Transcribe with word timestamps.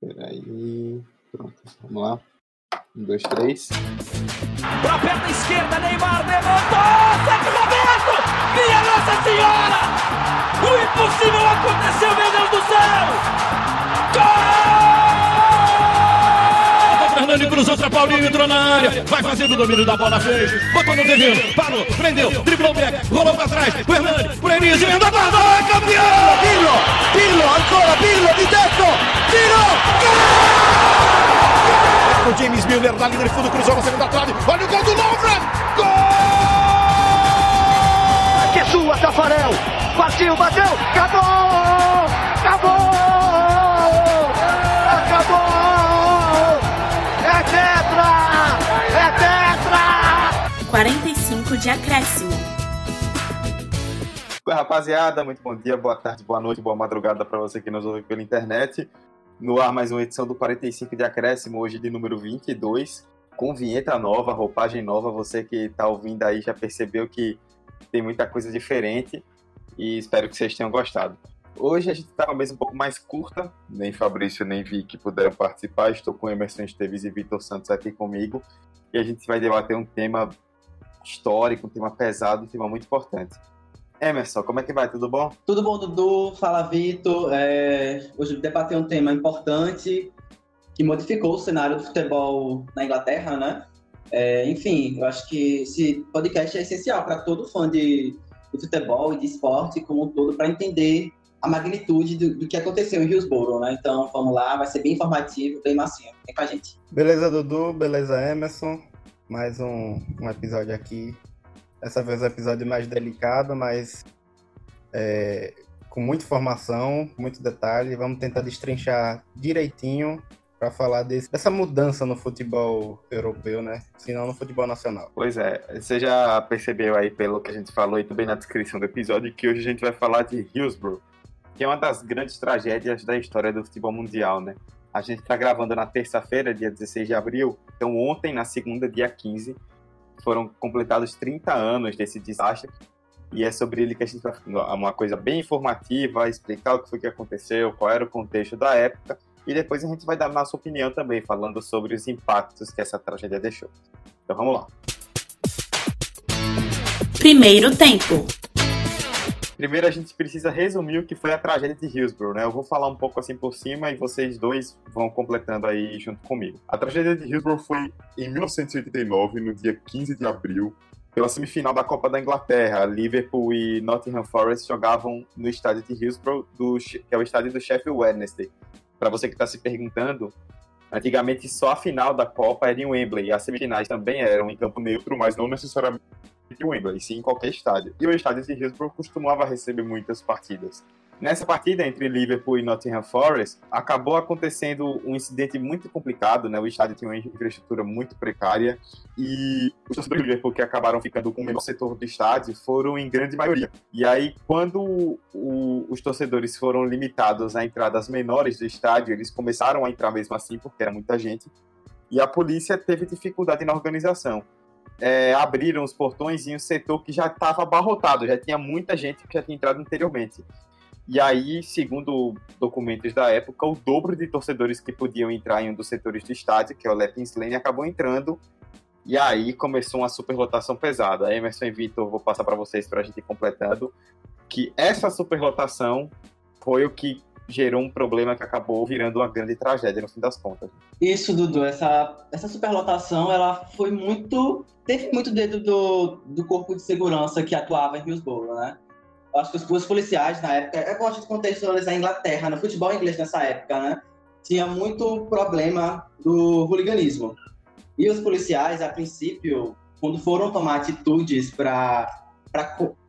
Peraí. 0.00 1.02
Pronto, 1.32 1.54
vamos 1.82 2.02
lá. 2.02 2.20
Um, 2.96 3.04
dois, 3.04 3.22
três. 3.22 3.68
Pra 4.82 4.98
perna 4.98 5.30
esquerda, 5.30 5.78
Neymar 5.78 6.26
levantou! 6.26 7.06
Roberto! 7.58 8.14
Minha 8.54 8.80
Nossa 8.84 9.22
Senhora! 9.22 9.80
O 10.62 10.70
impossível 10.82 11.46
aconteceu, 11.48 12.14
meu 12.16 12.30
Deus 12.32 12.50
do 12.50 12.60
céu! 12.68 13.65
Gol! 17.26 17.36
Fernando 17.36 17.50
cruzou 17.50 17.76
pra 17.76 17.90
Paulinho, 17.90 18.26
entrou 18.26 18.46
na 18.46 18.76
área. 18.76 19.04
Vai 19.06 19.22
fazendo 19.22 19.54
o 19.54 19.56
domínio 19.56 19.84
da 19.84 19.96
bola, 19.96 20.20
fez. 20.20 20.72
Botou 20.72 20.94
no 20.96 21.04
devino, 21.04 21.54
parou, 21.54 21.84
prendeu, 21.84 22.30
driblou 22.42 22.70
o 22.70 22.74
back, 22.74 23.06
rolou 23.08 23.34
pra 23.34 23.48
trás. 23.48 23.74
O 23.86 23.94
Hernani, 23.94 24.28
por 24.36 24.50
Enis, 24.52 24.80
emenda 24.82 25.06
a 25.06 25.10
guarda, 25.10 25.36
é 25.36 25.62
campeão! 25.72 26.38
Pirlo, 26.40 26.70
Pirlo, 27.12 27.42
ancora 27.42 27.96
Pirlo 27.96 28.28
di 28.34 28.46
testo, 28.46 28.86
tiro, 29.30 29.66
O 32.30 32.38
James 32.38 32.64
Miller 32.66 32.92
na 32.92 33.08
linha 33.08 33.24
de 33.24 33.30
fundo, 33.30 33.50
cruzou 33.50 33.74
na 33.76 33.82
segunda 33.82 34.08
trave. 34.08 34.34
Olha 34.46 34.64
o 34.64 34.68
gol 34.68 34.84
do 34.84 34.90
Lovren! 34.92 35.40
Gol! 35.76 35.86
Que 38.52 38.64
sua, 38.70 38.96
Tafarel, 38.98 39.50
partiu, 39.96 40.36
bateu, 40.36 40.64
acabou, 40.94 42.08
45 50.70 51.56
de 51.58 51.70
acréscimo. 51.70 52.30
Rapaziada, 54.46 55.24
muito 55.24 55.40
bom 55.40 55.54
dia, 55.54 55.76
boa 55.76 55.94
tarde, 55.94 56.24
boa 56.24 56.40
noite, 56.40 56.60
boa 56.60 56.74
madrugada 56.74 57.24
para 57.24 57.38
você 57.38 57.60
que 57.60 57.70
nos 57.70 57.86
ouve 57.86 58.02
pela 58.02 58.20
internet. 58.20 58.88
No 59.40 59.60
ar, 59.60 59.72
mais 59.72 59.92
uma 59.92 60.02
edição 60.02 60.26
do 60.26 60.34
45 60.34 60.96
de 60.96 61.04
Acréscimo, 61.04 61.58
hoje 61.58 61.78
de 61.78 61.88
número 61.88 62.18
22, 62.18 63.06
com 63.36 63.54
vinheta 63.54 63.96
nova, 63.98 64.32
roupagem 64.32 64.82
nova. 64.82 65.10
Você 65.12 65.44
que 65.44 65.66
está 65.66 65.86
ouvindo 65.86 66.24
aí 66.24 66.40
já 66.40 66.52
percebeu 66.52 67.08
que 67.08 67.38
tem 67.92 68.02
muita 68.02 68.26
coisa 68.26 68.50
diferente 68.50 69.22
e 69.78 69.98
espero 69.98 70.28
que 70.28 70.36
vocês 70.36 70.54
tenham 70.54 70.70
gostado. 70.70 71.16
Hoje 71.56 71.90
a 71.90 71.94
gente 71.94 72.08
está 72.08 72.26
uma 72.26 72.34
mesa 72.34 72.54
um 72.54 72.56
pouco 72.56 72.76
mais 72.76 72.98
curta, 72.98 73.52
nem 73.70 73.92
Fabrício 73.92 74.44
nem 74.44 74.64
Vicky 74.64 74.98
puderam 74.98 75.32
participar. 75.32 75.90
Estou 75.90 76.12
com 76.12 76.28
Emerson 76.28 76.62
Esteves 76.62 77.04
e 77.04 77.10
Vitor 77.10 77.40
Santos 77.40 77.70
aqui 77.70 77.92
comigo 77.92 78.42
e 78.92 78.98
a 78.98 79.02
gente 79.02 79.26
vai 79.26 79.38
debater 79.38 79.76
um 79.76 79.84
tema 79.84 80.30
histórico, 81.10 81.66
um 81.66 81.70
tema 81.70 81.90
pesado, 81.90 82.44
um 82.44 82.46
tema 82.46 82.68
muito 82.68 82.84
importante. 82.84 83.38
Emerson, 84.00 84.42
como 84.42 84.60
é 84.60 84.62
que 84.62 84.72
vai? 84.72 84.90
Tudo 84.90 85.08
bom? 85.08 85.32
Tudo 85.46 85.62
bom, 85.62 85.78
Dudu? 85.78 86.34
Fala, 86.36 86.62
Vitor. 86.62 87.30
É, 87.32 88.10
hoje 88.16 88.36
debater 88.36 88.76
um 88.76 88.84
tema 88.84 89.12
importante 89.12 90.12
que 90.74 90.84
modificou 90.84 91.34
o 91.34 91.38
cenário 91.38 91.78
do 91.78 91.84
futebol 91.84 92.66
na 92.76 92.84
Inglaterra, 92.84 93.36
né? 93.36 93.64
É, 94.12 94.48
enfim, 94.48 94.98
eu 94.98 95.04
acho 95.04 95.28
que 95.28 95.62
esse 95.62 96.04
podcast 96.12 96.56
é 96.56 96.62
essencial 96.62 97.04
para 97.04 97.20
todo 97.20 97.48
fã 97.48 97.68
de, 97.68 98.16
de, 98.52 98.60
futebol 98.60 99.12
e 99.12 99.18
de 99.18 99.26
esporte 99.26 99.80
como 99.80 100.04
um 100.04 100.08
todo 100.08 100.36
para 100.36 100.48
entender 100.48 101.10
a 101.42 101.48
magnitude 101.48 102.16
do, 102.16 102.38
do, 102.38 102.46
que 102.46 102.56
aconteceu 102.56 103.02
em 103.02 103.06
Hillsborough, 103.06 103.60
né? 103.60 103.76
Então, 103.78 104.10
vamos 104.12 104.34
lá, 104.34 104.56
vai 104.56 104.66
ser 104.66 104.82
bem 104.82 104.92
informativo, 104.92 105.60
bem 105.64 105.74
massinho. 105.74 106.12
Vem 106.26 106.34
com 106.34 106.42
a 106.42 106.46
gente. 106.46 106.78
Beleza, 106.92 107.30
Dudu? 107.30 107.72
Beleza, 107.72 108.20
Emerson? 108.30 108.80
Mais 109.28 109.60
um, 109.60 110.00
um 110.20 110.30
episódio 110.30 110.74
aqui 110.74 111.16
Dessa 111.80 112.02
vez 112.02 112.22
um 112.22 112.26
episódio 112.26 112.66
mais 112.66 112.86
delicado, 112.86 113.54
mas 113.54 114.04
é, 114.92 115.52
com 115.90 116.00
muita 116.00 116.24
informação, 116.24 117.08
muito 117.18 117.42
detalhe. 117.42 117.94
Vamos 117.94 118.18
tentar 118.18 118.40
destrinchar 118.40 119.22
direitinho 119.34 120.22
para 120.58 120.70
falar 120.70 121.02
desse, 121.02 121.30
dessa 121.30 121.50
mudança 121.50 122.06
no 122.06 122.16
futebol 122.16 122.98
europeu, 123.10 123.62
né? 123.62 123.82
Se 123.98 124.12
não 124.14 124.26
no 124.26 124.34
futebol 124.34 124.66
nacional. 124.66 125.12
Pois 125.14 125.36
é, 125.36 125.62
você 125.78 126.00
já 126.00 126.40
percebeu 126.40 126.96
aí 126.96 127.10
pelo 127.10 127.40
que 127.40 127.50
a 127.50 127.54
gente 127.54 127.70
falou 127.70 128.00
e 128.00 128.04
também 128.04 128.24
na 128.24 128.34
descrição 128.34 128.80
do 128.80 128.86
episódio 128.86 129.32
que 129.32 129.46
hoje 129.46 129.60
a 129.60 129.62
gente 129.62 129.82
vai 129.82 129.92
falar 129.92 130.22
de 130.22 130.48
Hillsborough, 130.54 131.00
que 131.54 131.62
é 131.62 131.66
uma 131.66 131.76
das 131.76 132.02
grandes 132.02 132.38
tragédias 132.38 133.04
da 133.04 133.18
história 133.18 133.52
do 133.52 133.62
futebol 133.62 133.92
mundial, 133.92 134.40
né? 134.40 134.56
A 134.96 135.02
gente 135.02 135.18
está 135.18 135.36
gravando 135.36 135.76
na 135.76 135.84
terça-feira, 135.84 136.54
dia 136.54 136.70
16 136.70 137.06
de 137.06 137.12
abril, 137.12 137.58
então 137.76 137.98
ontem, 137.98 138.32
na 138.32 138.46
segunda, 138.46 138.88
dia 138.88 139.06
15, 139.10 139.54
foram 140.24 140.48
completados 140.58 141.12
30 141.12 141.52
anos 141.52 141.94
desse 141.94 142.18
desastre. 142.18 142.70
E 143.30 143.44
é 143.44 143.52
sobre 143.52 143.82
ele 143.82 143.94
que 143.94 144.02
a 144.02 144.06
gente 144.06 144.22
vai 144.22 144.32
uma 144.46 144.94
coisa 144.94 145.14
bem 145.14 145.40
informativa, 145.40 146.30
explicar 146.30 146.76
o 146.76 146.78
que 146.78 146.88
foi 146.88 146.98
que 146.98 147.06
aconteceu, 147.06 147.74
qual 147.74 147.90
era 147.90 148.04
o 148.04 148.08
contexto 148.08 148.56
da 148.56 148.74
época, 148.74 149.18
e 149.46 149.52
depois 149.52 149.84
a 149.84 149.86
gente 149.86 150.06
vai 150.06 150.16
dar 150.16 150.30
nossa 150.30 150.56
opinião 150.56 150.90
também, 150.90 151.20
falando 151.20 151.60
sobre 151.60 151.94
os 151.94 152.08
impactos 152.08 152.70
que 152.70 152.80
essa 152.80 152.98
tragédia 152.98 153.38
deixou. 153.38 153.68
Então 154.24 154.34
vamos 154.34 154.54
lá. 154.54 154.66
Primeiro 157.18 157.76
tempo. 157.76 158.26
Primeiro 159.56 159.86
a 159.86 159.90
gente 159.90 160.12
precisa 160.12 160.50
resumir 160.50 160.98
o 160.98 161.06
que 161.06 161.14
foi 161.14 161.32
a 161.32 161.38
tragédia 161.38 161.74
de 161.74 161.86
Hillsborough, 161.86 162.34
né? 162.34 162.44
Eu 162.44 162.50
vou 162.50 162.62
falar 162.62 162.88
um 162.88 162.94
pouco 162.94 163.18
assim 163.18 163.34
por 163.34 163.54
cima 163.54 163.90
e 163.90 163.96
vocês 163.96 164.36
dois 164.36 164.78
vão 164.92 165.08
completando 165.08 165.66
aí 165.66 165.98
junto 165.98 166.20
comigo. 166.28 166.60
A 166.68 166.76
tragédia 166.76 167.16
de 167.16 167.24
Hillsborough 167.24 167.58
foi 167.58 167.90
em 168.18 168.30
1989, 168.30 169.40
no 169.40 169.54
dia 169.54 169.74
15 169.74 170.14
de 170.14 170.26
abril, 170.26 170.74
pela 171.14 171.30
semifinal 171.30 171.72
da 171.72 171.82
Copa 171.82 172.10
da 172.10 172.20
Inglaterra. 172.20 172.84
Liverpool 172.84 173.50
e 173.54 173.80
Nottingham 173.80 174.24
Forest 174.24 174.68
jogavam 174.68 175.24
no 175.34 175.48
estádio 175.48 175.82
de 175.82 176.04
Hillsborough, 176.04 176.46
do, 176.58 176.76
que 176.76 177.02
é 177.10 177.16
o 177.16 177.22
estádio 177.22 177.50
do 177.50 177.58
Sheffield 177.58 177.98
Wednesday. 177.98 178.50
Para 178.98 179.08
você 179.08 179.26
que 179.26 179.34
está 179.34 179.46
se 179.46 179.56
perguntando, 179.56 180.30
antigamente 180.92 181.48
só 181.48 181.70
a 181.70 181.76
final 181.76 182.12
da 182.12 182.26
Copa 182.26 182.68
era 182.68 182.78
em 182.78 182.84
Wembley, 182.84 183.28
e 183.28 183.32
as 183.32 183.42
semifinais 183.42 183.88
também 183.88 184.20
eram 184.20 184.50
em 184.50 184.56
campo 184.56 184.80
neutro, 184.80 185.16
mas 185.16 185.34
não 185.34 185.48
necessariamente 185.48 186.04
de 186.54 186.64
Wembley, 186.64 187.00
sim 187.00 187.18
em 187.18 187.22
qualquer 187.22 187.50
estádio. 187.50 187.94
E 188.00 188.06
o 188.06 188.10
estádio 188.10 188.44
de 188.44 188.52
Hillsborough 188.52 188.90
costumava 188.90 189.44
receber 189.44 189.82
muitas 189.82 190.22
partidas. 190.22 190.84
Nessa 191.18 191.46
partida 191.46 191.86
entre 191.86 192.08
Liverpool 192.08 192.58
e 192.58 192.62
Nottingham 192.62 193.02
Forest, 193.02 193.58
acabou 193.70 194.16
acontecendo 194.16 195.00
um 195.02 195.16
incidente 195.16 195.58
muito 195.58 195.88
complicado, 195.88 196.46
né? 196.46 196.60
O 196.60 196.66
estádio 196.66 196.94
tinha 196.94 197.08
uma 197.08 197.16
infraestrutura 197.16 197.82
muito 197.82 198.14
precária 198.16 198.78
e 199.16 199.72
os 199.88 199.96
torcedores 199.96 200.22
do 200.22 200.26
Liverpool 200.26 200.52
que 200.52 200.60
acabaram 200.60 201.00
ficando 201.00 201.32
com 201.32 201.40
o 201.40 201.44
menor 201.44 201.60
setor 201.60 201.94
do 201.94 202.04
estádio 202.04 202.54
foram 202.54 202.98
em 202.98 203.08
grande 203.08 203.34
maioria. 203.34 203.70
E 203.90 204.04
aí, 204.04 204.34
quando 204.46 205.18
o, 205.32 205.86
os 205.88 206.02
torcedores 206.02 206.54
foram 206.58 206.84
limitados 206.84 207.56
a 207.56 207.64
entradas 207.64 208.10
menores 208.10 208.58
do 208.58 208.66
estádio, 208.66 209.14
eles 209.14 209.30
começaram 209.30 209.86
a 209.86 209.90
entrar 209.90 210.10
mesmo 210.10 210.36
assim, 210.36 210.58
porque 210.58 210.82
era 210.82 210.92
muita 210.92 211.18
gente, 211.18 211.50
e 212.10 212.20
a 212.20 212.26
polícia 212.26 212.76
teve 212.76 213.06
dificuldade 213.06 213.64
na 213.64 213.72
organização 213.72 214.44
é, 215.00 215.34
abriram 215.34 215.84
os 215.84 215.92
portões 215.92 216.46
em 216.46 216.56
um 216.56 216.58
setor 216.58 217.02
que 217.02 217.12
já 217.12 217.26
estava 217.26 217.62
abarrotado, 217.62 218.26
já 218.26 218.38
tinha 218.38 218.56
muita 218.56 218.96
gente 218.96 219.26
que 219.26 219.34
já 219.34 219.42
tinha 219.42 219.56
entrado 219.56 219.80
anteriormente. 219.80 220.42
E 221.08 221.20
aí, 221.20 221.62
segundo 221.62 222.34
documentos 222.58 223.12
da 223.12 223.30
época, 223.30 223.64
o 223.64 223.76
dobro 223.76 224.16
de 224.16 224.26
torcedores 224.26 224.80
que 224.80 224.90
podiam 224.90 225.30
entrar 225.30 225.62
em 225.62 225.70
um 225.70 225.74
dos 225.74 225.86
setores 225.86 226.24
do 226.24 226.32
estádio, 226.32 226.74
que 226.74 226.86
é 226.86 226.90
o 226.90 226.94
Leppings 226.94 227.38
Lane, 227.38 227.54
acabou 227.54 227.86
entrando. 227.86 228.40
E 229.04 229.16
aí 229.16 229.52
começou 229.52 230.00
uma 230.00 230.08
superlotação 230.08 230.74
pesada. 230.74 231.32
Emerson 231.32 231.66
e 231.66 231.70
Vitor, 231.70 232.10
vou 232.10 232.18
passar 232.18 232.42
para 232.42 232.56
vocês 232.56 232.88
para 232.88 233.02
a 233.02 233.04
gente 233.04 233.18
ir 233.18 233.22
completando 233.22 233.94
que 234.48 234.72
essa 234.76 235.08
superlotação 235.08 236.10
foi 236.60 236.84
o 236.84 236.90
que 236.90 237.22
gerou 237.48 237.82
um 237.82 237.90
problema 237.90 238.34
que 238.34 238.42
acabou 238.42 238.84
virando 238.86 239.20
uma 239.20 239.28
grande 239.28 239.54
tragédia 239.54 240.02
no 240.02 240.08
fim 240.08 240.20
das 240.20 240.36
contas. 240.36 240.68
Isso, 241.00 241.34
Dudu. 241.34 241.64
Essa, 241.64 242.26
essa 242.32 242.48
superlotação, 242.48 243.30
ela 243.30 243.66
foi 243.76 243.90
muito... 243.90 244.64
Teve 244.84 245.10
muito 245.12 245.32
dedo 245.32 245.60
do, 245.60 246.22
do 246.26 246.44
corpo 246.44 246.74
de 246.74 246.82
segurança 246.82 247.42
que 247.42 247.54
atuava 247.54 247.98
em 247.98 248.08
Hillsborough, 248.08 248.54
né? 248.54 248.76
Eu 249.34 249.40
acho 249.40 249.50
que 249.50 249.56
os, 249.56 249.70
os 249.70 249.86
policiais, 249.86 250.40
na 250.40 250.54
época... 250.54 250.96
Bom 250.98 251.08
a 251.08 251.12
gente 251.12 251.26
contextualizar 251.26 251.94
a 251.94 251.96
Inglaterra, 251.96 252.50
no 252.50 252.56
futebol 252.56 252.92
inglês 252.92 253.18
nessa 253.18 253.42
época, 253.42 253.80
né? 253.80 254.02
Tinha 254.42 254.66
muito 254.66 255.26
problema 255.26 256.06
do 256.22 256.66
hooliganismo. 256.66 257.34
E 257.98 258.08
os 258.08 258.20
policiais, 258.20 258.80
a 258.80 258.88
princípio, 258.88 259.74
quando 260.00 260.18
foram 260.18 260.52
tomar 260.52 260.76
atitudes 260.76 261.50
para 261.50 262.08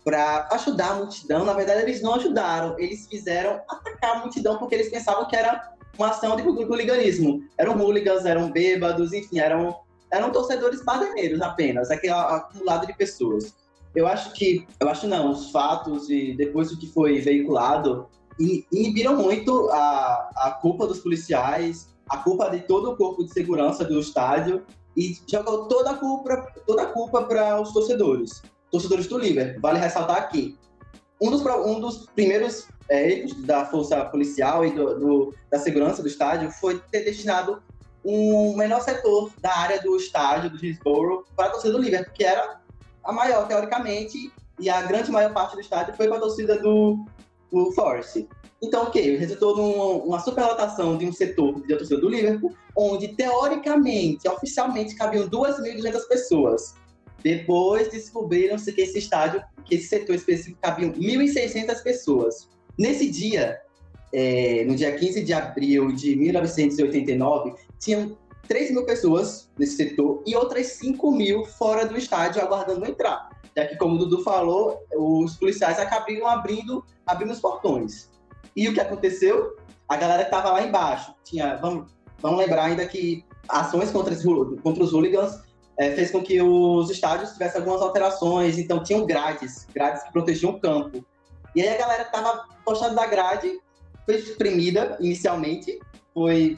para 0.07 0.47
ajudar 0.53 0.91
a 0.91 0.95
multidão, 0.95 1.43
na 1.43 1.51
verdade 1.51 1.81
eles 1.81 2.01
não 2.01 2.15
ajudaram, 2.15 2.79
eles 2.79 3.05
fizeram 3.07 3.59
atacar 3.67 4.15
a 4.15 4.19
multidão 4.19 4.57
porque 4.57 4.73
eles 4.73 4.89
pensavam 4.89 5.27
que 5.27 5.35
era 5.35 5.73
uma 5.99 6.11
ação 6.11 6.37
de 6.37 6.43
hooliganismo. 6.43 7.43
Eram 7.57 7.77
hooligans, 7.77 8.25
eram 8.25 8.49
bêbados, 8.49 9.11
enfim, 9.11 9.39
eram, 9.39 9.75
eram 10.09 10.31
torcedores 10.31 10.81
baderneiros 10.81 11.41
apenas, 11.41 11.91
aquele 11.91 12.13
acumulado 12.13 12.87
de 12.87 12.93
pessoas. 12.93 13.53
Eu 13.93 14.07
acho 14.07 14.31
que, 14.31 14.65
eu 14.79 14.87
acho 14.87 15.07
não, 15.07 15.29
os 15.29 15.51
fatos 15.51 16.09
e 16.09 16.33
depois 16.37 16.71
do 16.71 16.77
que 16.77 16.87
foi 16.87 17.19
veiculado 17.19 18.07
inibiram 18.71 19.17
muito 19.17 19.69
a, 19.71 20.29
a 20.37 20.51
culpa 20.61 20.87
dos 20.87 20.99
policiais, 20.99 21.93
a 22.07 22.15
culpa 22.19 22.49
de 22.49 22.61
todo 22.61 22.91
o 22.91 22.95
corpo 22.95 23.25
de 23.25 23.33
segurança 23.33 23.83
do 23.83 23.99
estádio 23.99 24.63
e 24.95 25.17
jogou 25.29 25.67
toda 25.67 25.91
a 25.91 25.95
culpa, 25.95 26.47
toda 26.65 26.83
a 26.83 26.85
culpa 26.85 27.23
para 27.23 27.59
os 27.59 27.73
torcedores 27.73 28.41
torcedores 28.71 29.07
do 29.07 29.17
Liverpool. 29.17 29.61
Vale 29.61 29.79
ressaltar 29.79 30.17
aqui, 30.17 30.57
um 31.21 31.31
dos, 31.31 31.41
um 31.41 31.79
dos 31.79 32.05
primeiros 32.07 32.67
é, 32.89 33.25
da 33.39 33.65
força 33.65 34.05
policial 34.05 34.65
e 34.65 34.71
do, 34.71 34.99
do, 34.99 35.35
da 35.51 35.59
segurança 35.59 36.01
do 36.01 36.07
estádio 36.07 36.51
foi 36.51 36.79
ter 36.91 37.03
destinado 37.03 37.61
um 38.05 38.55
menor 38.55 38.81
setor 38.81 39.31
da 39.41 39.53
área 39.53 39.81
do 39.81 39.97
estádio 39.97 40.49
do 40.49 40.63
Hillsborough 40.63 41.25
para 41.35 41.47
a 41.47 41.49
torcida 41.49 41.73
do 41.73 41.79
Liverpool, 41.79 42.13
que 42.13 42.23
era 42.23 42.61
a 43.03 43.11
maior, 43.11 43.47
teoricamente, 43.47 44.31
e 44.59 44.69
a 44.69 44.81
grande 44.83 45.11
maior 45.11 45.33
parte 45.33 45.55
do 45.55 45.61
estádio 45.61 45.95
foi 45.95 46.07
para 46.07 46.17
a 46.17 46.21
torcida 46.21 46.57
do, 46.59 47.05
do 47.51 47.71
Forest. 47.73 48.27
Então, 48.61 48.85
o 48.85 48.87
okay, 48.87 49.03
que? 49.03 49.17
Resultou 49.17 49.55
numa 49.55 50.19
superlotação 50.19 50.97
de 50.97 51.05
um 51.05 51.13
setor 51.13 51.61
de 51.61 51.75
torcida 51.75 51.99
do 51.99 52.09
Liverpool, 52.09 52.55
onde, 52.75 53.09
teoricamente, 53.09 54.27
oficialmente, 54.27 54.95
cabiam 54.95 55.27
2.200 55.29 56.07
pessoas. 56.07 56.75
Depois 57.23 57.89
descobriram-se 57.89 58.71
que 58.71 58.81
esse 58.81 58.99
estádio, 58.99 59.41
que 59.65 59.75
esse 59.75 59.87
setor 59.87 60.15
específico, 60.15 60.59
cabiam 60.61 60.91
1.600 60.93 61.83
pessoas. 61.83 62.49
Nesse 62.77 63.09
dia, 63.09 63.59
é, 64.13 64.63
no 64.65 64.75
dia 64.75 64.95
15 64.95 65.23
de 65.23 65.33
abril 65.33 65.91
de 65.91 66.15
1989, 66.15 67.55
tinham 67.79 68.17
3 68.47 68.71
mil 68.71 68.85
pessoas 68.85 69.49
nesse 69.57 69.75
setor 69.75 70.23
e 70.25 70.35
outras 70.35 70.67
5 70.67 71.11
mil 71.11 71.45
fora 71.45 71.85
do 71.85 71.97
estádio 71.97 72.41
aguardando 72.41 72.85
entrar. 72.85 73.29
Já 73.55 73.65
que, 73.65 73.75
como 73.75 73.95
o 73.95 73.97
Dudu 73.97 74.23
falou, 74.23 74.79
os 74.95 75.35
policiais 75.35 75.79
acabaram 75.79 76.27
abrindo, 76.27 76.85
abrindo 77.05 77.33
os 77.33 77.39
portões. 77.39 78.09
E 78.55 78.67
o 78.69 78.73
que 78.73 78.79
aconteceu? 78.79 79.57
A 79.89 79.97
galera 79.97 80.23
que 80.23 80.29
estava 80.29 80.51
lá 80.51 80.61
embaixo 80.61 81.13
tinha. 81.23 81.55
Vamos, 81.57 81.91
vamos 82.19 82.39
lembrar 82.39 82.65
ainda 82.65 82.85
que 82.85 83.25
ações 83.49 83.91
contra, 83.91 84.15
contra 84.61 84.83
os 84.83 84.93
hooligans 84.93 85.46
é, 85.77 85.91
fez 85.91 86.11
com 86.11 86.21
que 86.21 86.41
os 86.41 86.89
estádios 86.89 87.31
tivessem 87.31 87.61
algumas 87.61 87.81
alterações, 87.81 88.57
então 88.57 88.83
tinham 88.83 89.05
grades, 89.05 89.67
grades 89.73 90.03
que 90.03 90.11
protegiam 90.11 90.53
o 90.53 90.59
campo. 90.59 91.05
E 91.55 91.61
aí 91.61 91.69
a 91.69 91.77
galera 91.77 92.03
estava 92.03 92.45
encostada 92.61 92.95
da 92.95 93.05
grade 93.05 93.59
foi 94.07 94.15
espremida 94.15 94.97
inicialmente, 95.01 95.77
foi 96.13 96.57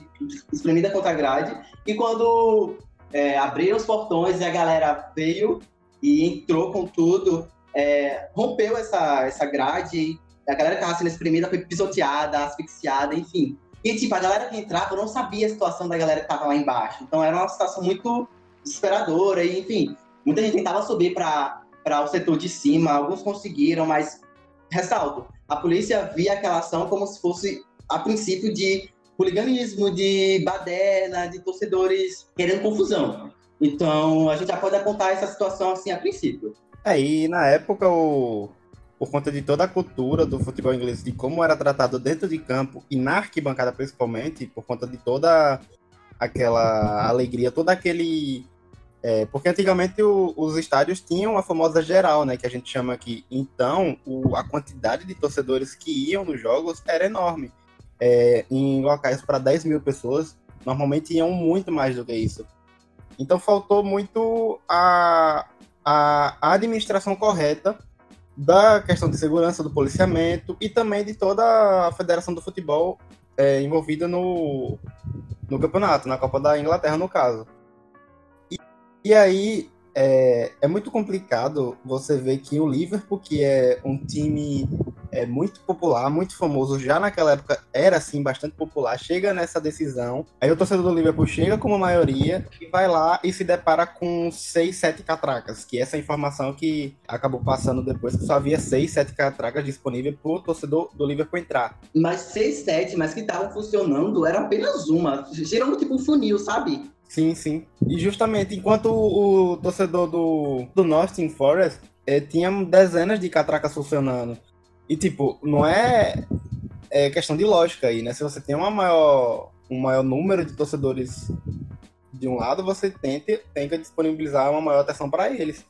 espremida 0.53 0.91
contra 0.91 1.09
a 1.09 1.15
grade, 1.15 1.59
e 1.85 1.95
quando 1.95 2.77
é, 3.11 3.37
abriram 3.37 3.75
os 3.75 3.85
portões 3.85 4.39
e 4.39 4.45
a 4.45 4.51
galera 4.51 5.11
veio 5.15 5.59
e 6.01 6.23
entrou 6.25 6.71
com 6.71 6.85
tudo, 6.85 7.47
é, 7.75 8.29
rompeu 8.33 8.77
essa, 8.77 9.25
essa 9.25 9.45
grade, 9.47 10.19
a 10.47 10.53
galera 10.53 10.75
que 10.75 10.81
estava 10.81 10.97
sendo 10.97 11.07
espremida 11.07 11.49
foi 11.49 11.57
pisoteada, 11.59 12.45
asfixiada, 12.45 13.15
enfim. 13.15 13.57
E, 13.83 13.95
tipo, 13.95 14.13
a 14.13 14.19
galera 14.19 14.45
que 14.45 14.57
entrava 14.57 14.95
não 14.95 15.07
sabia 15.07 15.47
a 15.47 15.49
situação 15.49 15.87
da 15.87 15.97
galera 15.97 16.19
que 16.19 16.25
estava 16.25 16.47
lá 16.47 16.55
embaixo. 16.55 17.03
Então, 17.03 17.23
era 17.23 17.35
uma 17.35 17.47
situação 17.47 17.83
muito 17.83 18.27
desesperadora, 18.63 19.43
e, 19.43 19.59
enfim. 19.59 19.95
Muita 20.25 20.41
gente 20.41 20.55
tentava 20.55 20.81
subir 20.83 21.13
para 21.13 21.63
o 22.03 22.07
setor 22.07 22.37
de 22.37 22.49
cima, 22.49 22.91
alguns 22.91 23.21
conseguiram, 23.21 23.85
mas, 23.85 24.21
ressalto, 24.71 25.25
a 25.47 25.55
polícia 25.55 26.11
via 26.15 26.33
aquela 26.33 26.59
ação 26.59 26.87
como 26.87 27.07
se 27.07 27.19
fosse, 27.19 27.63
a 27.89 27.99
princípio, 27.99 28.53
de 28.53 28.89
hooliganismo, 29.17 29.89
de 29.93 30.41
baderna, 30.45 31.27
de 31.27 31.39
torcedores 31.39 32.27
querendo 32.37 32.61
confusão. 32.61 33.31
Então, 33.59 34.29
a 34.29 34.37
gente 34.37 34.47
já 34.47 34.57
pode 34.57 34.75
apontar 34.75 35.11
essa 35.11 35.27
situação 35.27 35.71
assim 35.71 35.91
a 35.91 35.97
princípio. 35.97 36.53
É, 36.85 36.99
e 36.99 37.27
na 37.27 37.45
época, 37.47 37.89
o... 37.89 38.49
por 38.97 39.11
conta 39.11 39.29
de 39.31 39.41
toda 39.41 39.65
a 39.65 39.67
cultura 39.67 40.25
do 40.25 40.39
futebol 40.39 40.73
inglês, 40.73 41.03
de 41.03 41.11
como 41.11 41.43
era 41.43 41.57
tratado 41.57 41.99
dentro 41.99 42.29
de 42.29 42.37
campo 42.37 42.83
e 42.89 42.95
na 42.95 43.17
arquibancada 43.17 43.73
principalmente, 43.73 44.45
por 44.47 44.63
conta 44.63 44.87
de 44.87 44.97
toda 44.97 45.59
aquela 46.19 47.07
alegria, 47.07 47.51
todo 47.51 47.69
aquele. 47.69 48.45
É, 49.01 49.25
porque 49.27 49.47
antigamente 49.47 50.03
o, 50.03 50.33
os 50.35 50.57
estádios 50.57 50.99
tinham 50.99 51.37
a 51.37 51.43
famosa 51.43 51.81
geral, 51.81 52.25
né, 52.25 52.35
que 52.35 52.45
a 52.45 52.49
gente 52.49 52.69
chama 52.69 52.93
aqui. 52.93 53.25
Então, 53.31 53.97
o, 54.05 54.35
a 54.35 54.43
quantidade 54.43 55.05
de 55.05 55.15
torcedores 55.15 55.73
que 55.73 56.11
iam 56.11 56.25
nos 56.25 56.39
jogos 56.41 56.83
era 56.85 57.05
enorme 57.05 57.51
é, 57.99 58.45
em 58.49 58.81
locais 58.81 59.21
para 59.21 59.37
10 59.37 59.65
mil 59.65 59.81
pessoas, 59.81 60.37
normalmente 60.65 61.13
iam 61.13 61.31
muito 61.31 61.71
mais 61.71 61.95
do 61.95 62.05
que 62.05 62.13
isso. 62.13 62.45
Então 63.17 63.37
faltou 63.37 63.83
muito 63.83 64.59
a, 64.67 65.45
a, 65.83 66.53
administração 66.53 67.15
correta 67.15 67.77
da 68.35 68.81
questão 68.81 69.09
de 69.09 69.17
segurança, 69.17 69.61
do 69.61 69.69
policiamento 69.69 70.55
e 70.61 70.69
também 70.69 71.03
de 71.03 71.13
toda 71.13 71.87
a 71.87 71.91
Federação 71.91 72.33
do 72.33 72.41
Futebol 72.41 72.97
é, 73.39 73.61
envolvida 73.61 74.05
no, 74.05 74.77
no 75.49 75.57
campeonato, 75.57 76.09
na 76.09 76.17
Copa 76.17 76.41
da 76.41 76.59
Inglaterra, 76.59 76.97
no 76.97 77.07
caso. 77.07 77.47
E, 78.51 78.57
e 79.05 79.13
aí 79.13 79.71
é, 79.95 80.51
é 80.61 80.67
muito 80.67 80.91
complicado 80.91 81.77
você 81.83 82.17
ver 82.17 82.37
que 82.37 82.59
o 82.59 82.67
Liverpool, 82.67 83.19
que 83.19 83.43
é 83.43 83.79
um 83.83 83.97
time 83.97 84.67
é 85.11 85.25
muito 85.25 85.61
popular, 85.61 86.09
muito 86.09 86.37
famoso. 86.37 86.79
Já 86.79 86.99
naquela 86.99 87.33
época 87.33 87.59
era 87.73 87.97
assim 87.97 88.21
bastante 88.21 88.55
popular. 88.55 88.97
Chega 88.97 89.33
nessa 89.33 89.59
decisão, 89.59 90.25
aí 90.39 90.51
o 90.51 90.55
torcedor 90.55 90.83
do 90.83 90.93
Liverpool 90.93 91.25
chega 91.25 91.57
como 91.57 91.77
maioria 91.77 92.45
e 92.61 92.67
vai 92.67 92.87
lá 92.87 93.19
e 93.23 93.33
se 93.33 93.43
depara 93.43 93.85
com 93.85 94.31
seis, 94.31 94.77
sete 94.77 95.03
catracas, 95.03 95.65
que 95.65 95.77
é 95.77 95.81
essa 95.81 95.97
informação 95.97 96.53
que 96.53 96.95
acabou 97.07 97.41
passando 97.43 97.83
depois 97.83 98.15
que 98.15 98.25
só 98.25 98.33
havia 98.33 98.59
seis, 98.59 98.91
sete 98.91 99.13
catracas 99.13 99.65
disponíveis 99.65 100.15
para 100.21 100.31
o 100.31 100.39
torcedor 100.39 100.89
do 100.95 101.05
Liverpool 101.05 101.39
entrar. 101.39 101.79
Mas 101.95 102.21
seis, 102.21 102.59
sete, 102.59 102.95
mas 102.95 103.13
que 103.13 103.21
estavam 103.21 103.51
funcionando 103.51 104.25
era 104.25 104.41
apenas 104.41 104.89
uma, 104.89 105.25
gerando 105.31 105.77
tipo 105.77 105.95
um 105.95 105.99
funil, 105.99 106.37
sabe? 106.37 106.89
Sim, 107.09 107.33
sim. 107.33 107.65
E 107.87 107.99
justamente 107.99 108.55
enquanto 108.55 108.85
o, 108.85 109.57
torcedor 109.57 110.07
do, 110.07 110.67
do 110.75 110.83
Nottingham 110.83 111.31
Forest 111.31 111.79
eh, 112.05 112.21
tinha 112.21 112.51
dezenas 112.63 113.19
de 113.19 113.27
catracas 113.29 113.73
funcionando. 113.73 114.37
E, 114.87 114.95
tipo, 114.95 115.39
não 115.41 115.65
é, 115.65 116.23
é 116.91 117.09
questão 117.09 117.35
de 117.35 117.43
lógica 117.43 117.87
aí, 117.87 118.03
né? 118.03 118.13
Se 118.13 118.21
você 118.21 118.39
tem 118.39 118.55
uma 118.55 118.69
maior, 118.69 119.51
um 119.71 119.79
maior 119.79 120.03
número 120.03 120.45
de 120.45 120.53
torcedores 120.53 121.31
de 122.13 122.27
um 122.27 122.35
lado, 122.35 122.63
você 122.63 122.91
tente, 122.91 123.41
tem 123.55 123.67
que 123.67 123.77
disponibilizar 123.79 124.51
uma 124.51 124.61
maior 124.61 124.81
atenção 124.81 125.09
para 125.09 125.31
eles. 125.31 125.65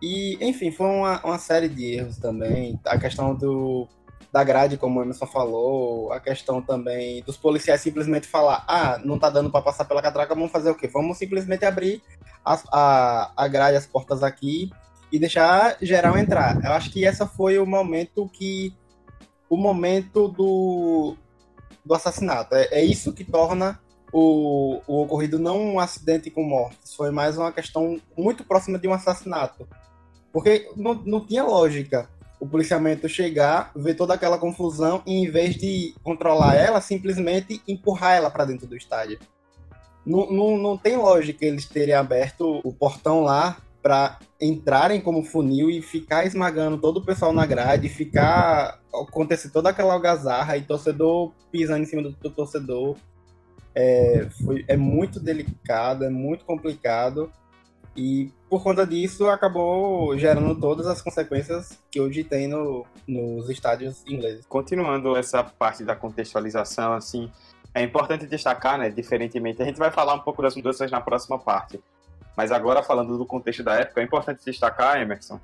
E, 0.00 0.38
enfim, 0.40 0.70
foi 0.70 0.86
uma, 0.86 1.20
uma 1.22 1.38
série 1.38 1.68
de 1.68 1.96
erros 1.96 2.16
também. 2.16 2.80
A 2.86 2.98
questão 2.98 3.34
do, 3.34 3.86
da 4.32 4.42
grade, 4.42 4.78
como 4.78 4.98
o 4.98 5.02
Emerson 5.02 5.26
falou, 5.26 6.10
a 6.10 6.18
questão 6.18 6.62
também 6.62 7.22
dos 7.22 7.36
policiais 7.36 7.82
simplesmente 7.82 8.26
falar: 8.26 8.64
ah, 8.66 8.98
não 9.04 9.18
tá 9.18 9.28
dando 9.28 9.50
para 9.50 9.60
passar 9.60 9.84
pela 9.84 10.00
catraca, 10.00 10.34
vamos 10.34 10.50
fazer 10.50 10.70
o 10.70 10.74
quê? 10.74 10.88
Vamos 10.88 11.18
simplesmente 11.18 11.66
abrir 11.66 12.02
a, 12.42 13.30
a, 13.36 13.48
grade, 13.48 13.76
as 13.76 13.86
portas 13.86 14.22
aqui 14.22 14.70
e 15.12 15.18
deixar 15.18 15.76
geral 15.82 16.16
entrar. 16.16 16.64
Eu 16.64 16.72
acho 16.72 16.90
que 16.90 17.04
essa 17.04 17.26
foi 17.26 17.58
o 17.58 17.66
momento 17.66 18.26
que 18.32 18.74
o 19.50 19.56
momento 19.56 20.28
do, 20.28 21.14
do 21.84 21.94
assassinato. 21.94 22.54
É, 22.54 22.68
é 22.70 22.82
isso 22.82 23.12
que 23.12 23.24
torna 23.24 23.78
o, 24.10 24.80
o 24.86 25.02
ocorrido 25.02 25.38
não 25.38 25.60
um 25.74 25.78
acidente 25.78 26.30
com 26.30 26.42
mortes, 26.42 26.94
foi 26.94 27.10
mais 27.10 27.36
uma 27.36 27.52
questão 27.52 28.00
muito 28.16 28.44
próxima 28.44 28.78
de 28.78 28.88
um 28.88 28.94
assassinato. 28.94 29.68
Porque 30.32 30.70
não, 30.74 30.94
não 30.94 31.26
tinha 31.26 31.44
lógica 31.44 32.08
o 32.42 32.46
policiamento 32.48 33.08
chegar, 33.08 33.70
ver 33.72 33.94
toda 33.94 34.14
aquela 34.14 34.36
confusão 34.36 35.00
e 35.06 35.12
em 35.12 35.30
vez 35.30 35.54
de 35.54 35.94
controlar 36.02 36.56
ela, 36.56 36.80
simplesmente 36.80 37.62
empurrar 37.68 38.16
ela 38.16 38.28
para 38.32 38.44
dentro 38.44 38.66
do 38.66 38.76
estádio. 38.76 39.20
Não, 40.04 40.28
não, 40.28 40.58
não 40.58 40.76
tem 40.76 40.96
lógica 40.96 41.46
eles 41.46 41.66
terem 41.66 41.94
aberto 41.94 42.60
o 42.64 42.72
portão 42.72 43.20
lá 43.20 43.58
para 43.80 44.18
entrarem 44.40 45.00
como 45.00 45.22
funil 45.22 45.70
e 45.70 45.80
ficar 45.80 46.26
esmagando 46.26 46.78
todo 46.78 46.96
o 46.96 47.04
pessoal 47.04 47.32
na 47.32 47.46
grade, 47.46 47.88
ficar 47.88 48.80
acontecer 48.92 49.50
toda 49.50 49.70
aquela 49.70 49.94
algazarra 49.94 50.56
e 50.56 50.62
torcedor 50.62 51.30
pisando 51.52 51.84
em 51.84 51.86
cima 51.86 52.02
do, 52.02 52.10
do 52.10 52.30
torcedor. 52.30 52.96
É, 53.72 54.26
foi, 54.44 54.64
é 54.66 54.76
muito 54.76 55.20
delicado, 55.20 56.04
é 56.04 56.10
muito 56.10 56.44
complicado 56.44 57.30
e 57.96 58.30
por 58.48 58.62
conta 58.62 58.86
disso 58.86 59.28
acabou 59.28 60.16
gerando 60.18 60.58
todas 60.58 60.86
as 60.86 61.02
consequências 61.02 61.78
que 61.90 62.00
hoje 62.00 62.24
tem 62.24 62.48
no, 62.48 62.86
nos 63.06 63.50
estádios 63.50 64.02
ingleses. 64.06 64.46
Continuando 64.46 65.16
essa 65.16 65.44
parte 65.44 65.84
da 65.84 65.94
contextualização, 65.94 66.94
assim, 66.94 67.30
é 67.74 67.82
importante 67.82 68.26
destacar, 68.26 68.78
né, 68.78 68.90
diferentemente, 68.90 69.62
a 69.62 69.64
gente 69.64 69.78
vai 69.78 69.90
falar 69.90 70.14
um 70.14 70.20
pouco 70.20 70.42
das 70.42 70.56
mudanças 70.56 70.90
na 70.90 71.00
próxima 71.00 71.38
parte, 71.38 71.80
mas 72.36 72.50
agora, 72.50 72.82
falando 72.82 73.18
do 73.18 73.26
contexto 73.26 73.62
da 73.62 73.74
época, 73.74 74.00
é 74.00 74.04
importante 74.04 74.44
destacar, 74.44 75.00
Emerson, 75.00 75.38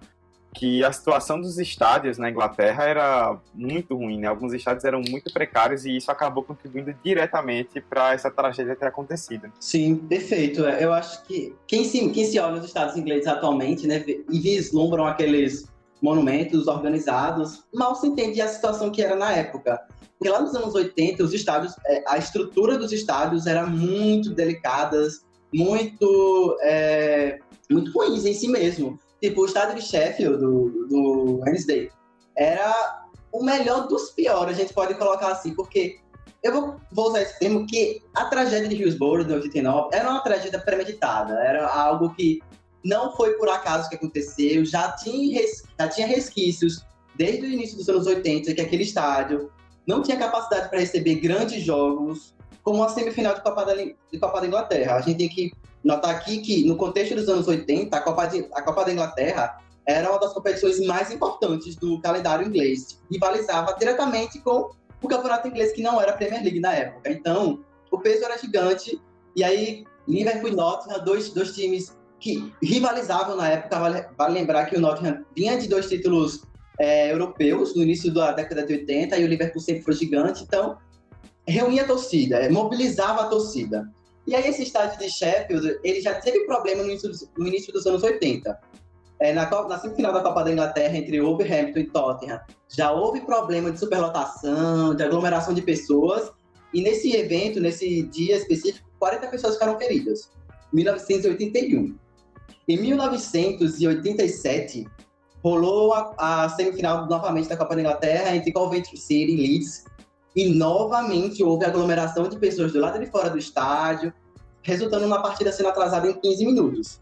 que 0.55 0.83
a 0.85 0.93
situação 0.93 1.41
dos 1.41 1.59
estádios 1.59 2.19
na 2.19 2.31
Inglaterra 2.31 2.85
era 2.85 3.39
muito 3.55 3.97
ruim, 3.97 4.19
né? 4.19 4.27
Alguns 4.27 4.53
estádios 4.53 4.85
eram 4.85 5.01
muito 5.09 5.33
precários 5.33 5.85
e 5.85 5.97
isso 5.97 6.11
acabou 6.11 6.43
contribuindo 6.43 6.95
diretamente 7.05 7.81
para 7.81 8.15
essa 8.15 8.31
tragédia 8.31 8.75
ter 8.75 8.87
acontecido. 8.87 9.53
Sim, 9.61 9.97
perfeito. 9.97 10.65
É, 10.65 10.83
eu 10.83 10.93
acho 10.93 11.23
que 11.25 11.55
quem 11.67 11.85
se, 11.85 12.09
quem 12.11 12.25
se 12.25 12.39
olha 12.39 12.57
nos 12.57 12.65
estados 12.65 12.97
ingleses 12.97 13.27
atualmente, 13.27 13.87
né, 13.87 14.05
e 14.07 14.41
vislumbram 14.41 15.07
aqueles 15.07 15.67
monumentos 16.01 16.67
organizados, 16.67 17.65
mal 17.75 17.95
se 17.95 18.07
entende 18.07 18.41
a 18.41 18.49
situação 18.49 18.91
que 18.91 19.03
era 19.03 19.17
na 19.17 19.33
época. 19.33 19.81
Porque 20.19 20.31
lá 20.31 20.41
nos 20.41 20.55
anos 20.55 20.75
80, 20.75 21.23
os 21.23 21.33
estádios, 21.33 21.75
é, 21.87 22.03
a 22.09 22.19
estrutura 22.19 22.77
dos 22.77 22.93
estádios 22.93 23.47
era 23.47 23.67
muito 23.67 24.31
delicadas, 24.31 25.25
muito, 25.55 26.59
é, 26.63 27.39
muito 27.71 27.93
ruins 27.93 28.25
em 28.25 28.35
si 28.35 28.49
mesmo. 28.49 28.99
Tipo, 29.21 29.43
o 29.43 29.47
estádio 29.47 29.77
de 29.77 29.83
Sheffield, 29.83 30.39
do, 30.39 30.87
do 30.89 31.41
Wednesday, 31.41 31.91
era 32.37 33.07
o 33.33 33.43
melhor 33.43 33.89
dos 33.89 34.11
piores, 34.11 34.57
a 34.57 34.61
gente 34.61 34.73
pode 34.73 34.95
colocar 34.95 35.29
assim, 35.29 35.55
porque 35.55 35.99
eu 36.43 36.53
vou, 36.53 36.77
vou 36.93 37.09
usar 37.09 37.23
esse 37.23 37.39
termo 37.39 37.67
que 37.67 38.01
a 38.15 38.27
tragédia 38.27 38.69
de 38.69 38.77
Hillsborough 38.77 39.25
de 39.25 39.33
89 39.33 39.89
era 39.93 40.09
uma 40.09 40.21
tragédia 40.21 40.61
premeditada, 40.61 41.35
era 41.35 41.67
algo 41.67 42.15
que 42.15 42.41
não 42.85 43.15
foi 43.17 43.35
por 43.35 43.49
acaso 43.49 43.89
que 43.89 43.97
aconteceu, 43.97 44.65
já 44.65 44.93
tinha, 44.93 45.43
já 45.79 45.89
tinha 45.89 46.07
resquícios 46.07 46.85
desde 47.17 47.43
o 47.43 47.51
início 47.51 47.77
dos 47.77 47.89
anos 47.89 48.07
80 48.07 48.55
que 48.55 48.61
aquele 48.61 48.85
estádio 48.85 49.51
não 49.87 50.03
tinha 50.03 50.17
capacidade 50.17 50.69
para 50.69 50.79
receber 50.79 51.17
grandes 51.17 51.63
jogos, 51.65 52.35
como 52.63 52.85
a 52.85 52.89
semifinal 52.89 53.35
de 53.35 53.43
Copa, 53.43 53.65
da, 53.65 53.75
de 53.75 54.19
Copa 54.21 54.41
da 54.41 54.47
Inglaterra. 54.47 54.97
A 54.97 55.01
gente 55.01 55.19
tem 55.19 55.29
que 55.29 55.51
notar 55.83 56.15
aqui 56.15 56.39
que, 56.39 56.65
no 56.67 56.77
contexto 56.77 57.15
dos 57.15 57.29
anos 57.29 57.47
80, 57.47 57.97
a 57.97 58.01
Copa, 58.01 58.27
de, 58.27 58.47
a 58.53 58.63
Copa 58.63 58.85
da 58.85 58.93
Inglaterra 58.93 59.59
era 59.87 60.11
uma 60.11 60.21
das 60.21 60.33
competições 60.33 60.85
mais 60.85 61.11
importantes 61.11 61.75
do 61.77 62.01
calendário 62.01 62.47
inglês. 62.47 63.01
Rivalizava 63.11 63.75
diretamente 63.79 64.39
com 64.41 64.71
o 65.03 65.09
campeonato 65.09 65.49
inglês, 65.49 65.73
que 65.73 65.83
não 65.83 66.01
era 66.01 66.13
a 66.13 66.17
Premier 66.17 66.43
League 66.43 66.61
na 66.61 66.75
época. 66.75 67.11
Então, 67.11 67.65
o 67.91 67.99
peso 67.99 68.25
era 68.25 68.37
gigante. 68.37 69.01
E 69.35 69.43
aí, 69.43 69.85
Liverpool 70.07 70.51
e 70.51 70.55
Nottingham, 70.55 71.05
dois, 71.05 71.31
dois 71.31 71.55
times 71.55 71.97
que 72.21 72.53
rivalizavam 72.63 73.37
na 73.37 73.49
época. 73.49 73.79
Vale, 73.79 74.07
vale 74.17 74.35
lembrar 74.35 74.67
que 74.67 74.77
o 74.77 74.81
Nottingham 74.81 75.25
vinha 75.35 75.57
de 75.57 75.69
dois 75.69 75.89
títulos 75.89 76.43
é, 76.79 77.13
europeus 77.13 77.75
no 77.75 77.83
início 77.83 78.13
da 78.13 78.33
década 78.33 78.65
de 78.65 78.75
80 78.75 79.17
e 79.17 79.25
o 79.25 79.29
Liverpool 79.29 79.61
sempre 79.61 79.83
foi 79.83 79.95
gigante. 79.95 80.43
Então, 80.43 80.77
reunia 81.47 81.83
a 81.83 81.87
torcida, 81.87 82.37
é, 82.37 82.49
mobilizava 82.49 83.23
a 83.23 83.27
torcida. 83.27 83.89
E 84.29 84.35
aí 84.35 84.47
esse 84.47 84.63
estádio 84.63 84.99
de 84.99 85.11
Sheffield, 85.11 85.81
ele 85.83 86.03
já 86.03 86.21
teve 86.21 86.41
problema 86.41 86.83
no 86.83 86.91
início, 86.91 87.11
no 87.39 87.47
início 87.47 87.73
dos 87.73 87.87
anos 87.87 88.03
80. 88.03 88.61
É, 89.21 89.33
na, 89.33 89.49
na 89.49 89.79
semifinal 89.79 90.13
da 90.13 90.21
Copa 90.21 90.45
da 90.45 90.53
Inglaterra, 90.53 90.99
entre 90.99 91.19
Wolverhampton 91.19 91.81
e 91.81 91.87
Tottenham, 91.87 92.39
já 92.69 92.93
houve 92.93 93.23
problema 93.23 93.73
de 93.73 93.81
superlotação, 93.81 94.95
de 94.95 95.03
aglomeração 95.03 95.55
de 95.55 95.63
pessoas, 95.63 96.31
e 96.75 96.83
nesse 96.83 97.17
evento, 97.17 97.59
nesse 97.59 98.03
dia 98.03 98.37
específico, 98.37 98.87
40 98.99 99.29
pessoas 99.29 99.55
ficaram 99.55 99.79
feridas. 99.79 100.31
1981. 100.75 101.97
Em 102.69 102.77
1987, 102.77 104.87
rolou 105.43 105.95
a, 105.95 106.15
a, 106.19 106.51
semifinal 106.51 107.07
novamente 107.07 107.49
da 107.49 107.57
Copa 107.57 107.75
da 107.75 107.81
Inglaterra 107.81 108.37
entre 108.37 108.53
Coventry 108.53 108.99
City 108.99 109.33
e 109.33 109.37
Leeds, 109.37 109.85
e 110.39 110.55
novamente 110.55 111.43
houve 111.43 111.65
aglomeração 111.65 112.29
de 112.29 112.39
pessoas 112.39 112.73
do 112.73 112.79
lado 112.79 112.97
de 113.01 113.07
fora 113.07 113.29
do 113.29 113.37
estádio, 113.37 114.15
resultando 114.63 115.03
numa 115.03 115.21
partida 115.21 115.51
sendo 115.51 115.69
atrasada 115.69 116.09
em 116.09 116.15
15 116.15 116.47
minutos. 116.47 117.01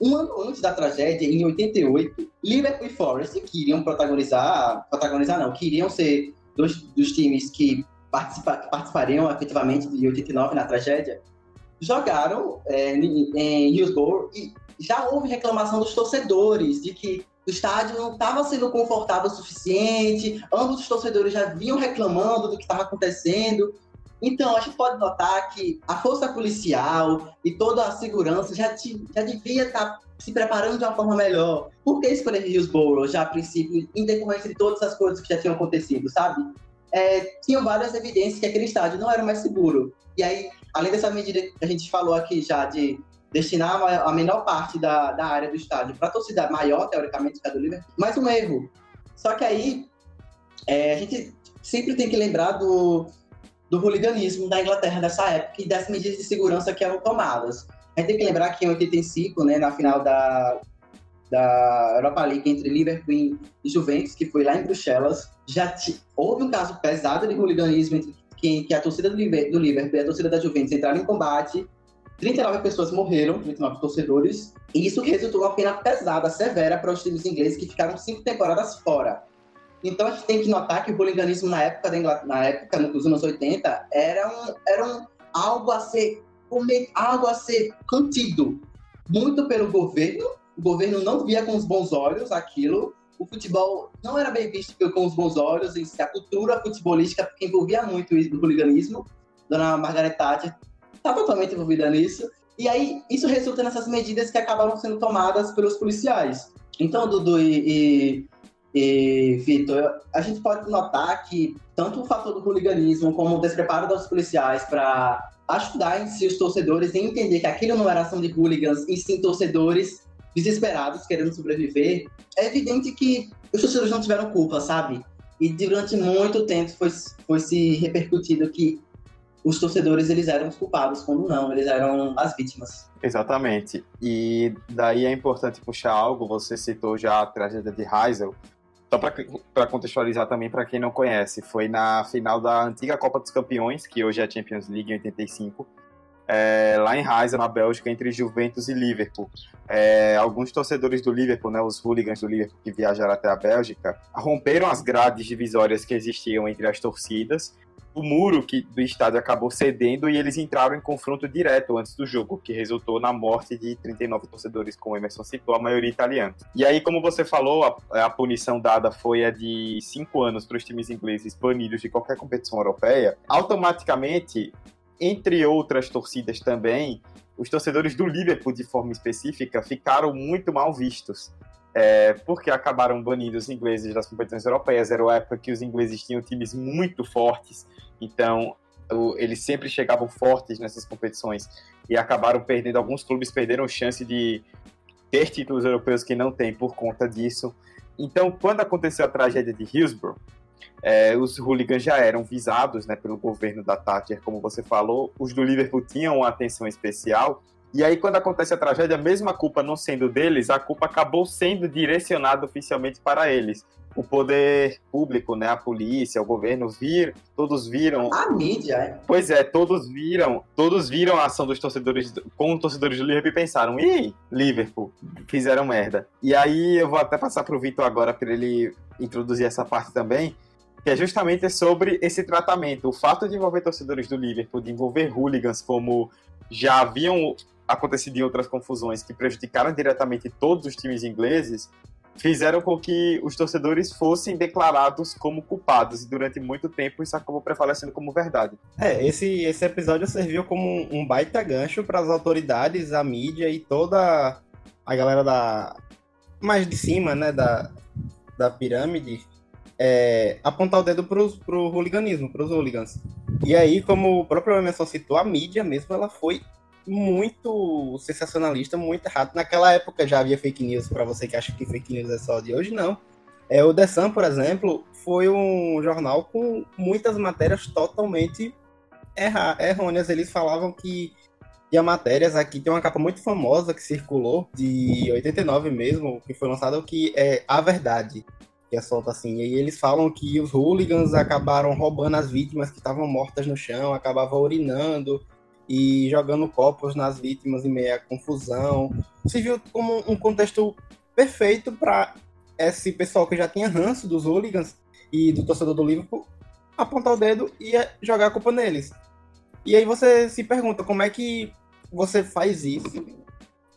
Um 0.00 0.16
ano 0.16 0.42
antes 0.42 0.60
da 0.60 0.72
tragédia, 0.74 1.24
em 1.24 1.44
88, 1.44 2.28
Liverpool 2.42 2.86
e 2.88 2.90
Forest, 2.90 3.40
que 3.42 3.62
iriam 3.62 3.84
protagonizar, 3.84 4.88
protagonizar 4.90 5.38
não, 5.38 5.52
que 5.52 5.68
iriam 5.68 5.88
ser 5.88 6.34
dois 6.56 6.82
dos 6.96 7.12
times 7.12 7.48
que, 7.48 7.86
participa, 8.10 8.56
participariam 8.56 9.30
efetivamente 9.30 9.86
de 9.88 10.08
89 10.08 10.56
na 10.56 10.64
tragédia, 10.64 11.22
jogaram 11.78 12.60
é, 12.66 12.92
em 12.96 13.72
Hillsborough 13.72 14.30
e 14.34 14.52
já 14.80 15.08
houve 15.08 15.28
reclamação 15.28 15.78
dos 15.78 15.94
torcedores 15.94 16.82
de 16.82 16.92
que 16.92 17.24
o 17.48 17.50
estádio 17.50 17.96
não 17.96 18.12
estava 18.12 18.44
sendo 18.44 18.70
confortável 18.70 19.30
o 19.30 19.34
suficiente, 19.34 20.44
ambos 20.52 20.80
os 20.80 20.88
torcedores 20.88 21.32
já 21.32 21.46
vinham 21.46 21.78
reclamando 21.78 22.48
do 22.48 22.58
que 22.58 22.62
estava 22.62 22.82
acontecendo. 22.82 23.74
Então, 24.20 24.54
a 24.54 24.60
gente 24.60 24.76
pode 24.76 24.98
notar 24.98 25.48
que 25.54 25.80
a 25.88 25.96
força 25.96 26.28
policial 26.28 27.34
e 27.42 27.52
toda 27.52 27.86
a 27.86 27.92
segurança 27.92 28.54
já, 28.54 28.74
te, 28.74 29.02
já 29.14 29.22
devia 29.22 29.64
estar 29.64 29.92
tá 29.92 30.00
se 30.18 30.30
preparando 30.30 30.76
de 30.76 30.84
uma 30.84 30.94
forma 30.94 31.16
melhor. 31.16 31.70
Por 31.82 32.00
que 32.00 32.08
escolher 32.08 32.46
Hillsborough 32.46 33.08
já 33.08 33.22
a 33.22 33.26
princípio, 33.26 33.88
em 33.96 34.04
decorrência 34.04 34.50
de 34.50 34.54
todas 34.54 34.82
as 34.82 34.94
coisas 34.98 35.18
que 35.18 35.32
já 35.32 35.40
tinham 35.40 35.54
acontecido, 35.54 36.10
sabe? 36.10 36.44
É, 36.92 37.20
tinham 37.46 37.64
várias 37.64 37.94
evidências 37.94 38.40
que 38.40 38.46
aquele 38.46 38.66
estádio 38.66 38.98
não 38.98 39.10
era 39.10 39.22
mais 39.22 39.38
seguro. 39.38 39.94
E 40.18 40.22
aí, 40.22 40.50
além 40.74 40.92
dessa 40.92 41.10
medida 41.10 41.40
que 41.40 41.54
a 41.62 41.66
gente 41.66 41.90
falou 41.90 42.12
aqui 42.12 42.42
já 42.42 42.66
de 42.66 43.00
destinar 43.32 43.82
a 43.82 44.12
menor 44.12 44.44
parte 44.44 44.78
da, 44.78 45.12
da 45.12 45.26
área 45.26 45.50
do 45.50 45.56
estádio 45.56 45.94
para 45.96 46.08
a 46.08 46.10
torcida 46.10 46.50
maior, 46.50 46.88
teoricamente, 46.88 47.40
que 47.40 47.48
é 47.48 47.50
do 47.50 47.58
Liverpool, 47.58 47.92
mais 47.96 48.16
um 48.16 48.28
erro. 48.28 48.70
Só 49.14 49.34
que 49.34 49.44
aí 49.44 49.86
é, 50.66 50.94
a 50.94 50.98
gente 50.98 51.34
sempre 51.62 51.94
tem 51.94 52.08
que 52.08 52.16
lembrar 52.16 52.52
do, 52.52 53.06
do 53.70 53.82
hooliganismo 53.82 54.48
da 54.48 54.60
Inglaterra 54.60 55.00
dessa 55.00 55.28
época 55.28 55.62
e 55.62 55.68
das 55.68 55.88
medidas 55.88 56.18
de 56.18 56.24
segurança 56.24 56.72
que 56.72 56.82
eram 56.82 57.00
tomadas. 57.00 57.66
A 57.96 58.00
gente 58.00 58.08
tem 58.08 58.18
que 58.18 58.24
lembrar 58.24 58.50
que 58.50 58.64
em 58.64 58.68
85, 58.68 59.44
né, 59.44 59.58
na 59.58 59.72
final 59.72 60.02
da, 60.02 60.60
da 61.30 61.94
Europa 61.96 62.24
League 62.24 62.48
entre 62.48 62.68
Liverpool 62.68 63.14
e 63.14 63.38
Juventus, 63.68 64.14
que 64.14 64.26
foi 64.26 64.44
lá 64.44 64.56
em 64.56 64.62
Bruxelas, 64.62 65.30
já 65.46 65.74
houve 66.16 66.44
um 66.44 66.50
caso 66.50 66.80
pesado 66.80 67.26
de 67.26 67.34
hooliganismo 67.34 67.96
entre 67.96 68.14
que, 68.36 68.62
que 68.64 68.74
a 68.74 68.80
torcida 68.80 69.10
do, 69.10 69.16
Liverpool, 69.16 69.64
e 69.64 70.00
a 70.00 70.04
torcida 70.04 70.28
da 70.28 70.38
Juventus 70.38 70.72
entraram 70.72 71.00
em 71.00 71.04
combate 71.04 71.66
39 72.18 72.58
pessoas 72.58 72.90
morreram, 72.90 73.38
39 73.38 73.80
torcedores, 73.80 74.52
e 74.74 74.86
isso 74.86 75.00
resultou 75.00 75.42
uma 75.42 75.54
pena 75.54 75.74
pesada, 75.74 76.28
severa 76.28 76.76
para 76.76 76.92
os 76.92 77.02
times 77.02 77.24
ingleses 77.24 77.56
que 77.56 77.66
ficaram 77.66 77.96
cinco 77.96 78.22
temporadas 78.22 78.80
fora. 78.80 79.22
Então 79.82 80.08
a 80.08 80.10
gente 80.10 80.24
tem 80.24 80.42
que 80.42 80.48
notar 80.48 80.84
que 80.84 80.90
o 80.90 80.98
hooliganismo 80.98 81.48
na 81.48 81.62
época, 81.62 81.90
da 81.90 82.24
na 82.24 82.44
época 82.44 82.78
nos 82.80 83.06
anos 83.06 83.22
80, 83.22 83.88
era, 83.92 84.28
um, 84.28 84.54
era 84.66 84.86
um, 84.86 85.06
algo, 85.32 85.70
a 85.70 85.78
ser, 85.78 86.22
algo 86.94 87.26
a 87.28 87.34
ser 87.34 87.72
contido, 87.88 88.60
muito 89.08 89.46
pelo 89.46 89.70
governo. 89.70 90.26
O 90.56 90.62
governo 90.62 91.00
não 91.00 91.24
via 91.24 91.44
com 91.44 91.56
os 91.56 91.64
bons 91.64 91.92
olhos 91.92 92.32
aquilo. 92.32 92.92
O 93.16 93.26
futebol 93.26 93.92
não 94.02 94.18
era 94.18 94.32
bem 94.32 94.50
visto 94.50 94.74
com 94.90 95.06
os 95.06 95.14
bons 95.14 95.36
olhos, 95.36 95.76
e 95.76 96.02
a 96.02 96.06
cultura 96.06 96.60
futebolística 96.60 97.30
envolvia 97.40 97.82
muito 97.82 98.16
isso 98.16 98.30
do 98.30 98.40
hooliganismo. 98.40 99.06
Dona 99.48 99.76
Margaret 99.76 100.10
Thatcher 100.10 100.54
está 100.98 101.12
totalmente 101.12 101.54
envolvida 101.54 101.88
nisso. 101.90 102.30
E 102.58 102.68
aí, 102.68 103.02
isso 103.08 103.26
resulta 103.26 103.62
nessas 103.62 103.86
medidas 103.86 104.30
que 104.30 104.38
acabaram 104.38 104.76
sendo 104.76 104.98
tomadas 104.98 105.52
pelos 105.52 105.76
policiais. 105.76 106.52
Então, 106.80 107.08
Dudu 107.08 107.40
e, 107.40 108.26
e, 108.74 108.74
e 108.74 109.36
Vitor, 109.38 110.00
a 110.12 110.20
gente 110.20 110.40
pode 110.40 110.68
notar 110.70 111.28
que 111.28 111.56
tanto 111.74 112.02
o 112.02 112.04
fator 112.04 112.34
do 112.34 112.44
hooliganismo 112.44 113.14
como 113.14 113.36
o 113.36 113.40
despreparo 113.40 113.86
dos 113.86 114.06
policiais 114.06 114.64
para 114.64 115.30
ajudar 115.48 116.02
em 116.02 116.08
si 116.08 116.26
os 116.26 116.36
torcedores 116.36 116.94
a 116.94 116.98
entender 116.98 117.40
que 117.40 117.46
aquilo 117.46 117.76
não 117.76 117.88
era 117.88 118.02
ação 118.02 118.20
de 118.20 118.32
hooligans, 118.32 118.86
e 118.88 118.96
sim 118.96 119.20
torcedores 119.20 120.02
desesperados 120.34 121.06
querendo 121.06 121.34
sobreviver, 121.34 122.06
é 122.36 122.46
evidente 122.46 122.92
que 122.92 123.30
os 123.52 123.60
torcedores 123.60 123.90
não 123.90 124.00
tiveram 124.00 124.30
culpa, 124.30 124.60
sabe? 124.60 125.02
E 125.40 125.48
durante 125.50 125.96
muito 125.96 126.44
tempo 126.46 126.70
foi, 126.72 126.90
foi 127.26 127.40
se 127.40 127.76
repercutido 127.76 128.50
que 128.50 128.80
os 129.48 129.58
torcedores 129.58 130.10
eles 130.10 130.28
eram 130.28 130.48
os 130.48 130.56
culpados, 130.56 131.02
quando 131.02 131.26
não, 131.26 131.50
eles 131.50 131.66
eram 131.66 132.14
as 132.18 132.36
vítimas. 132.36 132.90
Exatamente. 133.02 133.82
E 134.00 134.54
daí 134.68 135.06
é 135.06 135.10
importante 135.10 135.58
puxar 135.62 135.92
algo, 135.92 136.28
você 136.28 136.54
citou 136.54 136.98
já 136.98 137.22
a 137.22 137.26
tragédia 137.26 137.72
de 137.72 137.82
Heysel, 137.82 138.34
só 138.90 138.98
para 138.98 139.66
contextualizar 139.66 140.26
também 140.26 140.50
para 140.50 140.66
quem 140.66 140.78
não 140.78 140.90
conhece, 140.90 141.40
foi 141.40 141.66
na 141.66 142.04
final 142.04 142.40
da 142.40 142.62
antiga 142.62 142.98
Copa 142.98 143.18
dos 143.20 143.30
Campeões, 143.30 143.86
que 143.86 144.04
hoje 144.04 144.20
é 144.20 144.24
a 144.24 144.30
Champions 144.30 144.68
League 144.68 144.90
em 144.90 144.96
85, 144.96 145.66
é, 146.26 146.76
lá 146.78 146.94
em 146.94 147.02
Heysel, 147.02 147.38
na 147.38 147.48
Bélgica, 147.48 147.88
entre 147.88 148.12
Juventus 148.12 148.68
e 148.68 148.74
Liverpool. 148.74 149.30
É, 149.66 150.16
alguns 150.16 150.52
torcedores 150.52 151.00
do 151.00 151.10
Liverpool, 151.10 151.50
né, 151.50 151.60
os 151.62 151.82
hooligans 151.82 152.20
do 152.20 152.26
Liverpool 152.26 152.58
que 152.62 152.70
viajaram 152.70 153.12
até 153.12 153.28
a 153.28 153.36
Bélgica, 153.36 153.98
romperam 154.12 154.68
as 154.68 154.82
grades 154.82 155.24
divisórias 155.24 155.86
que 155.86 155.94
existiam 155.94 156.46
entre 156.46 156.66
as 156.66 156.78
torcidas 156.78 157.56
o 157.94 158.02
muro 158.02 158.42
que, 158.42 158.62
do 158.62 158.80
estádio 158.80 159.18
acabou 159.18 159.50
cedendo 159.50 160.08
e 160.08 160.16
eles 160.16 160.36
entraram 160.36 160.74
em 160.74 160.80
confronto 160.80 161.26
direto 161.28 161.76
antes 161.76 161.94
do 161.94 162.06
jogo, 162.06 162.38
que 162.38 162.52
resultou 162.52 163.00
na 163.00 163.12
morte 163.12 163.56
de 163.56 163.76
39 163.76 164.26
torcedores, 164.26 164.76
como 164.76 164.96
Emerson 164.96 165.24
citou, 165.24 165.54
a 165.54 165.58
maioria 165.58 165.90
italiana. 165.90 166.34
E 166.54 166.64
aí, 166.64 166.80
como 166.80 167.00
você 167.00 167.24
falou, 167.24 167.64
a, 167.64 168.04
a 168.04 168.10
punição 168.10 168.60
dada 168.60 168.90
foi 168.90 169.24
a 169.24 169.30
de 169.30 169.78
cinco 169.82 170.22
anos 170.22 170.44
para 170.44 170.56
os 170.56 170.64
times 170.64 170.90
ingleses 170.90 171.34
banidos 171.34 171.80
de 171.80 171.88
qualquer 171.88 172.16
competição 172.16 172.58
europeia. 172.58 173.16
Automaticamente, 173.26 174.52
entre 175.00 175.44
outras 175.44 175.88
torcidas 175.88 176.40
também, 176.40 177.02
os 177.36 177.48
torcedores 177.48 177.94
do 177.94 178.06
Liverpool, 178.06 178.52
de 178.52 178.64
forma 178.64 178.92
específica, 178.92 179.62
ficaram 179.62 180.12
muito 180.12 180.52
mal 180.52 180.74
vistos 180.74 181.32
é, 181.74 182.14
porque 182.14 182.50
acabaram 182.50 183.02
banindo 183.02 183.36
os 183.36 183.48
ingleses 183.48 183.94
das 183.94 184.06
competições 184.06 184.44
europeias. 184.44 184.90
Era 184.90 185.02
uma 185.02 185.16
época 185.16 185.38
que 185.38 185.52
os 185.52 185.62
ingleses 185.62 186.02
tinham 186.02 186.20
times 186.22 186.54
muito 186.54 187.04
fortes, 187.04 187.66
então 188.00 188.56
o, 188.90 189.16
eles 189.18 189.42
sempre 189.44 189.68
chegavam 189.68 190.08
fortes 190.08 190.58
nessas 190.58 190.84
competições 190.84 191.48
e 191.88 191.96
acabaram 191.96 192.40
perdendo. 192.40 192.76
Alguns 192.76 193.02
clubes 193.02 193.30
perderam 193.30 193.66
chance 193.68 194.04
de 194.04 194.42
ter 195.10 195.30
títulos 195.30 195.64
europeus 195.64 196.02
que 196.02 196.14
não 196.14 196.30
têm 196.30 196.54
por 196.54 196.74
conta 196.74 197.08
disso. 197.08 197.54
Então, 197.98 198.30
quando 198.30 198.60
aconteceu 198.60 199.04
a 199.04 199.08
tragédia 199.08 199.52
de 199.52 199.64
Hillsborough, 199.64 200.16
é, 200.82 201.16
os 201.16 201.38
hooligans 201.38 201.82
já 201.82 201.98
eram 201.98 202.22
visados 202.22 202.86
né, 202.86 202.94
pelo 202.94 203.16
governo 203.16 203.64
da 203.64 203.76
Thatcher, 203.76 204.20
como 204.22 204.40
você 204.40 204.62
falou. 204.62 205.12
Os 205.18 205.32
do 205.32 205.42
Liverpool 205.42 205.82
tinham 205.82 206.18
uma 206.18 206.28
atenção 206.28 206.66
especial 206.66 207.42
e 207.74 207.84
aí, 207.84 207.96
quando 207.96 208.16
acontece 208.16 208.54
a 208.54 208.56
tragédia, 208.56 208.96
mesmo 208.96 209.28
a 209.28 209.34
culpa 209.34 209.62
não 209.62 209.76
sendo 209.76 210.08
deles, 210.08 210.48
a 210.50 210.58
culpa 210.58 210.86
acabou 210.86 211.26
sendo 211.26 211.68
direcionada 211.68 212.46
oficialmente 212.46 213.00
para 213.00 213.30
eles. 213.30 213.64
o 213.96 214.04
poder 214.04 214.80
público, 214.92 215.34
né, 215.34 215.48
a 215.48 215.56
polícia, 215.56 216.22
o 216.22 216.24
governo 216.24 216.68
vir, 216.68 217.16
todos 217.34 217.66
viram. 217.66 218.12
A 218.12 218.30
mídia, 218.30 218.74
é. 218.76 218.98
Pois 219.04 219.28
é, 219.28 219.42
todos 219.42 219.88
viram, 219.88 220.44
todos 220.54 220.88
viram 220.88 221.16
a 221.16 221.24
ação 221.24 221.44
dos 221.46 221.58
torcedores 221.58 222.14
com 222.36 222.54
os 222.54 222.60
torcedores 222.60 222.96
do 222.96 223.04
Liverpool 223.04 223.30
e 223.30 223.34
pensaram: 223.34 223.80
"Ih, 223.80 224.14
Liverpool, 224.30 224.92
fizeram 225.26 225.64
merda". 225.64 226.06
E 226.22 226.32
aí 226.32 226.76
eu 226.76 226.88
vou 226.88 226.98
até 226.98 227.18
passar 227.18 227.42
pro 227.42 227.58
Vitor 227.58 227.84
agora 227.84 228.14
para 228.14 228.32
ele 228.32 228.72
introduzir 229.00 229.46
essa 229.46 229.64
parte 229.64 229.92
também, 229.92 230.36
que 230.84 230.90
é 230.90 230.96
justamente 230.96 231.50
sobre 231.50 231.98
esse 232.00 232.22
tratamento, 232.22 232.88
o 232.88 232.92
fato 232.92 233.28
de 233.28 233.34
envolver 233.34 233.62
torcedores 233.62 234.06
do 234.06 234.16
Liverpool, 234.16 234.60
de 234.60 234.70
envolver 234.70 235.08
hooligans 235.08 235.60
como 235.60 236.08
já 236.50 236.80
haviam 236.82 237.34
acontecido 237.68 238.16
em 238.16 238.22
outras 238.22 238.46
confusões 238.46 239.02
que 239.02 239.12
prejudicaram 239.12 239.72
diretamente 239.72 240.30
todos 240.30 240.64
os 240.64 240.74
times 240.74 241.04
ingleses, 241.04 241.68
fizeram 242.16 242.60
com 242.60 242.78
que 242.78 243.20
os 243.22 243.36
torcedores 243.36 243.92
fossem 243.92 244.36
declarados 244.36 245.14
como 245.14 245.42
culpados. 245.42 246.02
E 246.02 246.08
durante 246.08 246.40
muito 246.40 246.68
tempo 246.68 247.02
isso 247.02 247.16
acabou 247.16 247.40
prevalecendo 247.40 247.92
como 247.92 248.12
verdade. 248.12 248.58
É, 248.78 249.06
esse, 249.06 249.44
esse 249.44 249.64
episódio 249.64 250.06
serviu 250.06 250.44
como 250.44 250.88
um 250.90 251.06
baita 251.06 251.42
gancho 251.42 251.84
para 251.84 252.00
as 252.00 252.08
autoridades, 252.08 252.92
a 252.92 253.04
mídia 253.04 253.48
e 253.48 253.60
toda 253.60 254.40
a 254.84 254.96
galera 254.96 255.22
da 255.22 255.76
mais 256.40 256.68
de 256.68 256.76
cima, 256.76 257.14
né, 257.14 257.32
da, 257.32 257.70
da 258.38 258.48
pirâmide, 258.48 259.20
é, 259.78 260.38
apontar 260.42 260.80
o 260.80 260.82
dedo 260.82 261.04
pro, 261.04 261.30
pro 261.38 261.68
hooliganismo, 261.68 262.30
pros 262.30 262.50
hooligans. 262.50 262.98
E 263.44 263.54
aí, 263.54 263.82
como 263.82 264.20
o 264.20 264.24
próprio 264.24 264.56
Emerson 264.56 264.86
citou, 264.86 265.16
a 265.16 265.24
mídia 265.24 265.62
mesmo, 265.62 265.94
ela 265.94 266.08
foi 266.08 266.40
muito 266.88 267.98
sensacionalista, 267.98 268.76
muito 268.76 269.06
errado. 269.06 269.34
Naquela 269.34 269.72
época 269.72 270.06
já 270.06 270.20
havia 270.20 270.38
fake 270.38 270.64
news, 270.64 270.88
para 270.88 271.04
você 271.04 271.28
que 271.28 271.36
acha 271.36 271.52
que 271.52 271.66
fake 271.66 271.92
news 271.92 272.10
é 272.10 272.18
só 272.18 272.40
de 272.40 272.54
hoje, 272.54 272.72
não. 272.72 272.96
É, 273.50 273.62
o 273.62 273.72
The 273.72 273.86
Sun, 273.86 274.10
por 274.10 274.24
exemplo, 274.24 274.84
foi 275.04 275.28
um 275.28 275.82
jornal 275.82 276.24
com 276.24 276.64
muitas 276.76 277.16
matérias 277.16 277.66
totalmente 277.66 278.54
erra 279.14 279.56
errôneas. 279.60 280.08
Eles 280.08 280.30
falavam 280.30 280.72
que 280.72 281.12
tinha 281.70 281.82
matérias 281.82 282.34
aqui, 282.34 282.60
tem 282.60 282.72
uma 282.72 282.80
capa 282.80 282.98
muito 282.98 283.22
famosa 283.22 283.74
que 283.74 283.82
circulou, 283.82 284.48
de 284.54 285.10
89 285.12 285.70
mesmo, 285.70 286.20
que 286.26 286.32
foi 286.32 286.48
lançada, 286.48 286.80
que 286.82 287.12
é 287.14 287.44
A 287.46 287.60
Verdade, 287.60 288.24
que 288.70 288.76
é 288.76 288.80
solta 288.80 289.10
assim. 289.10 289.36
E 289.36 289.54
eles 289.54 289.78
falam 289.78 290.10
que 290.10 290.40
os 290.40 290.52
hooligans 290.52 291.12
acabaram 291.12 291.74
roubando 291.74 292.16
as 292.16 292.30
vítimas 292.30 292.70
que 292.70 292.78
estavam 292.78 293.06
mortas 293.06 293.46
no 293.46 293.56
chão, 293.56 293.92
acabavam 293.92 294.40
urinando, 294.40 295.22
e 295.68 296.08
jogando 296.08 296.48
copos 296.48 296.94
nas 296.94 297.20
vítimas 297.20 297.64
em 297.64 297.70
meio 297.70 297.94
à 297.94 297.98
confusão. 297.98 298.90
Se 299.26 299.40
viu 299.40 299.60
como 299.72 300.02
um 300.08 300.16
contexto 300.16 300.74
perfeito 301.14 301.72
para 301.72 302.14
esse 302.56 302.92
pessoal 302.92 303.26
que 303.26 303.36
já 303.36 303.46
tinha 303.46 303.68
ranço 303.68 304.08
dos 304.08 304.24
hooligans 304.24 304.76
e 305.12 305.32
do 305.32 305.44
torcedor 305.44 305.74
do 305.74 305.84
Liverpool 305.84 306.26
apontar 306.76 307.12
o 307.12 307.16
dedo 307.16 307.50
e 307.60 307.72
jogar 308.00 308.26
a 308.26 308.30
culpa 308.30 308.52
neles. 308.52 308.92
E 309.66 309.74
aí 309.74 309.84
você 309.84 310.28
se 310.28 310.44
pergunta 310.44 310.84
como 310.84 311.02
é 311.02 311.10
que 311.10 311.52
você 311.92 312.22
faz 312.22 312.64
isso 312.64 313.04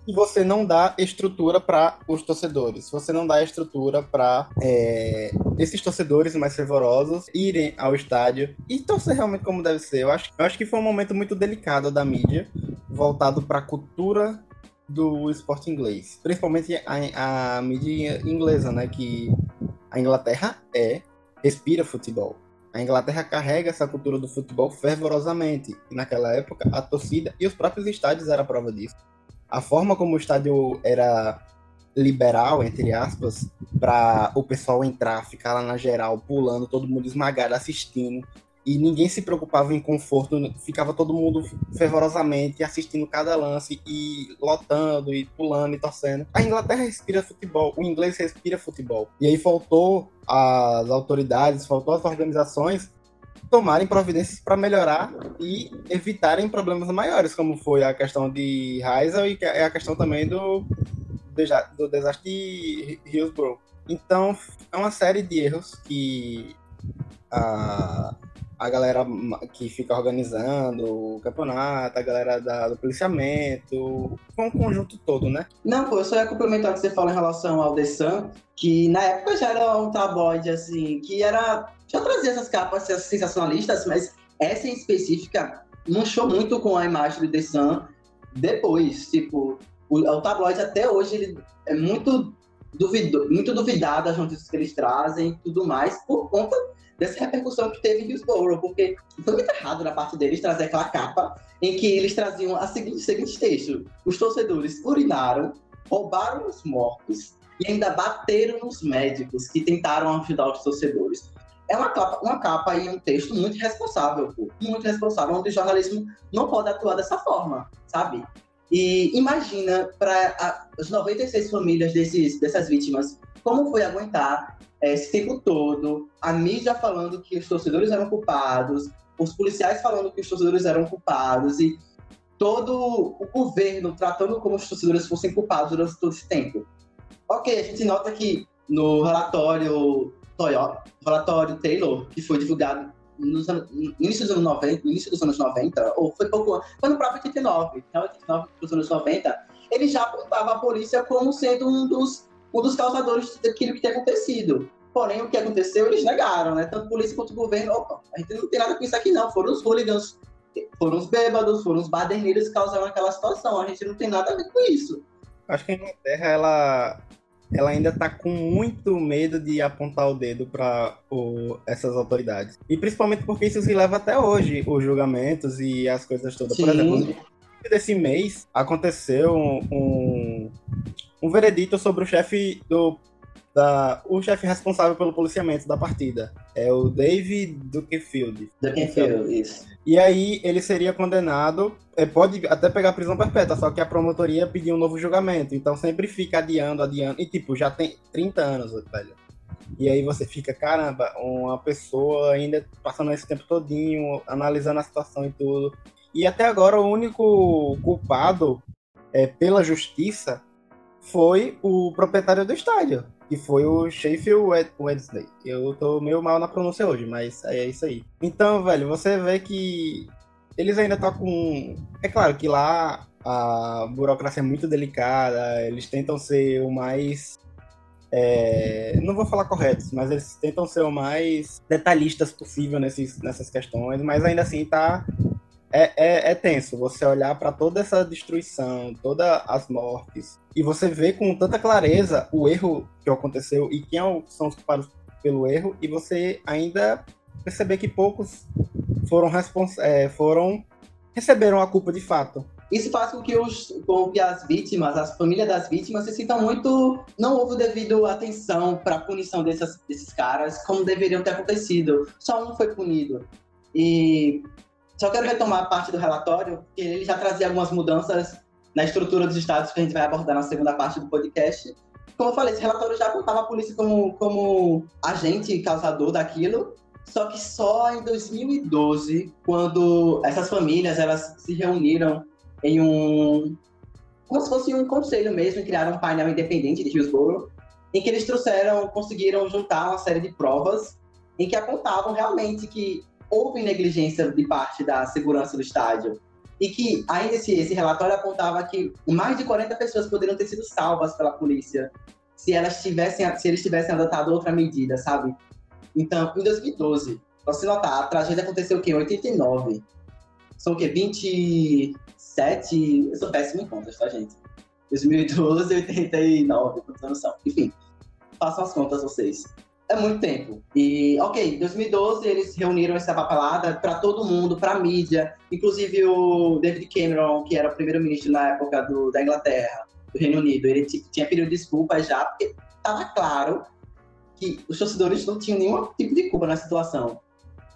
e 0.08 0.14
você 0.14 0.44
não 0.44 0.66
dá 0.66 0.96
estrutura 0.98 1.60
para 1.60 2.00
os 2.08 2.22
torcedores. 2.22 2.90
Você 2.90 3.14
não 3.14 3.26
dá 3.26 3.44
estrutura 3.44 4.02
para 4.02 4.50
é, 4.62 5.32
esses 5.60 5.82
torcedores 5.82 6.36
mais 6.36 6.56
fervorosos 6.56 7.26
irem 7.34 7.74
ao 7.78 7.94
estádio 7.94 8.56
e 8.68 8.80
torcer 8.80 9.16
realmente 9.16 9.44
como 9.44 9.62
deve 9.62 9.80
ser. 9.80 10.02
Eu 10.02 10.12
acho, 10.12 10.32
eu 10.38 10.46
acho 10.46 10.58
que 10.58 10.66
foi 10.66 10.80
um 10.80 10.84
momento 10.84 11.14
muito 11.14 11.36
delicado 11.36 11.92
da 11.92 12.04
mídia, 12.04 12.50
voltado 12.90 13.42
para 13.42 13.60
a 13.60 13.62
cultura 13.62 14.44
do 14.90 15.30
esporte 15.30 15.70
inglês, 15.70 16.20
principalmente 16.22 16.76
a, 16.86 17.58
a 17.58 17.62
mídia 17.62 18.22
inglesa, 18.26 18.72
né? 18.72 18.88
Que 18.88 19.34
a 19.90 20.00
Inglaterra 20.00 20.58
é 20.76 21.02
respira 21.44 21.86
futebol. 21.86 22.36
A 22.74 22.82
Inglaterra 22.82 23.24
carrega 23.24 23.70
essa 23.70 23.88
cultura 23.88 24.18
do 24.18 24.28
futebol 24.28 24.72
fervorosamente. 24.72 25.76
E 25.90 25.96
naquela 25.96 26.34
época, 26.34 26.70
a 26.72 26.82
torcida 26.82 27.34
e 27.40 27.46
os 27.46 27.54
próprios 27.54 27.86
estádios 27.86 28.30
eram 28.30 28.44
a 28.44 28.48
prova 28.48 28.72
disso 28.72 28.96
a 29.52 29.62
forma 29.62 29.96
como 29.96 30.16
o 30.16 30.18
estádio 30.18 30.80
era 30.84 31.40
liberal, 31.96 32.64
entre 32.64 32.94
aspas, 32.94 33.50
para 33.78 34.32
o 34.34 34.44
pessoal 34.44 34.84
entrar, 34.84 35.30
ficar 35.30 35.54
lá 35.54 35.62
na 35.62 35.76
geral, 35.76 36.18
pulando, 36.18 36.66
todo 36.66 36.88
mundo 36.88 37.06
esmagado, 37.06 37.54
assistindo, 37.54 38.26
e 38.66 38.78
ninguém 38.78 39.10
se 39.10 39.24
preocupava 39.24 39.74
em 39.74 39.80
conforto, 39.80 40.38
ficava 40.64 40.94
todo 40.94 41.14
mundo 41.14 41.44
fervorosamente 41.76 42.64
assistindo 42.64 43.08
cada 43.08 43.36
lance 43.36 43.82
e 43.86 44.36
lotando 44.40 45.14
e 45.14 45.26
pulando 45.26 45.76
e 45.76 45.80
torcendo. 45.80 46.28
A 46.34 46.42
Inglaterra 46.42 46.84
respira 46.84 47.24
futebol, 47.24 47.74
o 47.76 47.84
inglês 47.84 48.18
respira 48.18 48.58
futebol. 48.58 49.10
E 49.20 49.28
aí 49.28 49.38
faltou 49.38 50.12
as 50.28 50.90
autoridades, 50.90 51.66
faltou 51.66 51.96
as 51.96 52.06
organizações 52.06 52.90
tomarem 53.52 53.86
providências 53.86 54.40
para 54.40 54.56
melhorar 54.56 55.14
e 55.38 55.70
evitarem 55.90 56.48
problemas 56.48 56.88
maiores, 56.88 57.36
como 57.36 57.58
foi 57.58 57.84
a 57.84 57.94
questão 57.94 58.30
de 58.30 58.82
Heysel 58.82 59.28
e 59.28 59.38
é 59.42 59.66
a 59.66 59.70
questão 59.70 59.94
também 59.94 60.26
do, 60.26 60.66
do 61.78 61.90
desastre 61.90 62.24
de 62.24 63.00
Hillsborough. 63.06 63.60
Então, 63.90 64.38
é 64.72 64.78
uma 64.78 64.90
série 64.90 65.22
de 65.22 65.42
erros 65.42 65.76
que 65.84 66.56
a, 67.30 68.16
a 68.58 68.70
galera 68.70 69.06
que 69.52 69.68
fica 69.68 69.94
organizando 69.94 70.86
o 70.86 71.20
campeonato, 71.20 72.00
a 72.00 72.02
galera 72.02 72.40
da, 72.40 72.70
do 72.70 72.78
policiamento, 72.78 74.18
com 74.34 74.48
um 74.48 74.52
conjunto 74.52 74.98
todo, 75.00 75.30
né? 75.30 75.46
Não, 75.66 75.90
pô, 75.90 75.98
eu 75.98 76.06
só 76.06 76.16
ia 76.16 76.26
complementar 76.26 76.72
o 76.72 76.74
que 76.76 76.80
você 76.80 76.90
fala 76.90 77.12
em 77.12 77.16
relação 77.16 77.62
ao 77.62 77.76
The 77.76 77.84
Sun, 77.84 78.30
que 78.56 78.88
na 78.88 79.02
época 79.04 79.36
já 79.36 79.50
era 79.50 79.78
um 79.78 79.92
tabloide, 79.92 80.50
assim, 80.50 81.02
que 81.02 81.22
era 81.22 81.70
já 81.92 82.00
trazia 82.00 82.32
essas 82.32 82.48
capas 82.48 82.84
sensacionalistas, 82.84 83.86
mas 83.86 84.16
essa 84.40 84.68
em 84.68 84.74
específica 84.74 85.66
manchou 85.88 86.28
muito 86.28 86.60
com 86.60 86.78
a 86.78 86.86
imagem 86.86 87.22
do 87.22 87.32
The 87.32 87.42
Sun 87.42 87.82
depois. 88.34 89.10
Tipo, 89.10 89.60
o, 89.90 90.00
o 90.00 90.22
tabloide 90.22 90.62
até 90.62 90.90
hoje 90.90 91.16
ele 91.16 91.40
é 91.68 91.76
muito, 91.76 92.34
duvido, 92.74 93.28
muito 93.30 93.54
duvidado 93.54 94.10
as 94.10 94.18
notícias 94.18 94.50
que 94.50 94.56
eles 94.56 94.74
trazem 94.74 95.32
e 95.32 95.44
tudo 95.44 95.66
mais, 95.66 96.02
por 96.06 96.30
conta 96.30 96.56
dessa 96.98 97.20
repercussão 97.20 97.72
que 97.72 97.82
teve 97.82 98.04
em 98.04 98.12
Hillsborough, 98.12 98.62
porque 98.62 98.96
foi 99.24 99.34
muito 99.34 99.50
errado 99.50 99.84
da 99.84 99.92
parte 99.92 100.18
deles 100.18 100.40
trazer 100.40 100.66
aquela 100.66 100.86
capa 100.86 101.36
em 101.62 101.76
que 101.76 101.88
eles 101.88 102.16
traziam 102.16 102.56
a 102.56 102.68
seguinte, 102.68 103.00
seguinte 103.00 103.38
texto: 103.38 103.86
os 104.06 104.18
torcedores 104.18 104.82
urinaram, 104.86 105.54
roubaram 105.90 106.48
os 106.48 106.64
mortos 106.64 107.34
e 107.60 107.70
ainda 107.70 107.90
bateram 107.92 108.60
nos 108.60 108.82
médicos 108.82 109.48
que 109.48 109.62
tentaram 109.62 110.22
ajudar 110.22 110.52
os 110.52 110.64
torcedores 110.64 111.30
é 111.72 111.78
uma 111.78 111.90
capa, 111.90 112.20
uma 112.22 112.38
capa 112.38 112.76
e 112.76 112.90
um 112.90 113.00
texto 113.00 113.34
muito 113.34 113.58
responsável, 113.58 114.34
muito 114.62 114.84
responsável, 114.84 115.36
onde 115.36 115.50
o 115.50 115.54
jornalismo 115.54 116.06
não 116.32 116.50
pode 116.50 116.70
atuar 116.70 116.96
dessa 116.96 117.18
forma, 117.20 117.70
sabe? 117.88 118.22
E 118.70 119.18
imagina 119.18 119.90
para 119.98 120.68
as 120.78 120.90
96 120.90 121.50
famílias 121.50 121.94
desses, 121.94 122.42
dessas 122.42 122.68
vítimas 122.68 123.18
como 123.42 123.72
foi 123.72 123.84
aguentar 123.84 124.60
esse 124.82 125.12
tempo 125.12 125.40
todo, 125.40 126.10
a 126.22 126.34
mídia 126.34 126.76
falando 126.76 127.22
que 127.22 127.38
os 127.38 127.48
torcedores 127.48 127.90
eram 127.90 128.10
culpados, 128.10 128.90
os 129.18 129.34
policiais 129.34 129.82
falando 129.82 130.12
que 130.12 130.22
os 130.22 130.28
torcedores 130.28 130.66
eram 130.66 130.86
culpados 130.86 131.60
e 131.60 131.80
todo 132.38 133.16
o 133.20 133.28
governo 133.32 133.96
tratando 133.96 134.42
como 134.42 134.56
os 134.56 134.68
torcedores 134.68 135.08
fossem 135.08 135.34
culpados 135.34 135.70
durante 135.72 135.98
todo 136.00 136.12
esse 136.12 136.28
tempo. 136.28 136.68
Ok, 137.30 137.58
a 137.58 137.64
gente 137.64 137.86
nota 137.86 138.12
que 138.12 138.46
no 138.68 139.04
relatório 139.04 140.14
Toyota, 140.42 140.84
relatório 141.06 141.60
Taylor, 141.60 142.08
que 142.08 142.22
foi 142.22 142.40
divulgado 142.40 142.92
nos 143.20 143.48
anos, 143.48 143.70
no 143.72 143.94
início 144.00 144.26
dos 144.26 144.32
anos 144.32 144.44
90, 144.44 144.82
no 144.84 144.92
início 144.92 145.12
dos 145.12 145.22
anos 145.22 145.38
90, 145.38 145.94
ou 145.96 146.12
foi 146.14 146.28
pouco 146.30 146.64
foi 146.80 146.90
no 146.90 146.98
próprio 146.98 147.22
89, 147.24 147.84
então 147.90 148.02
89 148.02 148.48
dos 148.60 148.74
anos 148.74 148.90
90, 148.90 149.48
ele 149.70 149.88
já 149.88 150.04
apontava 150.04 150.54
a 150.54 150.60
polícia 150.60 151.04
como 151.04 151.32
sendo 151.32 151.68
um 151.68 151.88
dos, 151.88 152.28
um 152.54 152.62
dos 152.62 152.76
causadores 152.76 153.38
daquilo 153.44 153.74
que 153.74 153.82
tinha 153.82 153.94
acontecido. 153.94 154.70
Porém, 154.94 155.22
o 155.22 155.30
que 155.30 155.38
aconteceu, 155.38 155.88
eles 155.88 156.04
negaram, 156.04 156.56
né? 156.56 156.66
Tanto 156.66 156.88
a 156.88 156.90
polícia 156.90 157.16
quanto 157.16 157.34
governo, 157.34 157.72
opa, 157.72 158.02
a 158.14 158.20
gente 158.20 158.34
não 158.34 158.50
tem 158.50 158.60
nada 158.60 158.76
com 158.76 158.84
isso 158.84 158.96
aqui 158.96 159.12
não, 159.12 159.32
foram 159.32 159.54
os 159.54 159.64
hooligans, 159.64 160.20
foram 160.78 160.98
os 160.98 161.06
bêbados, 161.06 161.64
foram 161.64 161.80
os 161.80 161.88
baderneiros 161.88 162.48
que 162.48 162.54
causaram 162.54 162.86
aquela 162.86 163.12
situação, 163.12 163.62
a 163.62 163.68
gente 163.68 163.86
não 163.86 163.96
tem 163.96 164.10
nada 164.10 164.34
a 164.34 164.36
ver 164.36 164.52
com 164.52 164.60
isso. 164.60 165.02
Acho 165.48 165.66
que 165.66 165.72
a 165.72 165.76
Inglaterra, 165.76 166.28
ela 166.28 167.02
ela 167.54 167.72
ainda 167.72 167.90
está 167.90 168.10
com 168.10 168.30
muito 168.30 169.00
medo 169.00 169.40
de 169.40 169.62
apontar 169.62 170.10
o 170.10 170.14
dedo 170.14 170.46
para 170.46 170.98
essas 171.68 171.96
autoridades. 171.96 172.58
E 172.70 172.78
principalmente 172.78 173.24
porque 173.24 173.46
isso 173.46 173.62
se 173.62 173.74
leva 173.74 173.98
até 173.98 174.18
hoje, 174.18 174.64
os 174.66 174.84
julgamentos 174.84 175.60
e 175.60 175.88
as 175.88 176.06
coisas 176.06 176.36
todas. 176.36 176.56
Sim. 176.56 176.66
Por 176.66 176.74
exemplo, 176.74 177.16
desse 177.70 177.94
mês 177.94 178.48
aconteceu 178.54 179.36
um, 179.36 180.50
um 181.22 181.30
veredito 181.30 181.78
sobre 181.78 182.04
o 182.04 182.08
chefe 182.08 182.62
do 182.68 182.98
da, 183.54 184.02
o 184.06 184.22
chefe 184.22 184.48
responsável 184.48 184.96
pelo 184.96 185.14
policiamento 185.14 185.68
da 185.68 185.76
partida. 185.76 186.34
É 186.56 186.72
o 186.72 186.90
David 186.90 187.60
Dukefield. 187.66 188.50
Dukefield, 188.62 189.40
isso. 189.40 189.68
E 189.86 189.98
aí 189.98 190.40
ele 190.44 190.62
seria 190.62 190.94
condenado, 190.94 191.76
é, 191.98 192.06
pode 192.06 192.46
até 192.48 192.70
pegar 192.70 192.94
prisão 192.94 193.18
perpétua, 193.18 193.56
só 193.56 193.72
que 193.72 193.82
a 193.82 193.86
promotoria 193.86 194.46
pediu 194.46 194.76
um 194.76 194.78
novo 194.78 194.98
julgamento. 194.98 195.56
Então 195.56 195.76
sempre 195.76 196.08
fica 196.08 196.38
adiando, 196.38 196.84
adiando. 196.84 197.20
E 197.20 197.26
tipo, 197.26 197.56
já 197.56 197.72
tem 197.72 197.98
30 198.12 198.42
anos, 198.42 198.72
velho. 198.92 199.16
E 199.80 199.90
aí 199.90 200.04
você 200.04 200.26
fica, 200.26 200.54
caramba, 200.54 201.12
uma 201.18 201.58
pessoa 201.58 202.34
ainda 202.34 202.66
passando 202.84 203.12
esse 203.12 203.28
tempo 203.28 203.44
todinho, 203.48 204.22
analisando 204.28 204.80
a 204.80 204.84
situação 204.84 205.26
e 205.26 205.32
tudo. 205.32 205.76
E 206.14 206.28
até 206.28 206.46
agora 206.46 206.80
o 206.80 206.88
único 206.88 207.78
culpado 207.82 208.62
é, 209.14 209.26
pela 209.26 209.64
justiça 209.64 210.42
foi 211.00 211.58
o 211.62 211.92
proprietário 211.94 212.46
do 212.46 212.54
estádio, 212.54 213.04
que 213.32 213.38
foi 213.38 213.64
o 213.64 213.90
Sheffield 213.90 214.70
Wednesday. 214.78 215.26
Eu 215.46 215.74
tô 215.76 216.02
meio 216.02 216.22
mal 216.22 216.38
na 216.38 216.50
pronúncia 216.50 216.86
hoje, 216.86 217.06
mas 217.06 217.46
é 217.46 217.64
isso 217.64 217.86
aí. 217.86 218.04
Então, 218.22 218.62
velho, 218.62 218.90
você 218.90 219.18
vê 219.18 219.40
que 219.40 220.06
eles 220.58 220.78
ainda 220.78 220.96
estão 220.96 221.14
com. 221.14 221.78
É 222.04 222.10
claro 222.10 222.36
que 222.36 222.46
lá 222.50 223.08
a 223.24 223.88
burocracia 223.90 224.42
é 224.42 224.46
muito 224.46 224.68
delicada, 224.68 225.66
eles 225.66 225.90
tentam 225.90 226.18
ser 226.18 226.62
o 226.62 226.70
mais. 226.70 227.40
É... 228.12 229.00
não 229.02 229.16
vou 229.16 229.26
falar 229.26 229.46
corretos, 229.46 229.94
mas 229.94 230.12
eles 230.12 230.36
tentam 230.36 230.68
ser 230.68 230.82
o 230.82 230.92
mais 230.92 231.62
detalhistas 231.70 232.34
possível 232.34 232.82
nesses, 232.82 233.18
nessas 233.22 233.50
questões, 233.50 234.02
mas 234.02 234.26
ainda 234.26 234.42
assim 234.42 234.66
tá 234.66 235.06
é, 235.72 235.92
é, 235.96 236.32
é 236.32 236.36
tenso 236.36 236.78
você 236.78 237.06
olhar 237.06 237.38
para 237.38 237.52
toda 237.52 237.80
essa 237.80 238.04
destruição, 238.04 238.94
todas 239.02 239.42
as 239.48 239.68
mortes, 239.68 240.40
e 240.56 240.62
você 240.62 240.88
vê 240.88 241.14
com 241.14 241.36
tanta 241.36 241.58
clareza 241.58 242.28
o 242.32 242.48
erro 242.48 242.88
que 243.04 243.10
aconteceu 243.10 243.70
e 243.72 243.82
quem 243.82 244.00
é 244.00 244.24
são 244.28 244.48
os 244.48 244.56
culpados 244.56 244.90
pelo 245.22 245.48
erro, 245.48 245.76
e 245.82 245.88
você 245.88 246.42
ainda 246.46 247.06
perceber 247.44 247.78
que 247.78 247.88
poucos 247.88 248.46
foram, 249.08 249.30
respons 249.30 249.78
é, 249.78 250.10
foram 250.10 250.64
receberam 251.14 251.62
a 251.62 251.68
culpa 251.68 251.92
de 251.92 252.00
fato. 252.00 252.46
Isso 252.72 252.90
faz 252.90 253.12
com 253.12 253.22
que, 253.22 253.38
os, 253.38 253.74
com 253.86 254.10
que 254.12 254.20
as 254.20 254.48
vítimas, 254.48 254.96
as 254.96 255.18
famílias 255.18 255.48
das 255.48 255.70
vítimas, 255.70 256.06
se 256.06 256.14
sintam 256.14 256.42
muito. 256.42 257.04
Não 257.20 257.36
houve 257.36 257.58
devido 257.58 258.06
atenção 258.06 258.78
para 258.78 258.96
a 258.96 259.02
punição 259.02 259.44
dessas, 259.44 259.78
desses 259.90 260.14
caras, 260.14 260.64
como 260.66 260.86
deveriam 260.86 261.22
ter 261.22 261.32
acontecido. 261.32 262.08
Só 262.18 262.50
um 262.50 262.56
foi 262.56 262.74
punido. 262.74 263.28
E 263.76 264.42
só 265.02 265.10
quero 265.10 265.26
retomar 265.26 265.64
a 265.64 265.66
parte 265.66 265.92
do 265.92 265.98
relatório, 265.98 266.64
que 266.76 266.82
ele 266.84 267.04
já 267.04 267.18
trazia 267.18 267.48
algumas 267.48 267.72
mudanças 267.72 268.40
na 268.76 268.84
estrutura 268.84 269.26
dos 269.26 269.36
estados 269.36 269.72
que 269.72 269.80
a 269.80 269.84
gente 269.84 269.94
vai 269.94 270.04
abordar 270.04 270.36
na 270.36 270.44
segunda 270.44 270.74
parte 270.74 271.00
do 271.00 271.08
podcast. 271.08 271.76
Como 272.16 272.30
eu 272.30 272.36
falei, 272.36 272.54
esse 272.54 272.62
relatório 272.62 272.96
já 272.96 273.08
apontava 273.08 273.40
a 273.40 273.44
polícia 273.46 273.74
como, 273.74 274.14
como 274.14 274.86
agente 275.04 275.58
causador 275.64 276.12
daquilo, 276.12 276.76
só 277.04 277.26
que 277.26 277.40
só 277.40 277.96
em 277.96 278.04
2012, 278.04 279.34
quando 279.44 280.22
essas 280.24 280.48
famílias 280.48 281.00
elas 281.00 281.34
se 281.40 281.56
reuniram 281.56 282.24
em 282.64 282.80
um 282.80 283.58
como 284.28 284.40
se 284.40 284.50
fosse 284.50 284.72
um 284.72 284.86
conselho 284.86 285.34
mesmo, 285.34 285.62
e 285.62 285.66
criaram 285.66 285.94
um 285.96 285.98
painel 285.98 286.30
independente 286.30 286.84
de 286.84 286.96
Hillsborough, 286.96 287.50
em 287.92 288.04
que 288.04 288.08
eles 288.08 288.26
trouxeram, 288.26 288.88
conseguiram 288.90 289.50
juntar 289.50 289.90
uma 289.90 289.98
série 289.98 290.20
de 290.20 290.32
provas 290.32 290.96
em 291.40 291.50
que 291.50 291.56
apontavam 291.56 292.14
realmente 292.14 292.68
que 292.68 293.04
houve 293.32 293.64
negligência 293.64 294.30
de 294.30 294.46
parte 294.46 294.84
da 294.84 295.06
segurança 295.06 295.56
do 295.56 295.62
estádio. 295.62 296.20
E 296.60 296.70
que 296.70 297.04
ainda 297.08 297.34
esse, 297.34 297.54
esse 297.54 297.74
relatório 297.74 298.14
apontava 298.14 298.62
que 298.64 298.94
mais 299.08 299.36
de 299.38 299.46
40 299.46 299.76
pessoas 299.78 300.08
poderiam 300.08 300.38
ter 300.38 300.46
sido 300.46 300.64
salvas 300.64 301.16
pela 301.16 301.32
polícia 301.32 301.92
se 302.36 302.54
elas 302.54 302.84
tivessem, 302.84 303.36
se 303.38 303.48
eles 303.48 303.64
tivessem 303.64 303.96
adotado 303.96 304.32
outra 304.32 304.52
medida, 304.52 304.98
sabe? 304.98 305.36
Então, 305.96 306.32
em 306.36 306.44
2012, 306.44 307.20
pra 307.44 307.54
você 307.54 307.66
notar, 307.66 308.04
a 308.04 308.08
tragédia 308.08 308.44
aconteceu 308.44 308.78
o 308.78 308.82
quê? 308.82 308.92
Em 308.92 308.96
89. 308.96 309.84
São 310.58 310.74
o 310.74 310.76
quê? 310.78 310.88
27. 310.88 311.96
Eu 313.12 313.16
sou 313.16 313.32
péssimo 313.32 313.64
em 313.64 313.68
contas, 313.68 313.98
tá, 313.98 314.08
gente? 314.10 314.36
2012, 314.92 315.74
89, 315.74 316.82
pra 316.82 317.10
noção. 317.10 317.34
Enfim, 317.46 317.72
façam 318.38 318.64
as 318.66 318.74
contas 318.74 319.02
vocês 319.02 319.46
é 319.92 320.00
muito 320.00 320.20
tempo. 320.20 320.64
E, 320.76 321.20
ok, 321.20 321.56
em 321.56 321.60
2012 321.60 322.28
eles 322.28 322.56
reuniram 322.56 322.96
essa 322.96 323.14
papelada 323.14 323.74
para 323.76 323.96
todo 323.96 324.26
mundo, 324.26 324.58
para 324.58 324.80
mídia, 324.80 325.34
inclusive 325.52 326.06
o 326.06 326.60
David 326.60 326.88
Cameron, 326.88 327.44
que 327.44 327.58
era 327.58 327.70
o 327.70 327.76
primeiro-ministro 327.76 328.32
na 328.32 328.50
época 328.50 328.82
do, 328.84 329.12
da 329.12 329.22
Inglaterra, 329.22 329.86
do 330.14 330.20
Reino 330.20 330.40
Unido, 330.40 330.66
ele 330.66 330.86
tinha 330.86 331.26
pedido 331.26 331.50
desculpas 331.50 332.08
já, 332.08 332.24
porque 332.26 332.56
estava 332.78 333.06
claro 333.14 333.64
que 334.36 334.64
os 334.68 334.80
torcedores 334.80 335.26
não 335.26 335.38
tinham 335.38 335.60
nenhum 335.60 335.88
tipo 335.98 336.16
de 336.16 336.30
culpa 336.30 336.48
na 336.48 336.58
situação. 336.58 337.20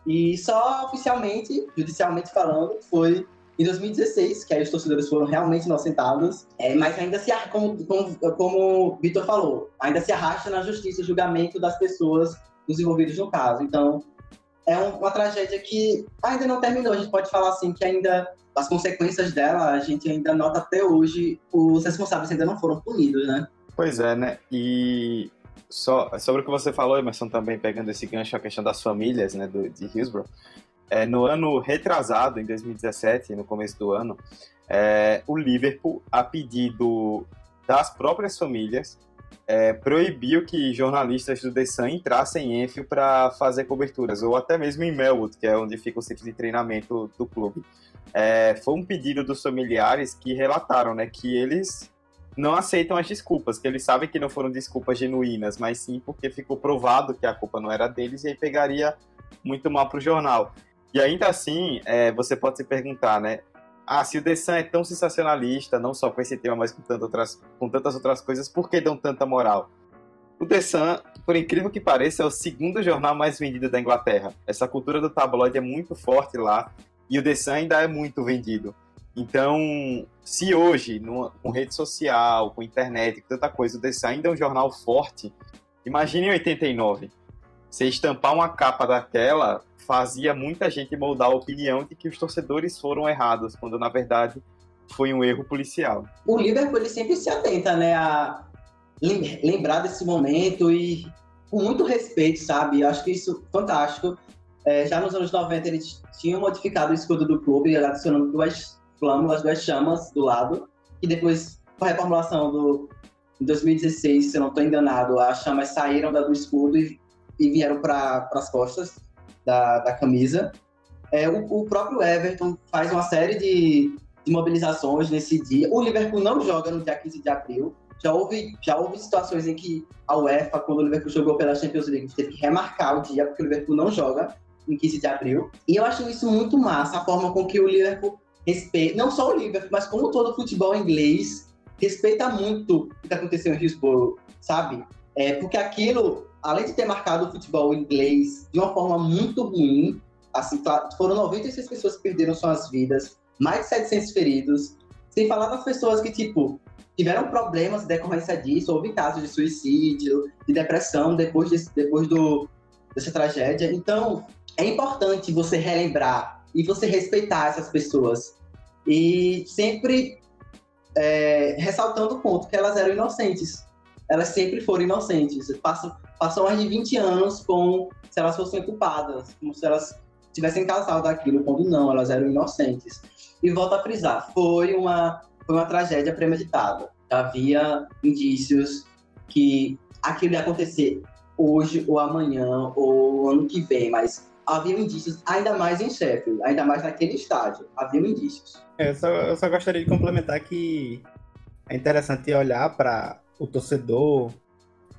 E 0.08 0.38
só 0.38 0.86
oficialmente, 0.86 1.68
judicialmente 1.78 2.32
falando, 2.32 2.78
foi 2.90 3.26
em 3.58 3.64
2016, 3.64 4.44
que 4.44 4.54
aí 4.54 4.64
os 4.64 4.70
torcedores 4.70 5.08
foram 5.08 5.26
realmente 5.26 5.66
inocentados, 5.66 6.46
é, 6.60 6.76
mas 6.76 6.98
ainda 7.00 7.18
se, 7.18 7.32
como, 7.52 7.86
como, 7.86 8.16
como 8.36 8.88
o 8.88 8.96
Vitor 8.98 9.26
falou, 9.26 9.70
ainda 9.80 10.02
se 10.02 10.12
arrasta 10.12 10.50
na 10.50 10.62
justiça 10.62 11.02
o 11.02 11.06
julgamento 11.06 11.60
das 11.60 11.78
pessoas 11.80 12.36
dos 12.68 12.80
envolvidos 12.80 13.18
no 13.18 13.32
caso. 13.32 13.64
Então, 13.64 14.04
é 14.68 14.78
um, 14.78 14.98
uma 14.98 15.12
tragédia 15.12 15.60
que 15.60 16.06
ainda 16.22 16.46
não 16.46 16.60
terminou. 16.60 16.94
A 16.94 16.98
gente 16.98 17.12
pode 17.12 17.30
falar 17.30 17.50
assim 17.50 17.72
que 17.72 17.86
ainda 17.86 18.28
as 18.56 18.68
consequências 18.68 19.34
dela, 19.34 19.72
a 19.72 19.80
gente 19.80 20.10
ainda 20.10 20.34
nota 20.34 20.60
até 20.60 20.84
hoje, 20.84 21.40
os 21.52 21.84
responsáveis 21.84 22.32
ainda 22.32 22.46
não 22.46 22.60
foram 22.60 22.80
punidos, 22.82 23.28
né? 23.28 23.48
Pois 23.76 24.00
é, 24.00 24.16
né? 24.16 24.40
E 24.52 25.30
só 25.70 26.18
sobre 26.20 26.42
o 26.42 26.46
que 26.46 26.52
você 26.52 26.72
falou, 26.72 26.98
Emerson, 26.98 27.28
também 27.28 27.60
pegando 27.60 27.92
esse 27.92 28.06
gancho, 28.06 28.36
a 28.36 28.40
questão 28.40 28.64
das 28.64 28.82
famílias, 28.82 29.34
né, 29.34 29.48
do, 29.48 29.70
de 29.70 29.86
Hillsborough, 29.94 30.26
é, 30.90 31.06
no 31.06 31.26
ano 31.26 31.60
retrasado, 31.60 32.40
em 32.40 32.46
2017, 32.46 33.36
no 33.36 33.44
começo 33.44 33.78
do 33.78 33.92
ano, 33.92 34.18
é, 34.70 35.24
o 35.28 35.38
Liverpool, 35.38 36.02
a 36.12 36.24
pedido 36.24 37.26
das 37.68 37.90
próprias 37.90 38.38
famílias, 38.38 38.98
é, 39.48 39.74
proibiu 39.74 40.46
que 40.46 40.74
jornalistas 40.74 41.42
do 41.42 41.54
The 41.54 41.66
Sun 41.66 41.88
entrassem 41.88 42.54
em 42.54 42.64
Enfield 42.64 42.90
para 42.90 43.32
fazer 43.32 43.66
coberturas, 43.66 44.24
ou 44.24 44.36
até 44.36 44.58
mesmo 44.58 44.84
em 44.84 44.96
Melwood, 44.96 45.38
que 45.38 45.46
é 45.46 45.56
onde 45.56 45.78
fica 45.78 46.00
o 46.00 46.02
centro 46.02 46.26
de 46.26 46.34
treinamento 46.34 47.12
do 47.18 47.26
clube. 47.26 47.64
É, 48.14 48.56
foi 48.64 48.74
um 48.74 48.86
pedido 48.86 49.24
dos 49.24 49.42
familiares 49.42 50.14
que 50.14 50.34
relataram 50.34 50.96
né, 50.96 51.06
que 51.08 51.36
eles 51.36 51.92
não 52.36 52.54
aceitam 52.54 52.98
as 52.98 53.08
desculpas, 53.08 53.58
que 53.58 53.68
eles 53.68 53.84
sabem 53.84 54.10
que 54.10 54.20
não 54.20 54.30
foram 54.30 54.52
desculpas 54.52 54.98
genuínas, 54.98 55.58
mas 55.58 55.80
sim 55.80 56.02
porque 56.04 56.30
ficou 56.30 56.58
provado 56.58 57.14
que 57.14 57.26
a 57.26 57.34
culpa 57.34 57.62
não 57.62 57.72
era 57.72 57.88
deles 57.88 58.24
e 58.24 58.30
aí 58.30 58.36
pegaria 58.36 58.96
muito 59.44 59.70
mal 59.70 59.88
para 59.88 59.98
o 59.98 60.02
jornal. 60.02 60.54
E 60.96 61.02
ainda 61.02 61.28
assim, 61.28 61.82
é, 61.84 62.10
você 62.14 62.38
pode 62.38 62.56
se 62.56 62.64
perguntar, 62.64 63.20
né? 63.20 63.42
Ah, 63.86 64.06
se 64.06 64.18
o 64.18 64.38
Sun 64.38 64.54
é 64.54 64.64
tão 64.64 64.82
sensacionalista, 64.82 65.78
não 65.78 65.94
só 65.94 66.10
com 66.10 66.22
esse 66.22 66.38
tema, 66.38 66.56
mas 66.56 66.72
com, 66.72 66.82
tantas 66.82 67.02
outras, 67.02 67.42
com 67.60 67.68
tantas 67.70 67.96
outras 67.96 68.22
coisas, 68.22 68.48
por 68.48 68.70
que 68.70 68.80
dão 68.80 68.96
tanta 68.96 69.26
moral? 69.26 69.70
O 70.40 70.46
The 70.46 70.62
Sun, 70.62 70.98
por 71.26 71.36
incrível 71.36 71.70
que 71.70 71.82
pareça, 71.82 72.24
é 72.24 72.26
o 72.26 72.32
segundo 72.32 72.82
jornal 72.82 73.14
mais 73.14 73.38
vendido 73.38 73.70
da 73.70 73.78
Inglaterra. 73.78 74.34
Essa 74.48 74.70
cultura 74.70 75.02
do 75.02 75.10
tabloide 75.10 75.58
é 75.58 75.62
muito 75.62 75.96
forte 75.96 76.38
lá 76.38 76.72
e 77.10 77.20
o 77.20 77.24
The 77.24 77.36
Sun 77.36 77.52
ainda 77.52 77.82
é 77.82 77.88
muito 77.88 78.24
vendido. 78.24 78.74
Então, 79.18 79.60
se 80.24 80.56
hoje, 80.56 80.98
no, 80.98 81.30
com 81.44 81.52
rede 81.52 81.76
social, 81.76 82.52
com 82.52 82.64
internet, 82.64 83.20
com 83.20 83.28
tanta 83.28 83.50
coisa, 83.50 83.78
o 83.78 83.82
The 83.82 83.92
Sun 83.92 84.08
ainda 84.08 84.30
é 84.30 84.32
um 84.32 84.38
jornal 84.38 84.72
forte, 84.72 85.34
imagine 85.86 86.28
em 86.28 86.32
89. 86.32 87.12
Você 87.76 87.88
estampar 87.88 88.34
uma 88.34 88.48
capa 88.48 88.86
daquela 88.86 89.62
fazia 89.86 90.34
muita 90.34 90.72
gente 90.72 90.96
moldar 90.96 91.28
a 91.28 91.36
opinião 91.36 91.84
de 91.84 91.94
que 91.94 92.08
os 92.08 92.18
torcedores 92.18 92.80
foram 92.80 93.10
errados, 93.10 93.54
quando 93.54 93.78
na 93.78 93.90
verdade 93.90 94.42
foi 94.94 95.14
um 95.14 95.22
erro 95.22 95.44
policial. 95.44 96.06
O 96.26 96.38
Liverpool 96.38 96.78
ele 96.78 96.88
sempre 96.88 97.18
se 97.18 97.30
atenta, 97.30 97.76
né, 97.76 97.94
a 97.94 98.46
lembrar 99.02 99.80
desse 99.80 100.06
momento 100.06 100.72
e 100.72 101.06
com 101.52 101.62
muito 101.62 101.84
respeito, 101.84 102.40
sabe? 102.40 102.80
Eu 102.80 102.88
acho 102.88 103.04
que 103.04 103.12
isso 103.12 103.44
é 103.46 103.52
fantástico. 103.52 104.18
É, 104.64 104.88
já 104.88 105.02
nos 105.02 105.14
anos 105.14 105.34
90 105.34 105.68
eles 105.68 106.02
tinham 106.18 106.40
modificado 106.40 106.92
o 106.92 106.96
escudo 106.96 107.28
do 107.28 107.42
clube, 107.42 107.76
adicionando 107.76 108.32
duas 108.32 108.80
flâmulas, 108.98 109.42
duas 109.42 109.62
chamas 109.62 110.12
do 110.12 110.22
lado, 110.22 110.70
e 111.02 111.08
depois 111.08 111.62
com 111.78 111.84
a 111.84 111.90
reformulação 111.90 112.54
do 112.54 112.90
em 113.42 113.44
2016, 113.44 114.32
se 114.32 114.38
eu 114.38 114.42
não 114.42 114.48
estou 114.48 114.64
enganado, 114.64 115.20
as 115.20 115.44
chamas 115.44 115.68
saíram 115.68 116.10
do 116.10 116.32
escudo 116.32 116.78
e, 116.78 116.98
e 117.40 117.50
vieram 117.50 117.82
para 117.82 118.30
as 118.34 118.50
costas 118.50 118.96
da, 119.46 119.80
da 119.80 119.94
camisa. 119.94 120.52
É, 121.12 121.30
o, 121.30 121.46
o, 121.46 121.66
próprio 121.66 122.02
Everton 122.02 122.58
faz 122.72 122.92
uma 122.92 123.04
série 123.04 123.36
de, 123.36 123.96
de, 124.26 124.32
mobilizações 124.32 125.10
nesse 125.10 125.42
dia. 125.44 125.70
O 125.72 125.82
Liverpool 125.82 126.20
não 126.20 126.42
joga 126.42 126.72
no 126.72 126.84
dia 126.84 126.96
15 126.96 127.22
de 127.22 127.30
abril. 127.30 127.76
Já 128.04 128.14
houve, 128.14 128.56
já 128.62 128.76
houve 128.78 128.98
situações 128.98 129.48
em 129.48 129.56
que 129.56 129.88
a 130.08 130.18
UEFA, 130.18 130.60
quando 130.60 130.80
o 130.80 130.82
Liverpool 130.84 131.10
jogou 131.10 131.38
pela 131.38 131.56
Champions 131.56 131.88
League, 131.88 132.14
teve 132.14 132.34
que 132.34 132.42
remarcar 132.42 133.00
o 133.00 133.02
dia, 133.02 133.26
porque 133.26 133.44
o 133.44 133.46
Liverpool 133.46 133.76
não 133.76 133.92
joga 133.92 134.36
em 134.68 134.78
15 134.78 135.00
de 135.00 135.08
abril. 135.08 135.50
E 135.68 135.76
eu 135.76 135.86
acho 135.86 136.08
isso 136.10 136.30
muito 136.30 136.58
massa, 136.58 136.98
a 136.98 137.06
forma 137.06 137.32
com 137.32 137.46
que 137.46 137.60
o 137.60 137.68
Liverpool 137.68 138.20
respeita, 138.46 138.98
não 138.98 139.10
só 139.10 139.32
o 139.32 139.38
Liverpool, 139.38 139.70
mas 139.72 139.88
como 139.88 140.12
todo 140.12 140.32
o 140.32 140.36
futebol 140.36 140.76
inglês, 140.76 141.48
respeita 141.80 142.30
muito 142.30 142.90
o 143.04 143.08
que 143.08 143.14
aconteceu 143.14 143.54
em 143.54 143.58
Hillsborough, 143.58 144.18
sabe? 144.42 144.84
É, 145.16 145.34
porque 145.36 145.58
aquilo 145.58 146.28
além 146.46 146.66
de 146.66 146.74
ter 146.74 146.86
marcado 146.86 147.26
o 147.26 147.32
futebol 147.32 147.74
inglês 147.74 148.48
de 148.54 148.60
uma 148.60 148.72
forma 148.72 149.00
muito 149.00 149.44
ruim, 149.44 150.00
assim, 150.32 150.62
foram 150.96 151.16
96 151.16 151.68
pessoas 151.68 151.96
que 151.98 152.04
perderam 152.04 152.36
suas 152.36 152.70
vidas, 152.70 153.18
mais 153.40 153.62
de 153.62 153.70
700 153.70 154.12
feridos, 154.12 154.78
sem 155.10 155.28
falar 155.28 155.48
das 155.48 155.64
pessoas 155.64 156.02
que, 156.02 156.12
tipo, 156.12 156.60
tiveram 156.96 157.30
problemas 157.30 157.84
em 157.84 157.88
decorrência 157.88 158.38
disso, 158.38 158.72
houve 158.72 158.94
casos 158.94 159.24
de 159.24 159.28
suicídio, 159.28 160.32
de 160.48 160.54
depressão 160.54 161.16
depois, 161.16 161.50
de, 161.50 161.66
depois 161.76 162.08
do, 162.08 162.48
dessa 162.94 163.12
tragédia. 163.12 163.74
Então, 163.74 164.26
é 164.56 164.66
importante 164.66 165.32
você 165.32 165.58
relembrar 165.58 166.46
e 166.54 166.64
você 166.64 166.86
respeitar 166.86 167.48
essas 167.48 167.70
pessoas. 167.70 168.36
E 168.86 169.46
sempre 169.48 170.20
é, 170.96 171.56
ressaltando 171.58 172.16
o 172.16 172.20
ponto 172.20 172.48
que 172.48 172.56
elas 172.56 172.78
eram 172.78 172.94
inocentes. 172.94 173.66
Elas 174.10 174.30
sempre 174.30 174.62
foram 174.62 174.84
inocentes. 174.84 175.56
Passam, 175.58 175.96
passam 176.20 176.44
mais 176.44 176.60
de 176.60 176.68
20 176.68 176.98
anos 176.98 177.42
com 177.42 177.90
se 178.10 178.20
elas 178.20 178.36
fossem 178.36 178.64
culpadas, 178.64 179.36
como 179.40 179.54
se 179.54 179.66
elas 179.66 180.00
tivessem 180.34 180.66
causado 180.66 181.04
daquilo, 181.04 181.44
quando 181.44 181.70
não, 181.70 181.92
elas 181.92 182.10
eram 182.10 182.30
inocentes. 182.30 183.02
E 183.42 183.52
volto 183.52 183.74
a 183.74 183.82
frisar, 183.82 184.32
foi 184.34 184.74
uma, 184.74 185.22
foi 185.46 185.56
uma 185.56 185.66
tragédia 185.66 186.14
premeditada. 186.14 186.90
Havia 187.10 187.88
indícios 188.04 188.86
que 189.28 189.80
aquilo 190.04 190.34
ia 190.34 190.42
acontecer 190.42 191.02
hoje 191.38 191.86
ou 191.88 192.00
amanhã 192.00 192.72
ou 192.76 193.30
ano 193.30 193.48
que 193.48 193.62
vem, 193.62 193.90
mas 193.90 194.30
havia 194.46 194.78
indícios 194.80 195.22
ainda 195.26 195.58
mais 195.58 195.82
em 195.82 195.90
Sheffield, 195.90 196.42
ainda 196.44 196.64
mais 196.64 196.84
naquele 196.84 197.14
estádio, 197.14 197.68
havia 197.76 198.02
indícios. 198.02 198.62
É, 198.78 198.92
eu, 198.92 198.96
só, 198.96 199.08
eu 199.08 199.36
só 199.36 199.50
gostaria 199.50 199.84
de 199.84 199.90
complementar 199.90 200.40
que 200.40 201.02
é 201.70 201.76
interessante 201.76 202.34
olhar 202.34 202.76
para 202.76 203.20
o 203.40 203.48
torcedor 203.48 204.32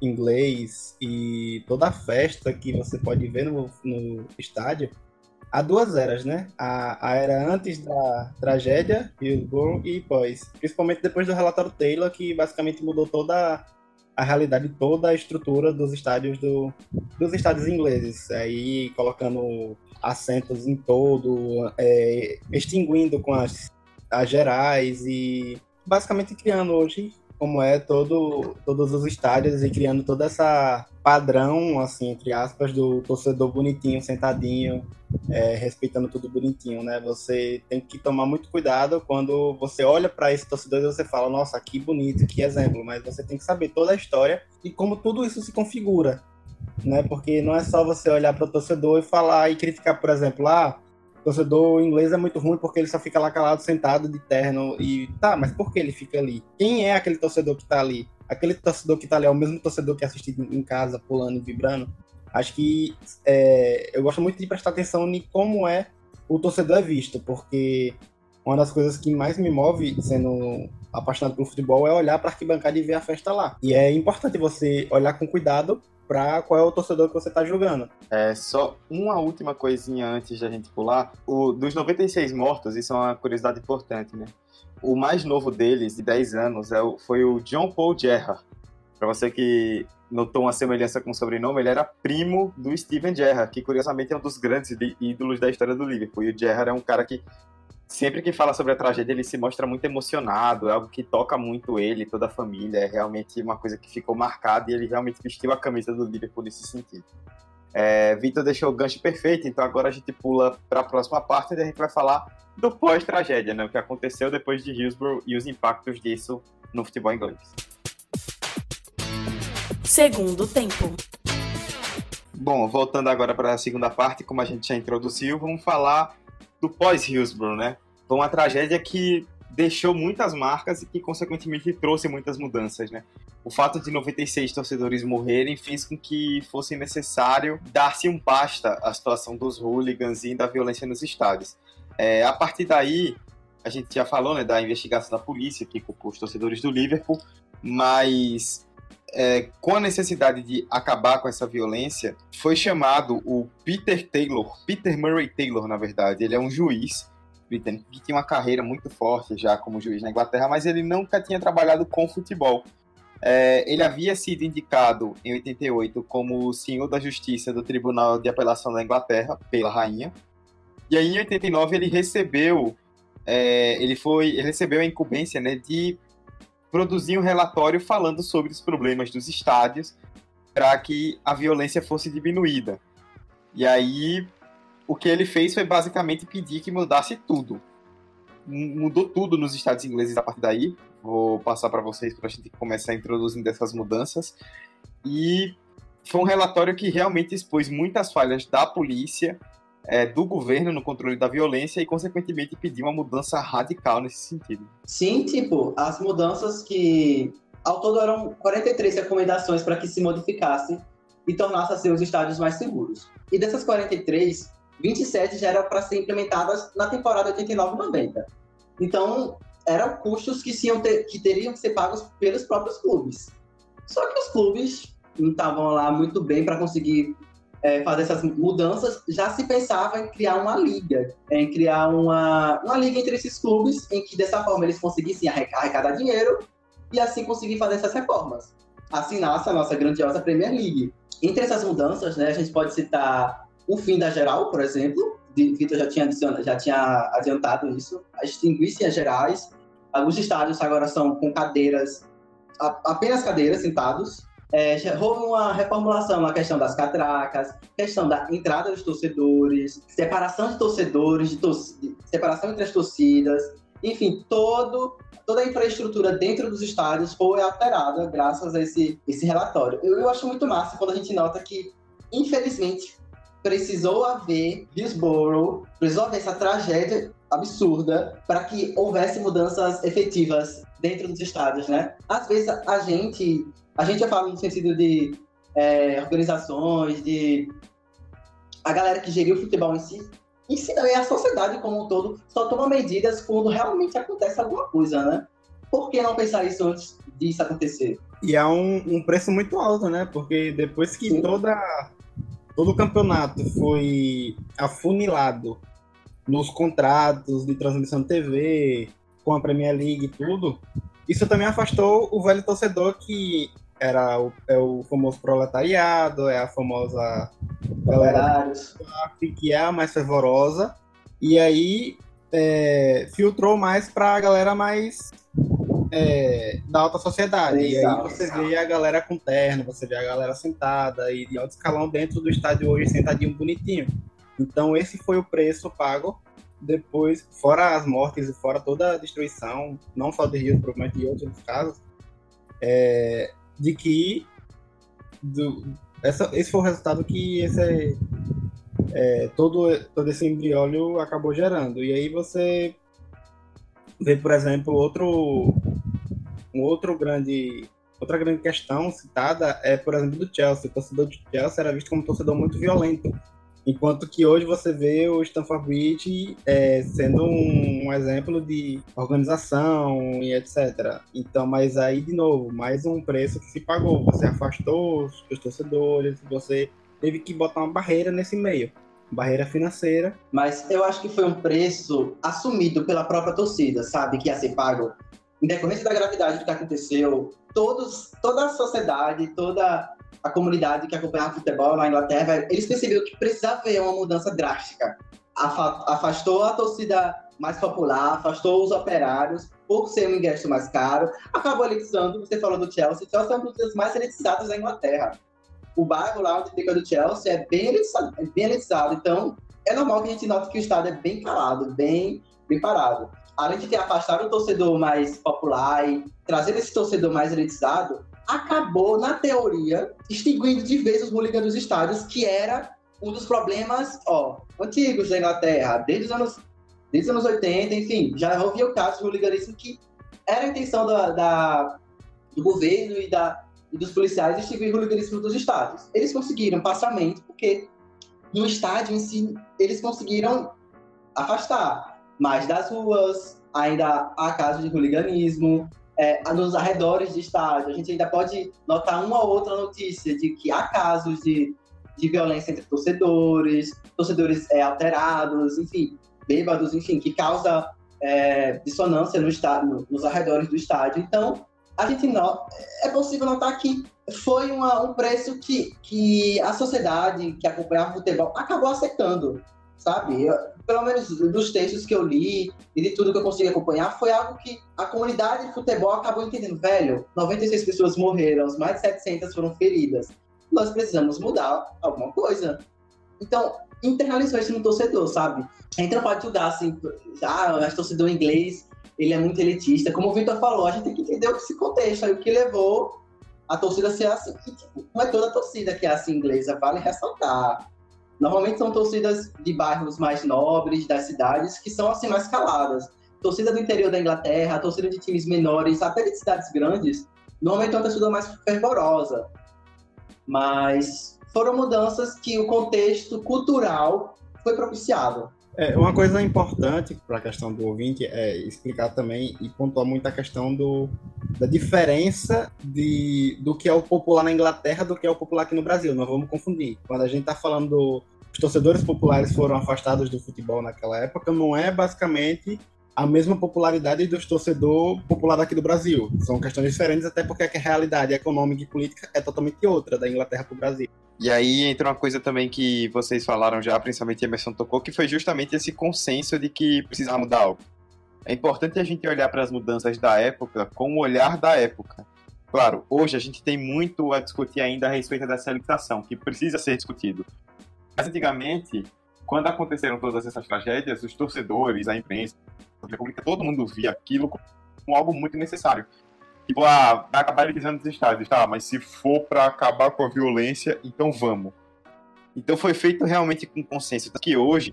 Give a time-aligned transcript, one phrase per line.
[0.00, 4.90] inglês e toda a festa que você pode ver no, no estádio,
[5.50, 6.48] há duas eras, né?
[6.58, 10.50] A, a era antes da tragédia, e pós.
[10.58, 13.64] Principalmente depois do relatório Taylor, que basicamente mudou toda
[14.16, 16.72] a realidade, toda a estrutura dos estádios do,
[17.18, 18.30] dos estádios ingleses.
[18.30, 23.70] Aí colocando assentos em todo, é, extinguindo com as,
[24.10, 30.24] as gerais e basicamente criando hoje como é todo, todos os estádios e criando toda
[30.24, 34.84] essa padrão, assim, entre aspas, do torcedor bonitinho, sentadinho,
[35.30, 37.00] é, respeitando tudo bonitinho, né?
[37.00, 41.30] Você tem que tomar muito cuidado quando você olha para esse torcedor e você fala,
[41.30, 44.96] nossa, que bonito, que exemplo, mas você tem que saber toda a história e como
[44.96, 46.22] tudo isso se configura,
[46.84, 47.02] né?
[47.02, 50.48] Porque não é só você olhar para o torcedor e falar e criticar, por exemplo,
[50.48, 50.78] ah,
[51.26, 54.76] torcedor inglês é muito ruim porque ele só fica lá calado, sentado de terno.
[54.78, 56.40] E tá, mas por que ele fica ali?
[56.56, 58.08] Quem é aquele torcedor que tá ali?
[58.28, 61.40] Aquele torcedor que tá ali é o mesmo torcedor que assiste em casa, pulando e
[61.40, 61.92] vibrando?
[62.32, 65.88] Acho que é, eu gosto muito de prestar atenção em como é
[66.28, 67.92] o torcedor é visto, porque
[68.44, 72.78] uma das coisas que mais me move, sendo apaixonado pelo futebol, é olhar para arquibancada
[72.78, 73.56] e ver a festa lá.
[73.60, 77.44] E é importante você olhar com cuidado para qual é o torcedor que você está
[77.44, 77.88] julgando.
[78.10, 81.12] É, só uma última coisinha antes da gente pular.
[81.26, 84.26] O, dos 96 mortos, isso é uma curiosidade importante, né?
[84.82, 88.44] O mais novo deles, de 10 anos, é o, foi o John Paul Gerrard.
[88.98, 93.50] Para você que notou uma semelhança com o sobrenome, ele era primo do Steven Gerrard,
[93.50, 96.24] que curiosamente é um dos grandes ídolos da história do Liverpool.
[96.24, 97.22] E o Gerrard é um cara que
[97.88, 101.38] sempre que fala sobre a tragédia, ele se mostra muito emocionado, é algo que toca
[101.38, 105.22] muito ele, toda a família, é realmente uma coisa que ficou marcada e ele realmente
[105.22, 107.04] vestiu a camisa do Liverpool nesse sentido.
[107.72, 111.54] É, Vitor deixou o gancho perfeito, então agora a gente pula para a próxima parte
[111.54, 115.36] e a gente vai falar do pós-tragédia, né, o que aconteceu depois de Hillsborough e
[115.36, 117.38] os impactos disso no futebol inglês.
[119.84, 120.94] Segundo tempo.
[122.34, 126.16] Bom, voltando agora para a segunda parte, como a gente já introduziu, vamos falar
[126.60, 127.76] do pós-Hillsborough, né?
[128.08, 133.02] Foi uma tragédia que deixou muitas marcas e que, consequentemente, trouxe muitas mudanças, né?
[133.44, 138.92] O fato de 96 torcedores morrerem fez com que fosse necessário dar-se um basta à
[138.92, 141.56] situação dos hooligans e da violência nos estádios.
[141.96, 143.16] É, a partir daí,
[143.64, 147.20] a gente já falou né, da investigação da polícia que culpou os torcedores do Liverpool,
[147.62, 148.65] mas
[149.16, 154.96] é, com a necessidade de acabar com essa violência, foi chamado o Peter Taylor, Peter
[154.98, 156.22] Murray Taylor, na verdade.
[156.22, 157.10] Ele é um juiz
[157.48, 161.20] britânico que tinha uma carreira muito forte já como juiz na Inglaterra, mas ele nunca
[161.20, 162.62] tinha trabalhado com futebol.
[163.22, 168.70] É, ele havia sido indicado em 88 como senhor da justiça do Tribunal de Apelação
[168.70, 170.12] da Inglaterra pela rainha.
[170.90, 172.76] E aí em 89 ele recebeu
[173.24, 175.98] é, ele foi ele recebeu a incumbência né, de
[176.70, 179.96] produzir um relatório falando sobre os problemas dos estádios
[180.52, 182.80] para que a violência fosse diminuída.
[183.54, 184.26] E aí,
[184.86, 187.60] o que ele fez foi basicamente pedir que mudasse tudo.
[188.46, 190.76] Mudou tudo nos estádios ingleses a partir daí.
[191.02, 194.36] Vou passar para vocês para a gente começar introduzindo essas mudanças.
[195.04, 195.54] E
[196.04, 199.38] foi um relatório que realmente expôs muitas falhas da polícia
[199.88, 204.68] é, do governo no controle da violência e, consequentemente, pedir uma mudança radical nesse sentido.
[204.84, 207.32] Sim, tipo, as mudanças que.
[207.64, 210.78] Ao todo eram 43 recomendações para que se modificasse
[211.26, 213.08] e tornasse assim, os estádios mais seguros.
[213.32, 218.24] E dessas 43, 27 já eram para ser implementadas na temporada 89-90.
[218.80, 223.30] Então, eram custos que, ter, que teriam que ser pagos pelos próprios clubes.
[223.86, 227.16] Só que os clubes não estavam lá muito bem para conseguir
[227.66, 232.78] é, fazer essas mudanças, já se pensava em criar uma liga, em criar uma, uma
[232.78, 236.38] liga entre esses clubes, em que dessa forma eles conseguissem arrecadar dinheiro
[236.92, 238.54] e assim conseguir fazer essas reformas.
[238.92, 240.94] Assim nasce a nossa grandiosa Premier League.
[241.20, 245.76] Entre essas mudanças, né, a gente pode citar o fim da geral, por exemplo, Vitor
[245.76, 246.08] já tinha,
[246.42, 249.50] já tinha adiantado isso, as gerais,
[249.92, 252.04] Alguns estádios agora são com cadeiras,
[252.60, 254.25] apenas cadeiras, sentados.
[254.52, 260.58] É, houve uma reformulação na questão das catracas, questão da entrada dos torcedores, separação de
[260.58, 263.42] torcedores, de, separação entre as torcidas,
[263.82, 269.80] enfim, todo, toda a infraestrutura dentro dos estádios foi alterada graças a esse, esse relatório.
[269.82, 271.72] Eu, eu acho muito massa quando a gente nota que,
[272.12, 272.96] infelizmente,
[273.42, 281.20] precisou haver Hillsborough, precisou haver essa tragédia absurda para que houvesse mudanças efetivas dentro dos
[281.20, 281.94] estádios, né?
[282.08, 285.18] Às vezes a gente, a gente já fala no sentido de
[285.54, 287.48] é, organizações, de
[288.64, 290.10] a galera que geriu o futebol em si,
[290.48, 294.68] em si também a sociedade como um todo só toma medidas quando realmente acontece alguma
[294.68, 295.26] coisa, né?
[295.70, 297.98] Por que não pensar isso antes disso acontecer?
[298.22, 300.08] E há um, um preço muito alto, né?
[300.10, 301.56] Porque depois que toda,
[302.54, 305.58] todo o campeonato foi afunilado
[306.26, 308.88] nos contratos de transmissão de TV,
[309.24, 310.58] com a Premier League e tudo,
[311.08, 316.48] isso também afastou o velho torcedor que era o, é o famoso proletariado, é a
[316.48, 317.30] famosa
[317.84, 318.52] galera
[319.36, 320.74] que é a mais fervorosa,
[321.20, 321.98] e aí
[322.32, 325.10] é, filtrou mais para a galera mais
[325.92, 327.64] é, da alta sociedade.
[327.64, 331.26] Exato, e aí você vê a galera com terno, você vê a galera sentada e
[331.26, 333.86] de alto escalão dentro do estádio hoje, sentadinho bonitinho.
[334.38, 336.20] Então esse foi o preço pago
[336.60, 341.06] depois, fora as mortes e fora toda a destruição, não só de Rio, mas de
[341.06, 341.80] outros casos,
[342.62, 344.26] é, de que
[345.22, 345.62] do,
[346.02, 347.98] essa, esse foi o resultado que esse,
[348.92, 351.82] é, todo, todo esse embriólio acabou gerando.
[351.82, 352.74] E aí você
[354.00, 355.54] vê, por exemplo, outro,
[356.54, 357.68] um outro grande,
[358.00, 360.70] outra grande questão citada é, por exemplo, do Chelsea.
[360.70, 363.12] O torcedor do Chelsea era visto como um torcedor muito violento.
[363.66, 370.00] Enquanto que hoje você vê o Stanford Bridge é, sendo um, um, exemplo de organização
[370.22, 371.00] e etc.
[371.12, 374.04] Então, mas aí, de novo, mais um preço que se pagou.
[374.04, 378.70] Você afastou os, torcedores, você teve que botar uma barreira nesse meio.
[379.10, 380.16] Barreira financeira.
[380.30, 384.18] Mas eu acho que foi um preço assumido pela própria torcida, sabe?
[384.18, 384.92] Que ia ser pago.
[385.42, 391.34] Decorrência da gravidade do que aconteceu, todos, toda a sociedade, toda a comunidade que acompanhava
[391.34, 394.96] futebol na Inglaterra, eles perceberam que precisava haver uma mudança drástica.
[395.36, 401.66] Afastou a torcida mais popular, afastou os operários por ser um ingresso mais caro, acabou
[401.66, 405.12] elitizando, você falou do Chelsea, o Chelsea é um dos mais elitizados da Inglaterra.
[405.76, 409.74] O bairro lá onde fica do Chelsea é bem elitizado, é bem elitizado, então é
[409.74, 413.10] normal que a gente note que o estádio é bem calado, bem, bem parado.
[413.36, 418.98] Além de ter afastado o torcedor mais popular e trazer esse torcedor mais elitizado, acabou,
[418.98, 424.40] na teoria, extinguindo de vez os hooligans dos estádios, que era um dos problemas ó,
[424.60, 426.36] antigos da Inglaterra, desde os anos,
[426.92, 429.78] desde os anos 80, enfim, já havia o caso de hooliganismo que
[430.26, 431.78] era a intenção da, da
[432.36, 435.88] do governo e, da, e dos policiais extinguir o hooliganismo dos estádios.
[435.94, 437.68] Eles conseguiram passamento, porque
[438.34, 440.52] no estádio em si, eles conseguiram
[441.14, 447.70] afastar, mas das ruas ainda há casos de hooliganismo, é, nos arredores de estádio.
[447.70, 451.54] A gente ainda pode notar uma ou outra notícia de que há casos de,
[451.96, 457.70] de violência entre torcedores, torcedores é, alterados, enfim, bêbados, enfim, que causa
[458.02, 461.02] é, dissonância no estádio, nos arredores do estádio.
[461.02, 462.46] Então, a gente não,
[462.82, 463.84] é possível notar que
[464.22, 469.42] foi uma, um preço que, que a sociedade que acompanhava o futebol acabou aceitando,
[469.78, 470.28] sabe?
[470.66, 474.10] pelo menos dos textos que eu li e de tudo que eu consegui acompanhar, foi
[474.10, 476.56] algo que a comunidade de futebol acabou entendendo.
[476.56, 480.08] Velho, 96 pessoas morreram, mais de 700 foram feridas.
[480.50, 482.58] Nós precisamos mudar alguma coisa.
[483.20, 485.46] Então, internalizou isso no torcedor, sabe?
[485.78, 486.76] A gente não pode julgar assim,
[487.22, 488.66] ah, o torcedor inglês,
[488.98, 489.92] ele é muito elitista.
[489.92, 493.00] Como o Victor falou, a gente tem que entender esse contexto aí, o que levou
[493.48, 494.34] a torcida a ser assim.
[494.46, 497.70] E, tipo, não é toda a torcida que é assim inglesa, vale ressaltar.
[498.20, 502.88] Normalmente são torcidas de bairros mais nobres, das cidades, que são assim mais caladas.
[503.22, 507.06] Torcida do interior da Inglaterra, torcida de times menores, até de cidades grandes,
[507.40, 509.26] normalmente é uma torcida mais fervorosa.
[510.26, 515.30] Mas foram mudanças que o contexto cultural foi propiciado.
[515.58, 520.06] É, uma coisa importante para a questão do ouvinte é explicar também e pontuar muito
[520.06, 520.86] a questão do,
[521.38, 525.44] da diferença de, do que é o popular na Inglaterra do que é o popular
[525.44, 525.94] aqui no Brasil.
[525.94, 526.76] Não vamos confundir.
[526.86, 528.02] Quando a gente está falando do,
[528.36, 532.60] os torcedores populares foram afastados do futebol naquela época, não é basicamente
[532.94, 536.10] a mesma popularidade dos torcedor popular daqui do Brasil.
[536.20, 540.44] São questões diferentes, até porque a realidade econômica e política é totalmente outra da Inglaterra
[540.44, 540.86] para o Brasil.
[541.18, 545.08] E aí entra uma coisa também que vocês falaram já, principalmente Emerson tocou, que foi
[545.08, 547.60] justamente esse consenso de que precisava mudar algo.
[548.26, 552.06] é importante a gente olhar para as mudanças da época com o olhar da época.
[552.48, 556.58] Claro, hoje a gente tem muito a discutir ainda a respeito dessa limitação, que precisa
[556.58, 557.24] ser discutido.
[557.96, 558.84] Mas antigamente,
[559.24, 562.36] quando aconteceram todas essas tragédias, os torcedores, a imprensa,
[562.82, 565.86] a República, todo mundo via aquilo como algo muito necessário.
[566.46, 568.46] Tipo, ah, vai acabar elitizando os estádios, tá?
[568.46, 571.52] Mas se for para acabar com a violência, então vamos.
[572.36, 574.12] Então foi feito realmente com consenso.
[574.12, 574.72] Que hoje,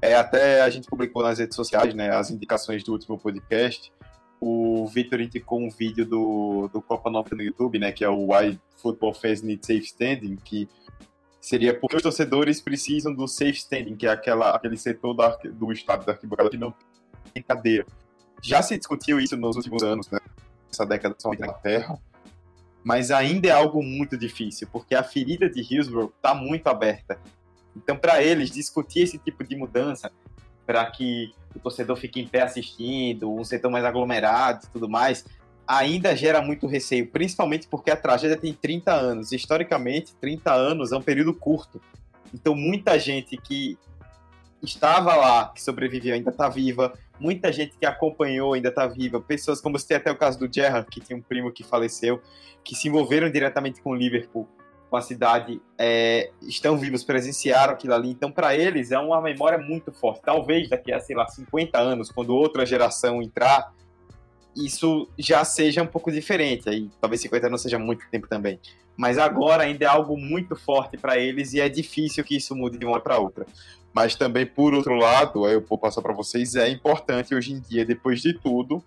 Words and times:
é, 0.00 0.14
até 0.14 0.62
a 0.62 0.70
gente 0.70 0.88
publicou 0.88 1.22
nas 1.22 1.38
redes 1.38 1.54
sociais, 1.54 1.92
né, 1.94 2.14
as 2.14 2.30
indicações 2.30 2.82
do 2.82 2.92
último 2.92 3.18
podcast, 3.18 3.92
o 4.40 4.86
Victor 4.86 5.20
indicou 5.20 5.60
um 5.60 5.68
vídeo 5.68 6.06
do, 6.06 6.68
do 6.72 6.80
Copa 6.80 7.10
Nova 7.10 7.28
no 7.32 7.42
YouTube, 7.42 7.78
né, 7.78 7.92
que 7.92 8.04
é 8.04 8.08
o 8.08 8.32
Why 8.32 8.58
Football 8.76 9.14
Fans 9.14 9.42
Need 9.42 9.64
Safe 9.66 9.84
Standing, 9.84 10.36
que 10.36 10.68
seria 11.42 11.76
porque 11.78 11.96
os 11.96 12.02
torcedores 12.02 12.60
precisam 12.60 13.12
do 13.12 13.26
safe 13.26 13.58
standing, 13.58 13.96
que 13.96 14.06
é 14.06 14.10
aquela, 14.10 14.54
aquele 14.54 14.76
setor 14.76 15.12
da, 15.12 15.36
do 15.52 15.72
estado 15.72 16.06
da 16.06 16.12
arquibancada 16.12 16.48
que 16.48 16.56
não 16.56 16.72
tem 17.34 17.42
cadeira. 17.42 17.84
Já 18.40 18.62
se 18.62 18.78
discutiu 18.78 19.18
isso 19.20 19.36
nos 19.36 19.56
últimos 19.56 19.82
anos, 19.82 20.08
né? 20.08 20.20
Essa 20.72 20.86
década 20.86 21.16
só 21.18 21.32
na 21.32 21.52
Terra. 21.52 21.98
Mas 22.84 23.10
ainda 23.10 23.48
é 23.48 23.50
algo 23.50 23.82
muito 23.82 24.16
difícil, 24.16 24.68
porque 24.72 24.94
a 24.94 25.02
ferida 25.02 25.50
de 25.50 25.60
Hillsborough 25.60 26.12
está 26.16 26.32
muito 26.32 26.68
aberta. 26.68 27.18
Então, 27.76 27.96
para 27.96 28.22
eles, 28.22 28.50
discutir 28.50 29.00
esse 29.00 29.18
tipo 29.18 29.44
de 29.44 29.56
mudança, 29.56 30.10
para 30.64 30.88
que 30.90 31.32
o 31.54 31.58
torcedor 31.58 31.96
fique 31.96 32.20
em 32.20 32.26
pé 32.26 32.42
assistindo, 32.42 33.32
um 33.32 33.44
setor 33.44 33.70
mais 33.70 33.84
aglomerado 33.84 34.66
e 34.66 34.70
tudo 34.70 34.88
mais, 34.88 35.24
ainda 35.66 36.14
gera 36.16 36.42
muito 36.42 36.66
receio, 36.66 37.06
principalmente 37.06 37.68
porque 37.68 37.90
a 37.90 37.96
tragédia 37.96 38.36
tem 38.36 38.52
30 38.52 38.92
anos. 38.92 39.32
Historicamente, 39.32 40.14
30 40.20 40.52
anos 40.52 40.92
é 40.92 40.96
um 40.96 41.02
período 41.02 41.34
curto. 41.34 41.80
Então, 42.34 42.54
muita 42.54 42.98
gente 42.98 43.36
que 43.36 43.78
estava 44.62 45.14
lá, 45.16 45.52
que 45.54 45.62
sobreviveu, 45.62 46.14
ainda 46.14 46.30
está 46.30 46.48
viva. 46.48 46.92
Muita 47.18 47.52
gente 47.52 47.76
que 47.78 47.86
acompanhou 47.86 48.54
ainda 48.54 48.68
está 48.68 48.86
viva. 48.86 49.20
Pessoas 49.20 49.60
como 49.60 49.78
você 49.78 49.88
tem 49.88 49.96
até 49.96 50.10
o 50.10 50.16
caso 50.16 50.38
do 50.38 50.52
Gerrard, 50.52 50.88
que 50.88 51.00
tinha 51.00 51.16
um 51.16 51.22
primo 51.22 51.52
que 51.52 51.62
faleceu, 51.62 52.20
que 52.64 52.74
se 52.74 52.88
envolveram 52.88 53.30
diretamente 53.30 53.80
com 53.80 53.90
o 53.90 53.94
Liverpool, 53.94 54.48
com 54.88 54.96
a 54.96 55.02
cidade, 55.02 55.60
é, 55.78 56.30
estão 56.42 56.76
vivos, 56.76 57.02
presenciaram 57.02 57.72
aquilo 57.72 57.94
ali. 57.94 58.10
Então, 58.10 58.30
para 58.30 58.54
eles, 58.54 58.92
é 58.92 58.98
uma 58.98 59.20
memória 59.20 59.58
muito 59.58 59.90
forte. 59.92 60.22
Talvez 60.22 60.68
daqui 60.68 60.92
a, 60.92 61.00
sei 61.00 61.16
lá, 61.16 61.26
50 61.26 61.78
anos, 61.78 62.10
quando 62.10 62.34
outra 62.34 62.66
geração 62.66 63.22
entrar, 63.22 63.72
isso 64.56 65.08
já 65.18 65.44
seja 65.44 65.82
um 65.82 65.86
pouco 65.86 66.10
diferente. 66.10 66.68
Aí 66.68 66.90
talvez 67.00 67.20
50 67.22 67.48
não 67.48 67.58
seja 67.58 67.78
muito 67.78 68.04
tempo 68.10 68.28
também. 68.28 68.58
Mas 68.96 69.18
agora 69.18 69.64
ainda 69.64 69.84
é 69.84 69.88
algo 69.88 70.16
muito 70.16 70.54
forte 70.54 70.96
para 70.96 71.18
eles 71.18 71.52
e 71.54 71.60
é 71.60 71.68
difícil 71.68 72.22
que 72.24 72.36
isso 72.36 72.54
mude 72.54 72.78
de 72.78 72.84
uma 72.84 73.00
para 73.00 73.18
outra. 73.18 73.46
Mas 73.92 74.14
também, 74.14 74.46
por 74.46 74.74
outro 74.74 74.94
lado, 74.94 75.46
eu 75.46 75.60
vou 75.60 75.78
passar 75.78 76.00
para 76.02 76.12
vocês, 76.12 76.54
é 76.54 76.68
importante 76.68 77.34
hoje 77.34 77.52
em 77.52 77.60
dia, 77.60 77.84
depois 77.84 78.20
de 78.22 78.32
tudo, 78.32 78.82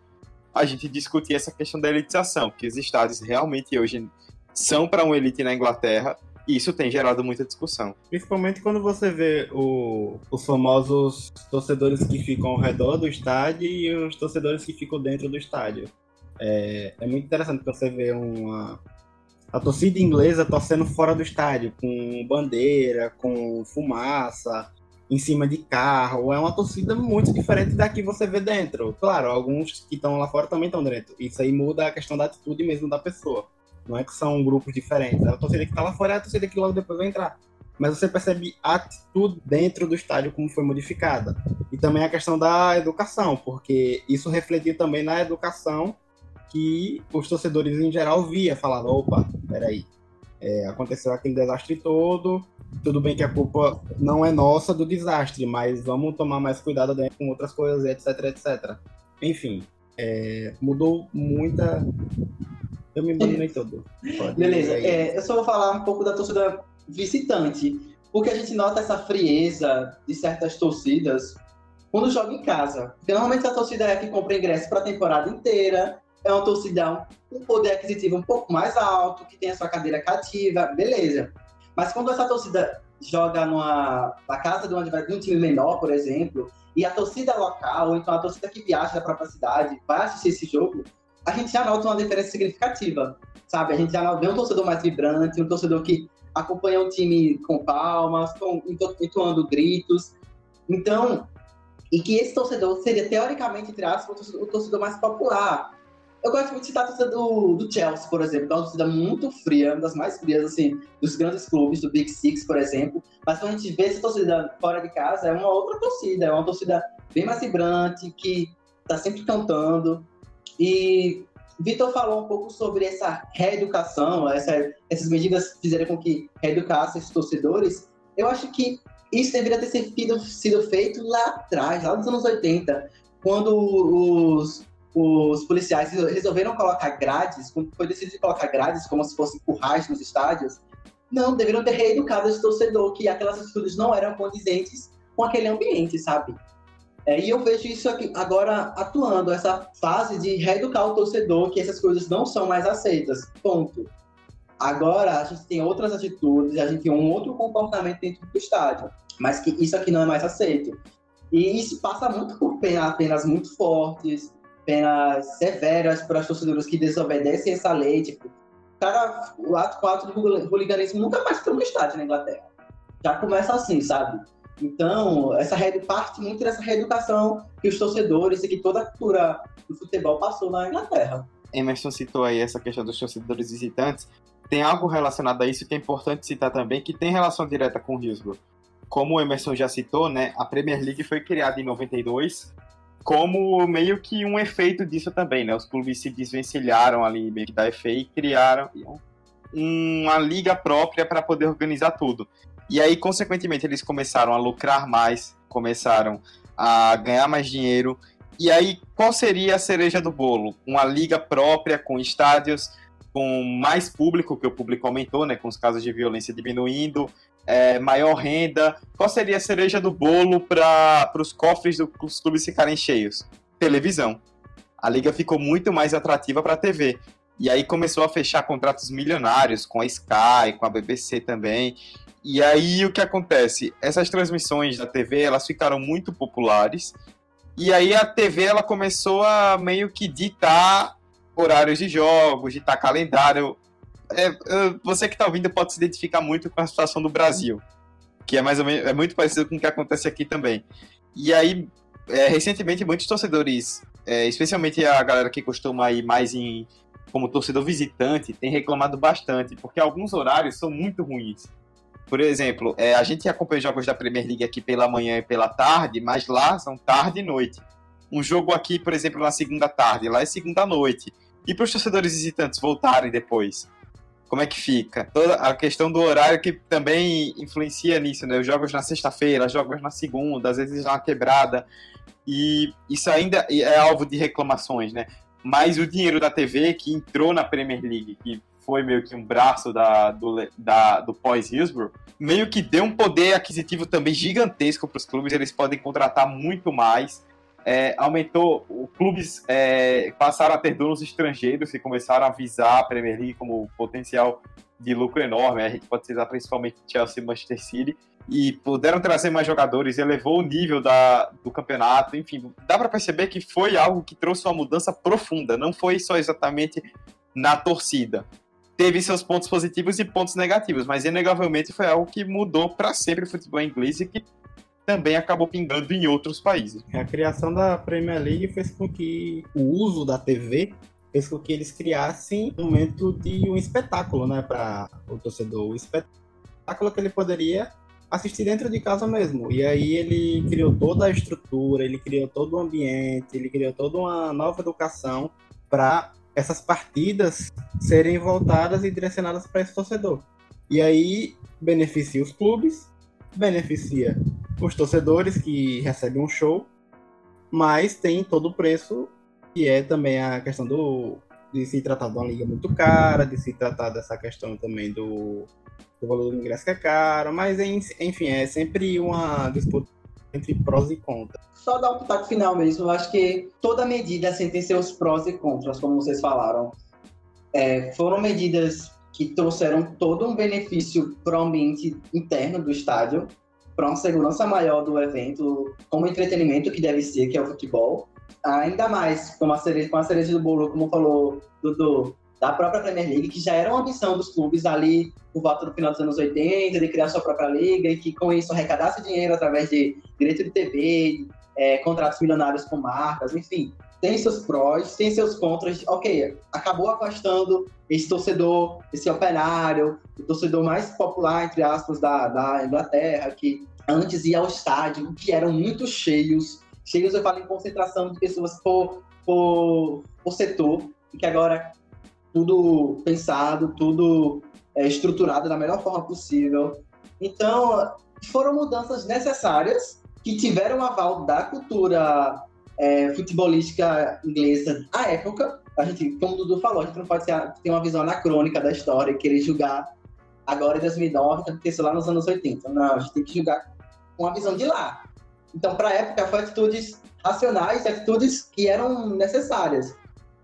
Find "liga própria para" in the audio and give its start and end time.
200.17-201.21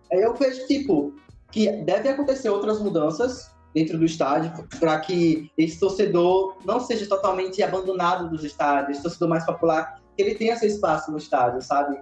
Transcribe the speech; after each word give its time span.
Aí 0.10 0.22
eu 0.22 0.34
vejo, 0.34 0.66
tipo, 0.68 1.14
que 1.52 1.72
deve 1.84 2.10
acontecer 2.10 2.50
outras 2.50 2.80
mudanças 2.80 3.52
dentro 3.74 3.98
do 3.98 4.06
estádio 4.06 4.68
para 4.80 5.00
que 5.00 5.52
esse 5.58 5.80
torcedor 5.80 6.58
não 6.66 6.80
seja 6.80 7.08
totalmente 7.08 7.62
abandonado 7.64 8.30
dos 8.30 8.44
estádios, 8.44 8.92
esse 8.92 9.04
torcedor 9.04 9.30
mais 9.30 9.46
popular, 9.46 10.02
que 10.16 10.22
ele 10.22 10.36
tenha 10.36 10.56
seu 10.58 10.68
espaço 10.68 11.12
no 11.12 11.18
estádio, 11.18 11.62
sabe? 11.62 12.00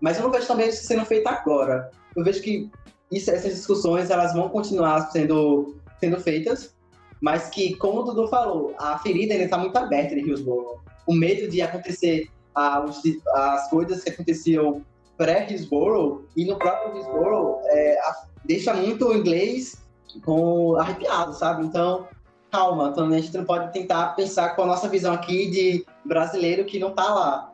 Mas 0.00 0.16
eu 0.16 0.24
não 0.24 0.30
vejo 0.30 0.46
também 0.46 0.68
isso 0.68 0.84
sendo 0.84 1.04
feito 1.04 1.28
agora. 1.28 1.90
Eu 2.16 2.24
vejo 2.24 2.42
que 2.42 2.70
isso, 3.10 3.30
essas 3.30 3.54
discussões 3.54 4.10
elas 4.10 4.34
vão 4.34 4.48
continuar 4.48 5.10
sendo, 5.10 5.76
sendo 6.00 6.18
feitas, 6.18 6.74
mas 7.20 7.48
que, 7.50 7.76
como 7.76 8.00
o 8.00 8.02
Dudu 8.02 8.26
falou, 8.26 8.74
a 8.78 8.98
ferida 8.98 9.32
ainda 9.32 9.44
está 9.44 9.56
muito 9.56 9.76
aberta 9.76 10.14
em 10.14 10.26
Hillsborough. 10.26 10.80
O 11.06 11.14
medo 11.14 11.48
de 11.48 11.62
acontecer 11.62 12.28
as, 12.54 13.00
as 13.34 13.70
coisas 13.70 14.02
que 14.02 14.10
aconteciam 14.10 14.84
pré-Hillsborough 15.16 16.24
e 16.36 16.44
no 16.44 16.58
próprio 16.58 16.96
Hillsborough, 16.96 17.60
é, 17.66 17.98
deixa 18.44 18.74
muito 18.74 19.08
o 19.08 19.14
inglês 19.14 19.82
com, 20.24 20.76
arrepiado, 20.76 21.32
sabe? 21.34 21.64
Então, 21.64 22.06
calma, 22.50 22.88
então 22.88 23.06
a 23.06 23.18
gente 23.18 23.36
não 23.36 23.44
pode 23.44 23.72
tentar 23.72 24.14
pensar 24.14 24.54
com 24.54 24.62
a 24.62 24.66
nossa 24.66 24.88
visão 24.88 25.14
aqui 25.14 25.50
de 25.50 25.86
brasileiro 26.04 26.64
que 26.64 26.78
não 26.78 26.92
tá 26.92 27.12
lá. 27.12 27.52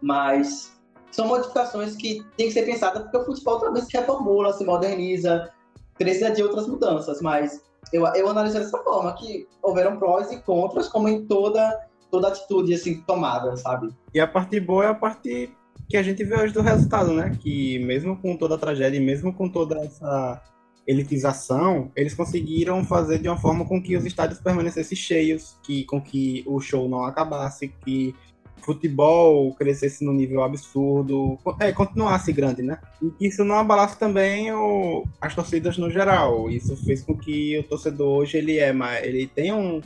Mas 0.00 0.78
são 1.10 1.26
modificações 1.26 1.96
que 1.96 2.24
tem 2.36 2.46
que 2.46 2.52
ser 2.52 2.64
pensadas 2.64 3.02
porque 3.02 3.16
o 3.16 3.24
futebol 3.24 3.60
também 3.60 3.82
se 3.82 3.96
reformula, 3.96 4.52
se 4.52 4.64
moderniza, 4.64 5.50
precisa 5.96 6.30
de 6.30 6.42
outras 6.42 6.66
mudanças, 6.66 7.20
mas 7.20 7.62
eu, 7.92 8.06
eu 8.14 8.28
analiso 8.28 8.58
dessa 8.58 8.78
forma, 8.78 9.12
que 9.14 9.46
houveram 9.62 9.98
prós 9.98 10.30
e 10.30 10.40
contras, 10.42 10.88
como 10.88 11.08
em 11.08 11.26
toda, 11.26 11.86
toda 12.10 12.28
atitude 12.28 12.74
assim, 12.74 13.00
tomada, 13.02 13.56
sabe? 13.56 13.88
E 14.14 14.20
a 14.20 14.26
parte 14.26 14.60
boa 14.60 14.84
é 14.84 14.88
a 14.88 14.94
parte 14.94 15.52
que 15.88 15.96
a 15.96 16.02
gente 16.02 16.22
vê 16.22 16.36
hoje 16.36 16.52
do 16.52 16.60
resultado, 16.60 17.12
né? 17.12 17.36
Que 17.40 17.78
mesmo 17.78 18.16
com 18.16 18.36
toda 18.36 18.54
a 18.56 18.58
tragédia, 18.58 19.00
mesmo 19.00 19.32
com 19.32 19.48
toda 19.48 19.78
essa 19.80 20.42
elitização, 20.86 21.90
eles 21.94 22.14
conseguiram 22.14 22.84
fazer 22.84 23.18
de 23.18 23.28
uma 23.28 23.36
forma 23.36 23.64
com 23.64 23.82
que 23.82 23.96
os 23.96 24.04
estádios 24.04 24.40
permanecessem 24.40 24.96
cheios, 24.96 25.58
que 25.62 25.84
com 25.84 26.00
que 26.00 26.42
o 26.46 26.60
show 26.60 26.88
não 26.88 27.04
acabasse, 27.04 27.68
que 27.84 28.14
futebol 28.62 29.54
crescesse 29.54 30.04
no 30.04 30.12
nível 30.12 30.42
absurdo, 30.42 31.38
é, 31.60 31.72
continuasse 31.72 32.32
grande, 32.32 32.62
né? 32.62 32.78
E 33.20 33.26
isso 33.26 33.44
não 33.44 33.56
abalasse 33.56 33.98
também 33.98 34.52
o, 34.52 35.04
as 35.20 35.34
torcidas 35.34 35.78
no 35.78 35.90
geral. 35.90 36.50
Isso 36.50 36.76
fez 36.84 37.02
com 37.02 37.16
que 37.16 37.58
o 37.58 37.62
torcedor 37.62 38.18
hoje 38.18 38.38
ele 38.38 38.58
é, 38.58 38.74
ele 39.02 39.26
tem 39.26 39.52
um, 39.52 39.80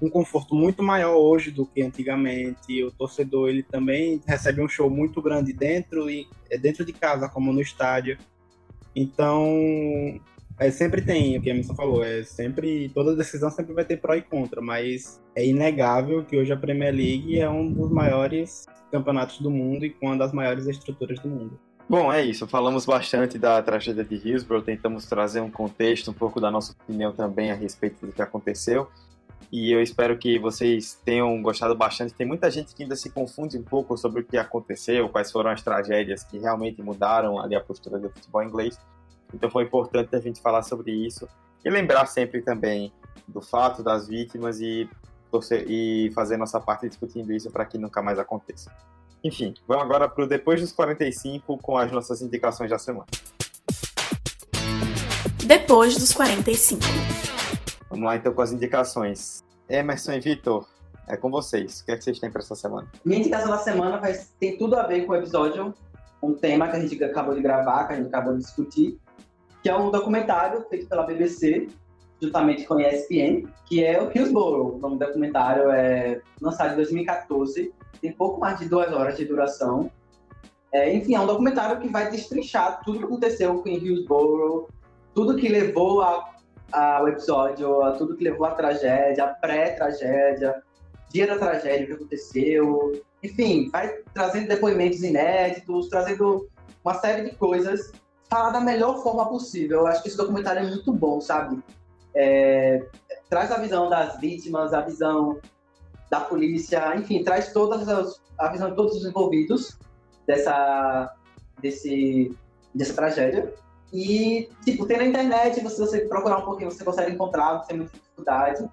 um 0.00 0.08
conforto 0.08 0.54
muito 0.54 0.82
maior 0.82 1.16
hoje 1.16 1.50
do 1.50 1.66
que 1.66 1.82
antigamente. 1.82 2.82
O 2.82 2.90
torcedor 2.90 3.48
ele 3.48 3.62
também 3.62 4.20
recebe 4.26 4.62
um 4.62 4.68
show 4.68 4.88
muito 4.88 5.20
grande 5.20 5.52
dentro 5.52 6.08
e 6.10 6.26
é 6.50 6.56
dentro 6.56 6.84
de 6.84 6.92
casa, 6.92 7.28
como 7.28 7.52
no 7.52 7.60
estádio. 7.60 8.18
Então, 8.94 10.20
é, 10.58 10.70
sempre 10.70 11.00
tem, 11.00 11.38
o 11.38 11.42
que 11.42 11.48
a 11.48 11.52
Emerson 11.52 11.74
falou, 11.74 12.04
é 12.04 12.22
sempre, 12.22 12.90
toda 12.90 13.16
decisão 13.16 13.50
sempre 13.50 13.72
vai 13.72 13.84
ter 13.84 13.96
pró 13.98 14.14
e 14.14 14.22
contra, 14.22 14.60
mas 14.60 15.20
é 15.34 15.46
inegável 15.46 16.24
que 16.24 16.36
hoje 16.36 16.52
a 16.52 16.56
Premier 16.56 16.94
League 16.94 17.38
é 17.38 17.48
um 17.48 17.72
dos 17.72 17.90
maiores 17.90 18.66
campeonatos 18.90 19.38
do 19.38 19.50
mundo 19.50 19.86
e 19.86 19.90
com 19.90 20.06
uma 20.06 20.18
das 20.18 20.32
maiores 20.32 20.66
estruturas 20.66 21.18
do 21.20 21.28
mundo. 21.28 21.58
Bom, 21.88 22.12
é 22.12 22.22
isso. 22.22 22.46
Falamos 22.46 22.86
bastante 22.86 23.36
da 23.36 23.60
tragédia 23.62 24.04
de 24.04 24.14
Hillsborough, 24.14 24.62
tentamos 24.62 25.06
trazer 25.06 25.40
um 25.40 25.50
contexto, 25.50 26.10
um 26.10 26.14
pouco 26.14 26.40
da 26.40 26.50
nossa 26.50 26.72
opinião 26.72 27.12
também 27.12 27.50
a 27.50 27.54
respeito 27.54 28.06
do 28.06 28.12
que 28.12 28.22
aconteceu. 28.22 28.88
E 29.52 29.72
eu 29.72 29.82
espero 29.82 30.16
que 30.16 30.38
vocês 30.38 31.00
tenham 31.04 31.42
gostado 31.42 31.74
bastante. 31.74 32.14
Tem 32.14 32.26
muita 32.26 32.50
gente 32.50 32.74
que 32.74 32.84
ainda 32.84 32.94
se 32.94 33.10
confunde 33.10 33.58
um 33.58 33.62
pouco 33.62 33.96
sobre 33.96 34.20
o 34.20 34.24
que 34.24 34.36
aconteceu, 34.36 35.08
quais 35.08 35.32
foram 35.32 35.50
as 35.50 35.60
tragédias 35.60 36.22
que 36.22 36.38
realmente 36.38 36.80
mudaram 36.82 37.40
ali 37.40 37.56
a 37.56 37.60
postura 37.60 37.98
do 37.98 38.08
futebol 38.10 38.42
inglês. 38.42 38.78
Então 39.34 39.50
foi 39.50 39.64
importante 39.64 40.14
a 40.14 40.20
gente 40.20 40.40
falar 40.40 40.62
sobre 40.62 40.92
isso 40.92 41.28
e 41.64 41.70
lembrar 41.70 42.06
sempre 42.06 42.42
também 42.42 42.92
do 43.26 43.40
fato 43.40 43.82
das 43.82 44.06
vítimas 44.06 44.60
e, 44.60 44.88
torcer, 45.30 45.64
e 45.68 46.12
fazer 46.14 46.36
nossa 46.36 46.60
parte 46.60 46.88
discutindo 46.88 47.32
isso 47.32 47.50
para 47.50 47.64
que 47.64 47.76
nunca 47.76 48.00
mais 48.00 48.18
aconteça. 48.18 48.70
Enfim, 49.22 49.54
vamos 49.66 49.84
agora 49.84 50.08
para 50.08 50.24
o 50.24 50.26
Depois 50.26 50.60
dos 50.60 50.72
45 50.72 51.58
com 51.58 51.76
as 51.76 51.90
nossas 51.90 52.22
indicações 52.22 52.70
da 52.70 52.78
semana. 52.78 53.06
Depois 55.44 55.96
dos 55.98 56.12
45. 56.12 57.39
Vamos 57.90 58.06
lá 58.06 58.16
então 58.16 58.32
com 58.32 58.40
as 58.40 58.52
indicações. 58.52 59.44
Emerson 59.68 60.12
e 60.12 60.20
Vitor, 60.20 60.66
é 61.08 61.16
com 61.16 61.28
vocês. 61.28 61.80
O 61.80 61.84
que, 61.84 61.90
é 61.90 61.96
que 61.96 62.04
vocês 62.04 62.20
têm 62.20 62.30
para 62.30 62.40
essa 62.40 62.54
semana? 62.54 62.86
Minha 63.04 63.18
indicação 63.18 63.50
da 63.50 63.58
semana 63.58 63.98
vai, 63.98 64.14
tem 64.38 64.56
tudo 64.56 64.76
a 64.76 64.86
ver 64.86 65.04
com 65.04 65.12
o 65.12 65.16
episódio, 65.16 65.74
um 66.22 66.34
tema 66.34 66.68
que 66.68 66.76
a 66.76 66.80
gente 66.80 67.02
acabou 67.02 67.34
de 67.34 67.42
gravar, 67.42 67.88
que 67.88 67.94
a 67.94 67.96
gente 67.96 68.06
acabou 68.06 68.34
de 68.34 68.40
discutir, 68.40 68.98
que 69.60 69.68
é 69.68 69.76
um 69.76 69.90
documentário 69.90 70.64
feito 70.70 70.88
pela 70.88 71.02
BBC, 71.02 71.66
juntamente 72.22 72.64
com 72.64 72.74
a 72.74 72.82
ESPN, 72.82 73.48
que 73.66 73.84
é 73.84 74.00
o 74.00 74.10
Hillsborough. 74.16 74.76
O 74.76 74.78
nome 74.78 74.96
do 74.96 75.06
documentário 75.06 75.70
é 75.70 76.20
lançado 76.40 76.74
em 76.74 76.76
2014, 76.76 77.72
tem 78.00 78.12
pouco 78.12 78.38
mais 78.38 78.58
de 78.60 78.68
duas 78.68 78.92
horas 78.92 79.16
de 79.16 79.24
duração. 79.24 79.90
É, 80.72 80.94
enfim, 80.94 81.16
é 81.16 81.20
um 81.20 81.26
documentário 81.26 81.80
que 81.80 81.88
vai 81.88 82.08
destrinchar 82.08 82.82
tudo 82.84 82.96
o 82.96 82.98
que 83.00 83.04
aconteceu 83.06 83.60
com 83.60 83.68
Hillsborough, 83.68 84.68
tudo 85.12 85.36
que 85.36 85.48
levou 85.48 86.02
ao 86.72 87.08
episódio, 87.08 87.82
a 87.82 87.92
tudo 87.92 88.16
que 88.16 88.24
levou 88.24 88.46
à 88.46 88.52
tragédia, 88.52 89.24
a 89.24 89.28
pré-tragédia, 89.28 90.62
dia 91.10 91.26
da 91.26 91.38
tragédia, 91.38 91.84
o 91.84 91.88
que 91.88 91.92
aconteceu. 91.94 93.02
Enfim, 93.22 93.68
vai 93.70 93.88
trazendo 94.14 94.48
depoimentos 94.48 95.02
inéditos, 95.02 95.88
trazendo 95.88 96.48
uma 96.84 96.94
série 96.94 97.28
de 97.28 97.36
coisas 97.36 97.92
falar 98.28 98.50
da 98.50 98.60
melhor 98.60 99.02
forma 99.02 99.28
possível. 99.28 99.80
Eu 99.80 99.86
acho 99.88 100.02
que 100.02 100.08
esse 100.08 100.16
documentário 100.16 100.62
é 100.62 100.68
muito 100.68 100.92
bom, 100.92 101.20
sabe? 101.20 101.60
É, 102.14 102.86
traz 103.28 103.50
a 103.50 103.58
visão 103.58 103.88
das 103.88 104.18
vítimas, 104.20 104.72
a 104.72 104.80
visão 104.80 105.38
da 106.08 106.20
polícia, 106.20 106.96
enfim, 106.96 107.22
traz 107.22 107.52
todas 107.52 107.88
as, 107.88 108.20
a 108.38 108.48
visão 108.48 108.70
de 108.70 108.76
todos 108.76 108.96
os 108.96 109.04
envolvidos 109.04 109.78
dessa, 110.26 111.14
desse, 111.60 112.36
dessa 112.74 112.94
tragédia. 112.94 113.52
E, 113.92 114.48
tipo, 114.64 114.86
tem 114.86 114.98
na 114.98 115.04
internet, 115.04 115.56
se 115.68 115.78
você 115.78 116.00
procurar 116.00 116.38
um 116.38 116.42
pouquinho, 116.42 116.70
você 116.70 116.84
consegue 116.84 117.12
encontrar, 117.12 117.64
sem 117.64 117.76
muita 117.76 117.92
dificuldade. 117.92 118.68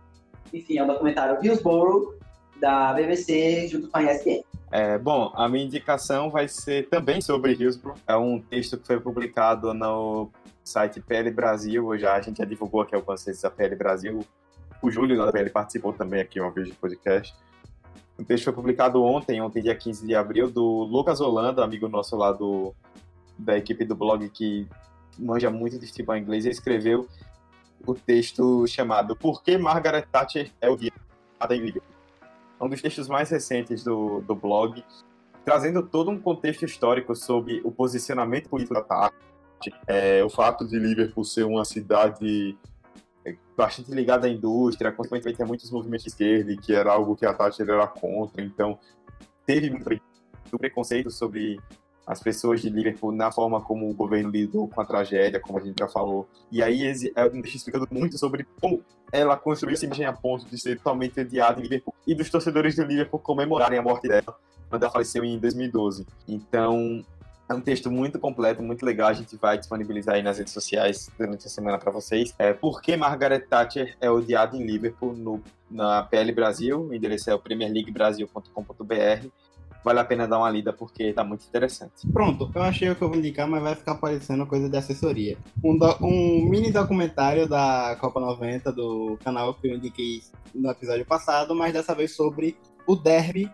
Enfim, 0.54 0.78
é 0.78 0.84
um 0.84 0.88
documentário 0.88 1.44
Hillsborough, 1.44 2.16
da 2.60 2.94
BBC, 2.94 3.68
junto 3.68 3.88
com 3.88 3.98
a 3.98 4.04
ESPN. 4.04 4.44
É, 4.72 4.98
bom, 4.98 5.32
a 5.36 5.48
minha 5.48 5.66
indicação 5.66 6.30
vai 6.30 6.48
ser 6.48 6.90
também 6.90 7.22
sobre 7.22 7.54
Hillsborough. 7.54 7.98
É 8.06 8.16
um 8.16 8.40
texto 8.40 8.78
que 8.78 8.86
foi 8.86 9.00
publicado 9.00 9.74
no 9.74 10.30
site 10.64 11.00
PL 11.00 11.32
Brasil. 11.32 11.98
Já 11.98 12.16
a 12.16 12.22
gente 12.22 12.38
já 12.38 12.46
divulgou 12.46 12.82
aqui 12.82 12.94
algumas 12.94 13.24
vezes 13.24 13.44
a 13.46 13.50
PL 13.50 13.76
Brasil. 13.76 14.20
O 14.82 14.92
Júlio 14.92 15.18
da 15.18 15.32
PL 15.32 15.50
participou 15.50 15.94
também 15.94 16.22
aqui 16.22 16.40
uma 16.40 16.52
vez 16.52 16.68
de 16.68 16.74
podcast. 16.74 17.34
O 18.20 18.24
texto 18.24 18.46
foi 18.46 18.54
publicado 18.54 19.04
ontem, 19.04 19.42
ontem, 19.42 19.62
dia 19.62 19.76
15 19.76 20.06
de 20.06 20.16
abril, 20.16 20.50
do 20.50 20.84
Lucas 20.84 21.22
Holanda, 21.22 21.64
amigo 21.64 21.88
nosso 21.88 22.16
lá 22.18 22.32
do, 22.32 22.74
da 23.38 23.58
equipe 23.58 23.86
do 23.86 23.96
blog 23.96 24.28
que 24.30 24.68
manja 25.18 25.50
muito 25.50 25.80
de 25.80 25.88
futebol 25.88 26.16
inglês. 26.16 26.46
Ele 26.46 26.54
escreveu 26.54 27.08
o 27.86 27.94
texto 27.94 28.66
chamado 28.68 29.16
Por 29.16 29.44
que 29.44 29.58
Margaret 29.58 30.06
Thatcher 30.12 30.52
é 30.62 30.70
o 30.70 30.76
guia 30.76 30.92
da 31.40 31.48
Liverpool? 31.48 31.84
É 32.60 32.64
um 32.64 32.70
dos 32.70 32.82
textos 32.82 33.08
mais 33.08 33.30
recentes 33.30 33.84
do, 33.84 34.22
do 34.22 34.36
blog, 34.36 34.84
trazendo 35.46 35.84
todo 35.84 36.10
um 36.10 36.20
contexto 36.20 36.66
histórico 36.66 37.16
sobre 37.16 37.62
o 37.64 37.72
posicionamento 37.72 38.50
político 38.50 38.74
da 38.74 38.82
Tati, 38.82 39.16
é, 39.88 40.24
o 40.24 40.30
fato 40.30 40.68
de 40.68 40.78
Liverpool 40.78 41.24
ser 41.24 41.44
uma 41.44 41.64
cidade 41.64 42.58
é, 43.26 43.36
bastante 43.56 43.92
ligada 43.92 44.28
à 44.28 44.30
indústria, 44.30 44.92
consequentemente 44.92 45.38
tem 45.38 45.46
muitos 45.46 45.70
movimentos 45.72 46.06
de 46.06 46.10
esquerda, 46.10 46.56
que 46.62 46.74
era 46.74 46.92
algo 46.92 47.16
que 47.16 47.26
a 47.26 47.34
Thatcher 47.34 47.70
era 47.70 47.88
contra, 47.88 48.42
então 48.44 48.80
teve 49.46 49.70
muito 49.70 50.02
preconceito 50.58 51.12
sobre 51.12 51.60
as 52.08 52.22
pessoas 52.22 52.62
de 52.62 52.70
Liverpool 52.70 53.12
na 53.12 53.30
forma 53.32 53.60
como 53.60 53.90
o 53.90 53.94
governo 53.94 54.30
lidou 54.30 54.68
com 54.70 54.80
a 54.80 54.86
tragédia, 54.86 55.42
como 55.42 55.60
a 55.60 55.62
gente 55.62 55.76
já 55.78 55.90
falou. 55.90 56.28
E 56.50 56.64
aí 56.64 56.90
é 57.14 57.26
um 57.26 57.42
texto 57.42 57.56
explicando 57.56 57.86
muito 57.92 58.18
sobre 58.18 58.48
como 58.62 58.82
ela 59.12 59.36
construiu 59.36 59.74
essa 59.74 59.86
imagem 59.86 60.06
a 60.06 60.14
ponto 60.14 60.46
de 60.46 60.58
ser 60.58 60.78
totalmente 60.78 61.20
odiada 61.20 61.60
em 61.60 61.64
Liverpool 61.64 61.94
e 62.08 62.16
dos 62.16 62.30
torcedores 62.30 62.76
do 62.76 62.84
Liverpool 62.84 63.20
comemorarem 63.20 63.78
a 63.78 63.82
morte 63.82 64.08
dela 64.08 64.38
quando 64.70 64.84
ela 64.84 64.92
faleceu 64.92 65.24
em 65.24 65.38
2012. 65.38 66.06
Então, 66.28 67.04
é 67.50 67.54
um 67.54 67.62
texto 67.62 67.90
muito 67.90 68.20
completo, 68.20 68.62
muito 68.62 68.86
legal. 68.86 69.10
A 69.10 69.14
gente 69.14 69.36
vai 69.38 69.58
disponibilizar 69.58 70.16
aí 70.16 70.22
nas 70.22 70.38
redes 70.38 70.54
sociais 70.54 71.10
durante 71.18 71.48
a 71.48 71.50
semana 71.50 71.78
para 71.78 71.92
vocês. 71.92 72.34
É, 72.38 72.54
Por 72.54 72.82
que 72.82 72.98
Margaret 72.98 73.40
Thatcher 73.42 73.96
é 74.02 74.10
odiada 74.10 74.58
em 74.58 74.66
Liverpool 74.66 75.14
no, 75.14 75.42
na 75.70 76.04
PL 76.04 76.32
Brasil? 76.34 76.88
O 76.88 76.94
endereço 76.94 77.30
é 77.30 77.34
o 77.34 77.40
premierleaguebrasil.com.br 77.40 79.28
vale 79.88 80.02
a 80.02 80.04
pena 80.04 80.28
dar 80.28 80.40
uma 80.40 80.50
lida 80.50 80.74
porque 80.74 81.14
tá 81.14 81.24
muito 81.24 81.46
interessante. 81.48 82.06
Pronto, 82.12 82.52
eu 82.54 82.62
achei 82.62 82.90
o 82.90 82.96
que 82.96 83.02
eu 83.02 83.08
vou 83.08 83.18
indicar, 83.18 83.48
mas 83.48 83.64
vai 83.64 83.74
ficar 83.74 83.96
parecendo 83.96 84.46
coisa 84.46 84.68
de 84.68 84.76
assessoria. 84.76 85.38
Um, 85.64 85.78
do, 85.78 85.96
um 86.02 86.46
mini 86.50 86.74
documentário 86.74 87.48
da 87.48 87.96
Copa 87.98 88.20
90 88.20 88.70
do 88.74 89.18
canal 89.24 89.54
que 89.54 89.66
eu 89.66 89.76
indiquei 89.76 90.22
no 90.54 90.70
episódio 90.70 91.06
passado, 91.06 91.56
mas 91.56 91.72
dessa 91.72 91.96
vez 91.96 92.14
sobre 92.14 92.58
o 92.86 92.98
derby 92.98 93.50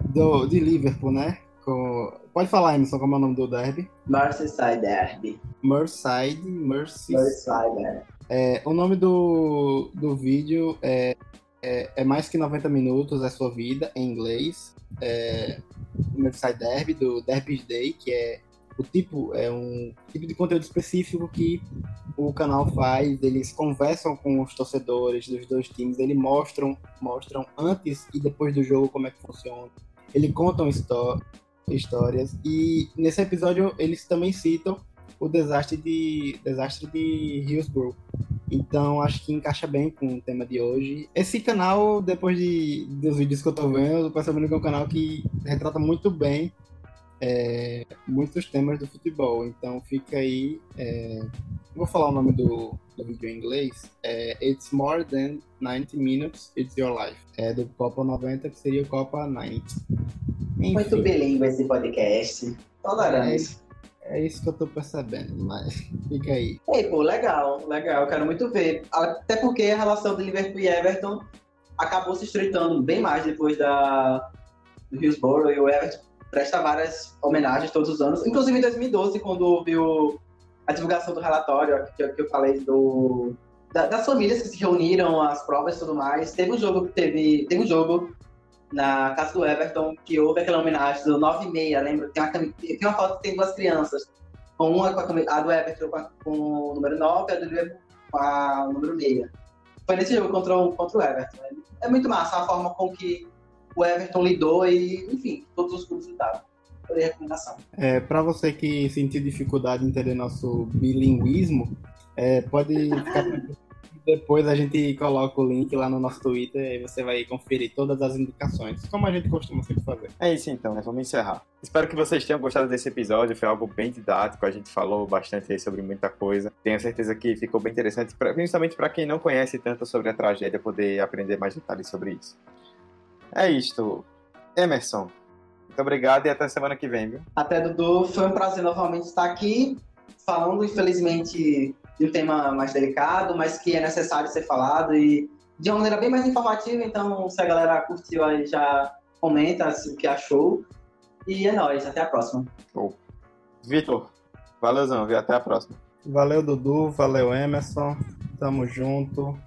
do, 0.00 0.46
de 0.46 0.58
Liverpool, 0.58 1.12
né? 1.12 1.38
Com... 1.64 2.12
Pode 2.34 2.48
falar, 2.48 2.74
Emerson, 2.74 2.98
como 2.98 3.14
é 3.14 3.18
o 3.18 3.20
nome 3.20 3.36
do 3.36 3.46
derby? 3.46 3.88
Merseyside 4.04 4.80
Derby. 4.80 5.40
Merseyside, 5.62 6.42
Merseyside. 6.42 7.22
Merseyside. 7.22 8.02
É, 8.28 8.60
o 8.64 8.72
nome 8.72 8.96
do, 8.96 9.92
do 9.94 10.16
vídeo 10.16 10.76
é, 10.82 11.16
é, 11.62 11.88
é 11.94 12.04
mais 12.04 12.28
que 12.28 12.36
90 12.36 12.68
minutos, 12.68 13.22
é 13.22 13.30
sua 13.30 13.54
vida, 13.54 13.92
em 13.94 14.10
inglês 14.10 14.76
é, 15.00 15.60
o 16.14 16.20
Merseyside 16.20 16.58
Derby, 16.58 16.94
do 16.94 17.20
Derby 17.22 17.62
Day, 17.66 17.92
que 17.92 18.12
é 18.12 18.40
o 18.78 18.82
tipo, 18.82 19.34
é 19.34 19.50
um 19.50 19.92
tipo 20.12 20.26
de 20.26 20.34
conteúdo 20.34 20.62
específico 20.62 21.28
que 21.28 21.60
o 22.16 22.32
canal 22.32 22.72
faz, 22.72 23.20
eles 23.22 23.52
conversam 23.52 24.16
com 24.16 24.40
os 24.40 24.54
torcedores 24.54 25.28
dos 25.28 25.46
dois 25.46 25.68
times, 25.68 25.98
eles 25.98 26.16
mostram, 26.16 26.76
mostram 27.00 27.44
antes 27.56 28.06
e 28.14 28.20
depois 28.20 28.54
do 28.54 28.62
jogo 28.62 28.88
como 28.88 29.06
é 29.06 29.10
que 29.10 29.20
funciona, 29.20 29.68
eles 30.14 30.32
contam 30.32 30.68
histórias 31.68 32.36
e 32.44 32.88
nesse 32.96 33.20
episódio 33.20 33.74
eles 33.78 34.06
também 34.06 34.32
citam 34.32 34.80
o 35.18 35.28
desastre 35.28 35.76
de 35.76 36.38
desastre 36.44 36.86
de 36.86 37.44
Hillsborough, 37.48 37.94
então 38.50 39.02
acho 39.02 39.24
que 39.24 39.32
encaixa 39.32 39.66
bem 39.66 39.90
com 39.90 40.14
o 40.14 40.20
tema 40.20 40.46
de 40.46 40.60
hoje. 40.60 41.08
Esse 41.14 41.40
canal, 41.40 42.00
depois 42.00 42.36
de, 42.38 42.86
dos 42.88 43.16
vídeos 43.16 43.42
que 43.42 43.48
eu 43.48 43.52
tô 43.52 43.68
vendo, 43.68 43.98
eu 43.98 44.04
tô 44.04 44.10
percebendo 44.10 44.48
que 44.48 44.54
é 44.54 44.56
um 44.56 44.62
canal 44.62 44.86
que 44.88 45.24
retrata 45.44 45.78
muito 45.78 46.10
bem 46.10 46.52
é, 47.20 47.84
muitos 48.06 48.46
temas 48.46 48.78
do 48.78 48.86
futebol. 48.86 49.46
Então 49.46 49.80
fica 49.80 50.18
aí. 50.18 50.60
É, 50.76 51.20
vou 51.74 51.86
falar 51.86 52.08
o 52.08 52.12
nome 52.12 52.32
do, 52.32 52.74
do 52.96 53.04
vídeo 53.04 53.28
em 53.28 53.36
inglês. 53.36 53.90
É 54.02 54.36
It's 54.46 54.70
More 54.72 55.04
Than 55.04 55.38
90 55.60 55.96
Minutes, 55.96 56.52
It's 56.56 56.76
Your 56.76 56.98
Life. 56.98 57.18
É 57.36 57.52
do 57.52 57.66
Copa 57.76 58.02
90, 58.04 58.48
que 58.50 58.58
seria 58.58 58.82
o 58.82 58.86
Copa 58.86 59.26
90. 59.26 59.62
Enfim, 60.58 60.72
Muito 60.72 61.02
bilíngue 61.02 61.44
esse 61.46 61.64
podcast. 61.64 62.56
Tolerante. 62.82 63.56
É 64.10 64.20
isso 64.26 64.42
que 64.42 64.48
eu 64.48 64.52
tô 64.52 64.66
percebendo, 64.66 65.34
mas 65.36 65.74
fica 66.08 66.32
aí. 66.32 66.60
Ei, 66.72 66.84
pô, 66.84 67.02
legal, 67.02 67.66
legal. 67.68 68.02
Eu 68.02 68.08
quero 68.08 68.24
muito 68.26 68.50
ver. 68.50 68.82
Até 68.92 69.36
porque 69.36 69.64
a 69.64 69.76
relação 69.76 70.16
de 70.16 70.24
Liverpool 70.24 70.60
e 70.60 70.68
Everton 70.68 71.20
acabou 71.78 72.14
se 72.14 72.24
estreitando 72.24 72.82
bem 72.82 73.00
mais 73.00 73.24
depois 73.24 73.56
da, 73.56 74.30
do 74.90 75.02
Hillsborough 75.02 75.50
e 75.50 75.60
o 75.60 75.68
Everton 75.68 75.98
presta 76.30 76.60
várias 76.60 77.16
homenagens 77.22 77.70
todos 77.70 77.88
os 77.88 78.00
anos. 78.00 78.26
Inclusive 78.26 78.58
em 78.58 78.60
2012, 78.60 79.18
quando 79.20 79.42
houve 79.42 79.72
a 80.66 80.72
divulgação 80.72 81.14
do 81.14 81.20
relatório 81.20 81.84
que, 81.96 82.06
que 82.08 82.20
eu 82.22 82.28
falei 82.28 82.60
do, 82.60 83.32
da- 83.72 83.86
das 83.86 84.04
famílias 84.04 84.42
que 84.42 84.48
se 84.48 84.58
reuniram, 84.58 85.22
as 85.22 85.44
provas 85.46 85.76
e 85.76 85.78
tudo 85.78 85.94
mais, 85.94 86.32
teve 86.32 86.52
um 86.52 86.58
jogo 86.58 86.86
que 86.86 86.92
teve. 86.92 87.46
Teve 87.48 87.62
um 87.62 87.66
jogo 87.66 88.14
na 88.72 89.14
casa 89.14 89.32
do 89.32 89.44
Everton 89.46 89.94
que 90.04 90.18
houve 90.20 90.40
aquela 90.40 90.58
homenagem 90.60 91.04
do 91.04 91.18
9 91.18 91.46
e 91.46 91.50
meia, 91.50 91.80
lembra? 91.80 92.08
Tem 92.10 92.22
uma, 92.22 92.32
tem 92.32 92.78
uma 92.82 92.92
foto 92.92 93.16
que 93.16 93.22
tem 93.22 93.36
duas 93.36 93.52
crianças. 93.54 94.08
Uma 94.58 94.92
com 94.92 95.00
a, 95.00 95.36
a 95.36 95.40
do 95.40 95.52
Everton 95.52 95.90
com, 96.24 96.30
o 96.30 96.74
número 96.74 96.98
9 96.98 97.32
e 97.32 97.36
a 97.36 97.38
do 97.40 97.44
Liverpool 97.46 97.78
com 98.10 98.18
a- 98.18 98.66
o 98.68 98.72
número 98.72 99.00
6. 99.00 99.28
Foi 99.86 99.96
nesse 99.96 100.14
jogo 100.14 100.28
contra 100.30 100.56
o, 100.56 100.72
contra 100.72 100.98
o 100.98 101.02
Everton. 101.02 101.38
É 101.80 101.88
muito 101.88 102.08
massa 102.08 102.38
a 102.38 102.46
forma 102.46 102.70
com 102.74 102.90
que 102.92 103.26
o 103.76 103.84
Everton 103.84 104.22
lidou 104.22 104.66
e, 104.66 105.06
enfim, 105.12 105.46
todos 105.54 105.72
os 105.72 105.84
clubes 105.84 106.06
lidaram. 106.08 106.40
Foi 106.86 107.00
recomendação. 107.00 107.56
É, 107.76 108.00
para 108.00 108.22
você 108.22 108.52
que 108.52 108.88
sentiu 108.90 109.22
dificuldade 109.22 109.84
em 109.84 109.88
entender 109.88 110.14
nosso 110.14 110.66
bilinguismo, 110.74 111.76
é, 112.16 112.40
pode 112.42 112.74
ficar. 112.90 113.24
Depois 114.08 114.48
a 114.48 114.54
gente 114.54 114.94
coloca 114.94 115.38
o 115.38 115.46
link 115.46 115.76
lá 115.76 115.86
no 115.86 116.00
nosso 116.00 116.18
Twitter 116.20 116.76
e 116.76 116.78
você 116.82 117.02
vai 117.04 117.24
conferir 117.24 117.74
todas 117.74 118.00
as 118.00 118.16
indicações, 118.16 118.86
como 118.88 119.06
a 119.06 119.12
gente 119.12 119.28
costuma 119.28 119.62
sempre 119.62 119.82
fazer. 119.84 120.08
É 120.18 120.32
isso 120.32 120.48
então, 120.48 120.72
né? 120.74 120.80
Vamos 120.82 121.02
encerrar. 121.02 121.42
Espero 121.62 121.86
que 121.86 121.94
vocês 121.94 122.24
tenham 122.24 122.40
gostado 122.40 122.66
desse 122.68 122.88
episódio. 122.88 123.36
Foi 123.36 123.46
algo 123.46 123.66
bem 123.66 123.90
didático. 123.90 124.46
A 124.46 124.50
gente 124.50 124.70
falou 124.70 125.06
bastante 125.06 125.52
aí 125.52 125.58
sobre 125.58 125.82
muita 125.82 126.08
coisa. 126.08 126.50
Tenho 126.64 126.80
certeza 126.80 127.14
que 127.14 127.36
ficou 127.36 127.60
bem 127.60 127.70
interessante, 127.70 128.14
pra- 128.14 128.32
principalmente 128.32 128.74
para 128.74 128.88
quem 128.88 129.04
não 129.04 129.18
conhece 129.18 129.58
tanto 129.58 129.84
sobre 129.84 130.08
a 130.08 130.14
tragédia, 130.14 130.58
poder 130.58 131.00
aprender 131.00 131.36
mais 131.36 131.54
detalhes 131.54 131.86
sobre 131.88 132.12
isso. 132.12 132.34
É 133.34 133.50
isto. 133.50 134.02
Emerson, 134.56 135.10
muito 135.68 135.80
obrigado 135.82 136.24
e 136.24 136.30
até 136.30 136.48
semana 136.48 136.74
que 136.74 136.88
vem, 136.88 137.10
viu? 137.10 137.20
Até, 137.36 137.60
Dudu, 137.60 138.06
foi 138.06 138.26
um 138.26 138.32
prazer 138.32 138.64
novamente 138.64 139.04
estar 139.04 139.24
aqui, 139.24 139.76
falando, 140.24 140.64
infelizmente, 140.64 141.74
de 141.98 142.06
um 142.06 142.12
tema 142.12 142.52
mais 142.52 142.72
delicado, 142.72 143.36
mas 143.36 143.58
que 143.58 143.76
é 143.76 143.80
necessário 143.80 144.28
ser 144.30 144.42
falado 144.42 144.94
e 144.94 145.30
de 145.58 145.70
uma 145.70 145.78
maneira 145.78 145.96
bem 145.98 146.10
mais 146.10 146.26
informativa. 146.26 146.84
Então, 146.84 147.28
se 147.28 147.40
a 147.42 147.46
galera 147.46 147.80
curtiu 147.82 148.24
aí, 148.24 148.46
já 148.46 148.94
comenta 149.20 149.68
o 149.68 149.96
que 149.96 150.06
achou. 150.06 150.64
E 151.26 151.46
é 151.46 151.52
nóis, 151.52 151.84
até 151.84 152.00
a 152.00 152.06
próxima. 152.06 152.44
Vitor, 153.64 154.08
valeuzão, 154.60 155.06
viu? 155.06 155.18
Até 155.18 155.34
a 155.34 155.40
próxima. 155.40 155.76
Valeu, 156.06 156.42
Dudu, 156.42 156.90
valeu, 156.90 157.34
Emerson, 157.34 157.96
tamo 158.38 158.64
junto 158.64 159.38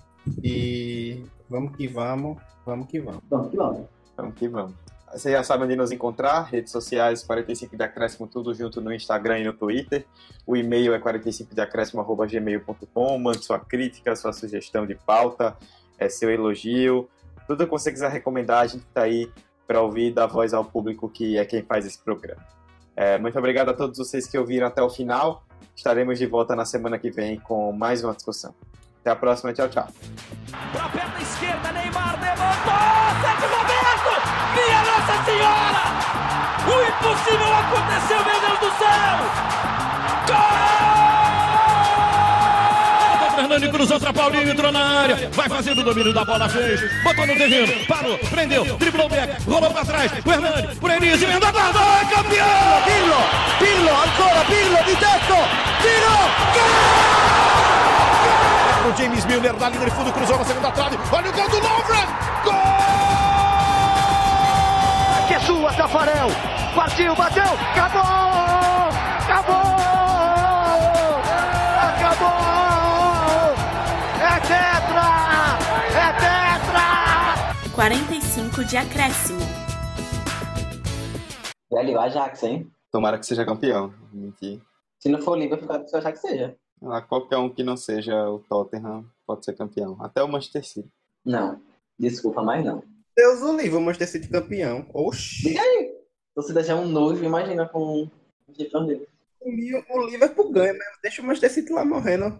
e 0.44 1.24
vamos 1.50 1.76
que 1.76 1.88
vamos, 1.88 2.38
vamos 2.66 2.88
que 2.88 3.00
vamos. 3.00 3.24
Vamos 3.30 3.50
que 3.50 3.58
vamos. 3.58 3.88
Vamos 4.16 4.36
que 4.36 4.48
vamos. 4.48 4.91
Você 5.14 5.32
já 5.32 5.44
sabe 5.44 5.66
onde 5.66 5.76
nos 5.76 5.92
encontrar, 5.92 6.44
redes 6.44 6.72
sociais 6.72 7.22
45 7.24 7.76
de 7.76 7.84
acréscimo, 7.84 8.28
tudo 8.28 8.54
junto 8.54 8.80
no 8.80 8.94
Instagram 8.94 9.40
e 9.40 9.44
no 9.44 9.52
Twitter. 9.54 10.06
O 10.46 10.56
e-mail 10.56 10.94
é 10.94 11.00
45deacréscimo.gmail.com. 11.00 13.20
Mande 13.20 13.44
sua 13.44 13.60
crítica, 13.60 14.16
sua 14.16 14.32
sugestão 14.32 14.86
de 14.86 14.96
pauta, 14.96 15.58
é, 15.98 16.08
seu 16.08 16.30
elogio. 16.30 17.10
Tudo 17.48 17.66
que 17.66 17.72
você 17.72 17.92
quiser 17.92 18.10
recomendar, 18.10 18.62
a 18.62 18.68
gente 18.68 18.84
está 18.84 19.02
aí 19.04 19.30
para 19.68 19.82
ouvir 19.82 20.14
dar 20.14 20.28
voz 20.28 20.54
ao 20.54 20.64
público 20.66 21.10
que 21.10 21.38
é 21.38 21.46
quem 21.46 21.62
faz 21.62 21.86
esse 21.86 21.98
programa. 21.98 22.42
É, 22.96 23.18
muito 23.18 23.38
obrigado 23.38 23.68
a 23.70 23.74
todos 23.74 23.98
vocês 23.98 24.28
que 24.28 24.38
ouviram 24.38 24.68
até 24.68 24.82
o 24.82 24.90
final. 24.90 25.44
Estaremos 25.76 26.20
de 26.20 26.26
volta 26.26 26.56
na 26.56 26.66
semana 26.66 27.00
que 27.00 27.10
vem 27.10 27.40
com 27.40 27.72
mais 27.72 28.04
uma 28.04 28.14
discussão. 28.14 28.54
Até 29.02 29.10
a 29.10 29.16
próxima, 29.16 29.54
tchau, 29.54 29.70
tchau. 29.70 29.88
Senhora! 35.26 35.82
O 36.66 36.82
impossível 36.90 37.56
aconteceu, 37.56 38.24
meu 38.26 38.40
Deus 38.42 38.60
do 38.60 38.72
céu! 38.78 39.18
Gol! 40.28 40.92
Fernando 43.36 43.72
cruzou 43.72 44.00
pra 44.00 44.14
Paulinho, 44.14 44.50
entrou 44.50 44.72
na 44.72 45.02
área. 45.02 45.30
Vai 45.34 45.50
fazendo 45.50 45.82
o 45.82 45.84
domínio 45.84 46.14
da 46.14 46.24
bola, 46.24 46.48
fez. 46.48 46.82
Botou 47.04 47.28
no 47.28 47.36
terreno, 47.36 47.86
parou, 47.88 48.18
prendeu, 48.18 48.78
driblou 48.78 49.08
o 49.08 49.10
back, 49.10 49.44
rolou 49.50 49.72
pra 49.72 49.86
trás. 49.86 50.12
O 50.26 50.32
Hernani, 50.32 50.76
por 50.76 50.92
Enis, 50.92 51.22
emenda 51.22 51.48
a 51.48 51.52
guarda, 51.52 51.80
é 51.80 52.06
campeão! 52.16 52.82
Pirlo, 52.86 53.18
Pirlo, 53.60 53.90
ancora 53.90 54.46
Pirlo 54.46 54.84
di 54.86 54.96
tetto, 54.96 55.36
tiro, 55.82 56.16
O 58.90 58.98
James 58.98 59.26
Milner 59.26 59.54
na 59.54 59.70
linha 59.70 59.86
de 59.86 59.92
fundo, 59.92 60.12
cruzou 60.14 60.38
na 60.38 60.46
segunda 60.46 60.72
trave. 60.72 60.98
Olha 61.12 61.30
o 61.30 61.34
gol 61.34 61.50
do 61.50 61.60
Lovren! 61.60 62.31
Sua, 65.52 65.74
Tafarel, 65.74 66.30
partiu, 66.74 67.14
bateu, 67.14 67.44
acabou, 67.44 68.02
acabou, 69.20 69.56
acabou, 71.90 72.32
é 74.22 74.40
tetra, 74.48 75.08
é 76.00 76.08
tetra. 76.24 77.76
45 77.76 78.64
de 78.64 78.78
acréscimo. 78.78 79.42
Velho, 81.70 82.00
Ajax, 82.00 82.44
hein? 82.44 82.72
Tomara 82.90 83.20
que 83.20 83.26
seja 83.26 83.44
campeão. 83.46 83.94
Mentir. 84.14 84.62
Se 85.00 85.10
não 85.10 85.22
for 85.22 85.32
o 85.32 85.40
Liverpool, 85.42 85.68
eu 85.70 86.00
achar 86.00 86.14
que 86.14 86.20
seja. 86.20 86.56
Ah, 86.84 87.02
qualquer 87.02 87.38
um 87.38 87.50
que 87.50 87.64
não 87.64 87.76
seja 87.76 88.30
o 88.30 88.40
Tottenham 88.40 89.06
pode 89.28 89.44
ser 89.44 89.54
campeão. 89.54 89.98
Até 90.00 90.24
o 90.24 90.28
Manchester 90.30 90.66
City. 90.66 90.90
Não, 91.26 91.60
desculpa, 92.00 92.42
mas 92.42 92.64
não. 92.64 92.84
Deus 93.16 93.42
o 93.42 93.56
livre, 93.56 93.78
o 93.78 93.82
Manchester 93.82 94.08
City 94.08 94.28
campeão. 94.30 94.86
Oxi. 94.94 95.50
Diga 95.50 95.62
aí. 95.62 95.96
Você 96.36 96.54
é 96.72 96.76
um 96.76 96.88
novo, 96.88 97.24
imagina 97.24 97.68
com 97.68 98.10
o 98.48 98.52
Liverpool. 98.58 99.08
O 99.44 100.06
Liverpool 100.08 100.52
ganha 100.52 100.74
mesmo. 100.74 101.02
Deixa 101.02 101.22
o 101.22 101.26
Manchester 101.26 101.52
City 101.52 101.74
lá 101.74 101.84
morrendo. 101.84 102.40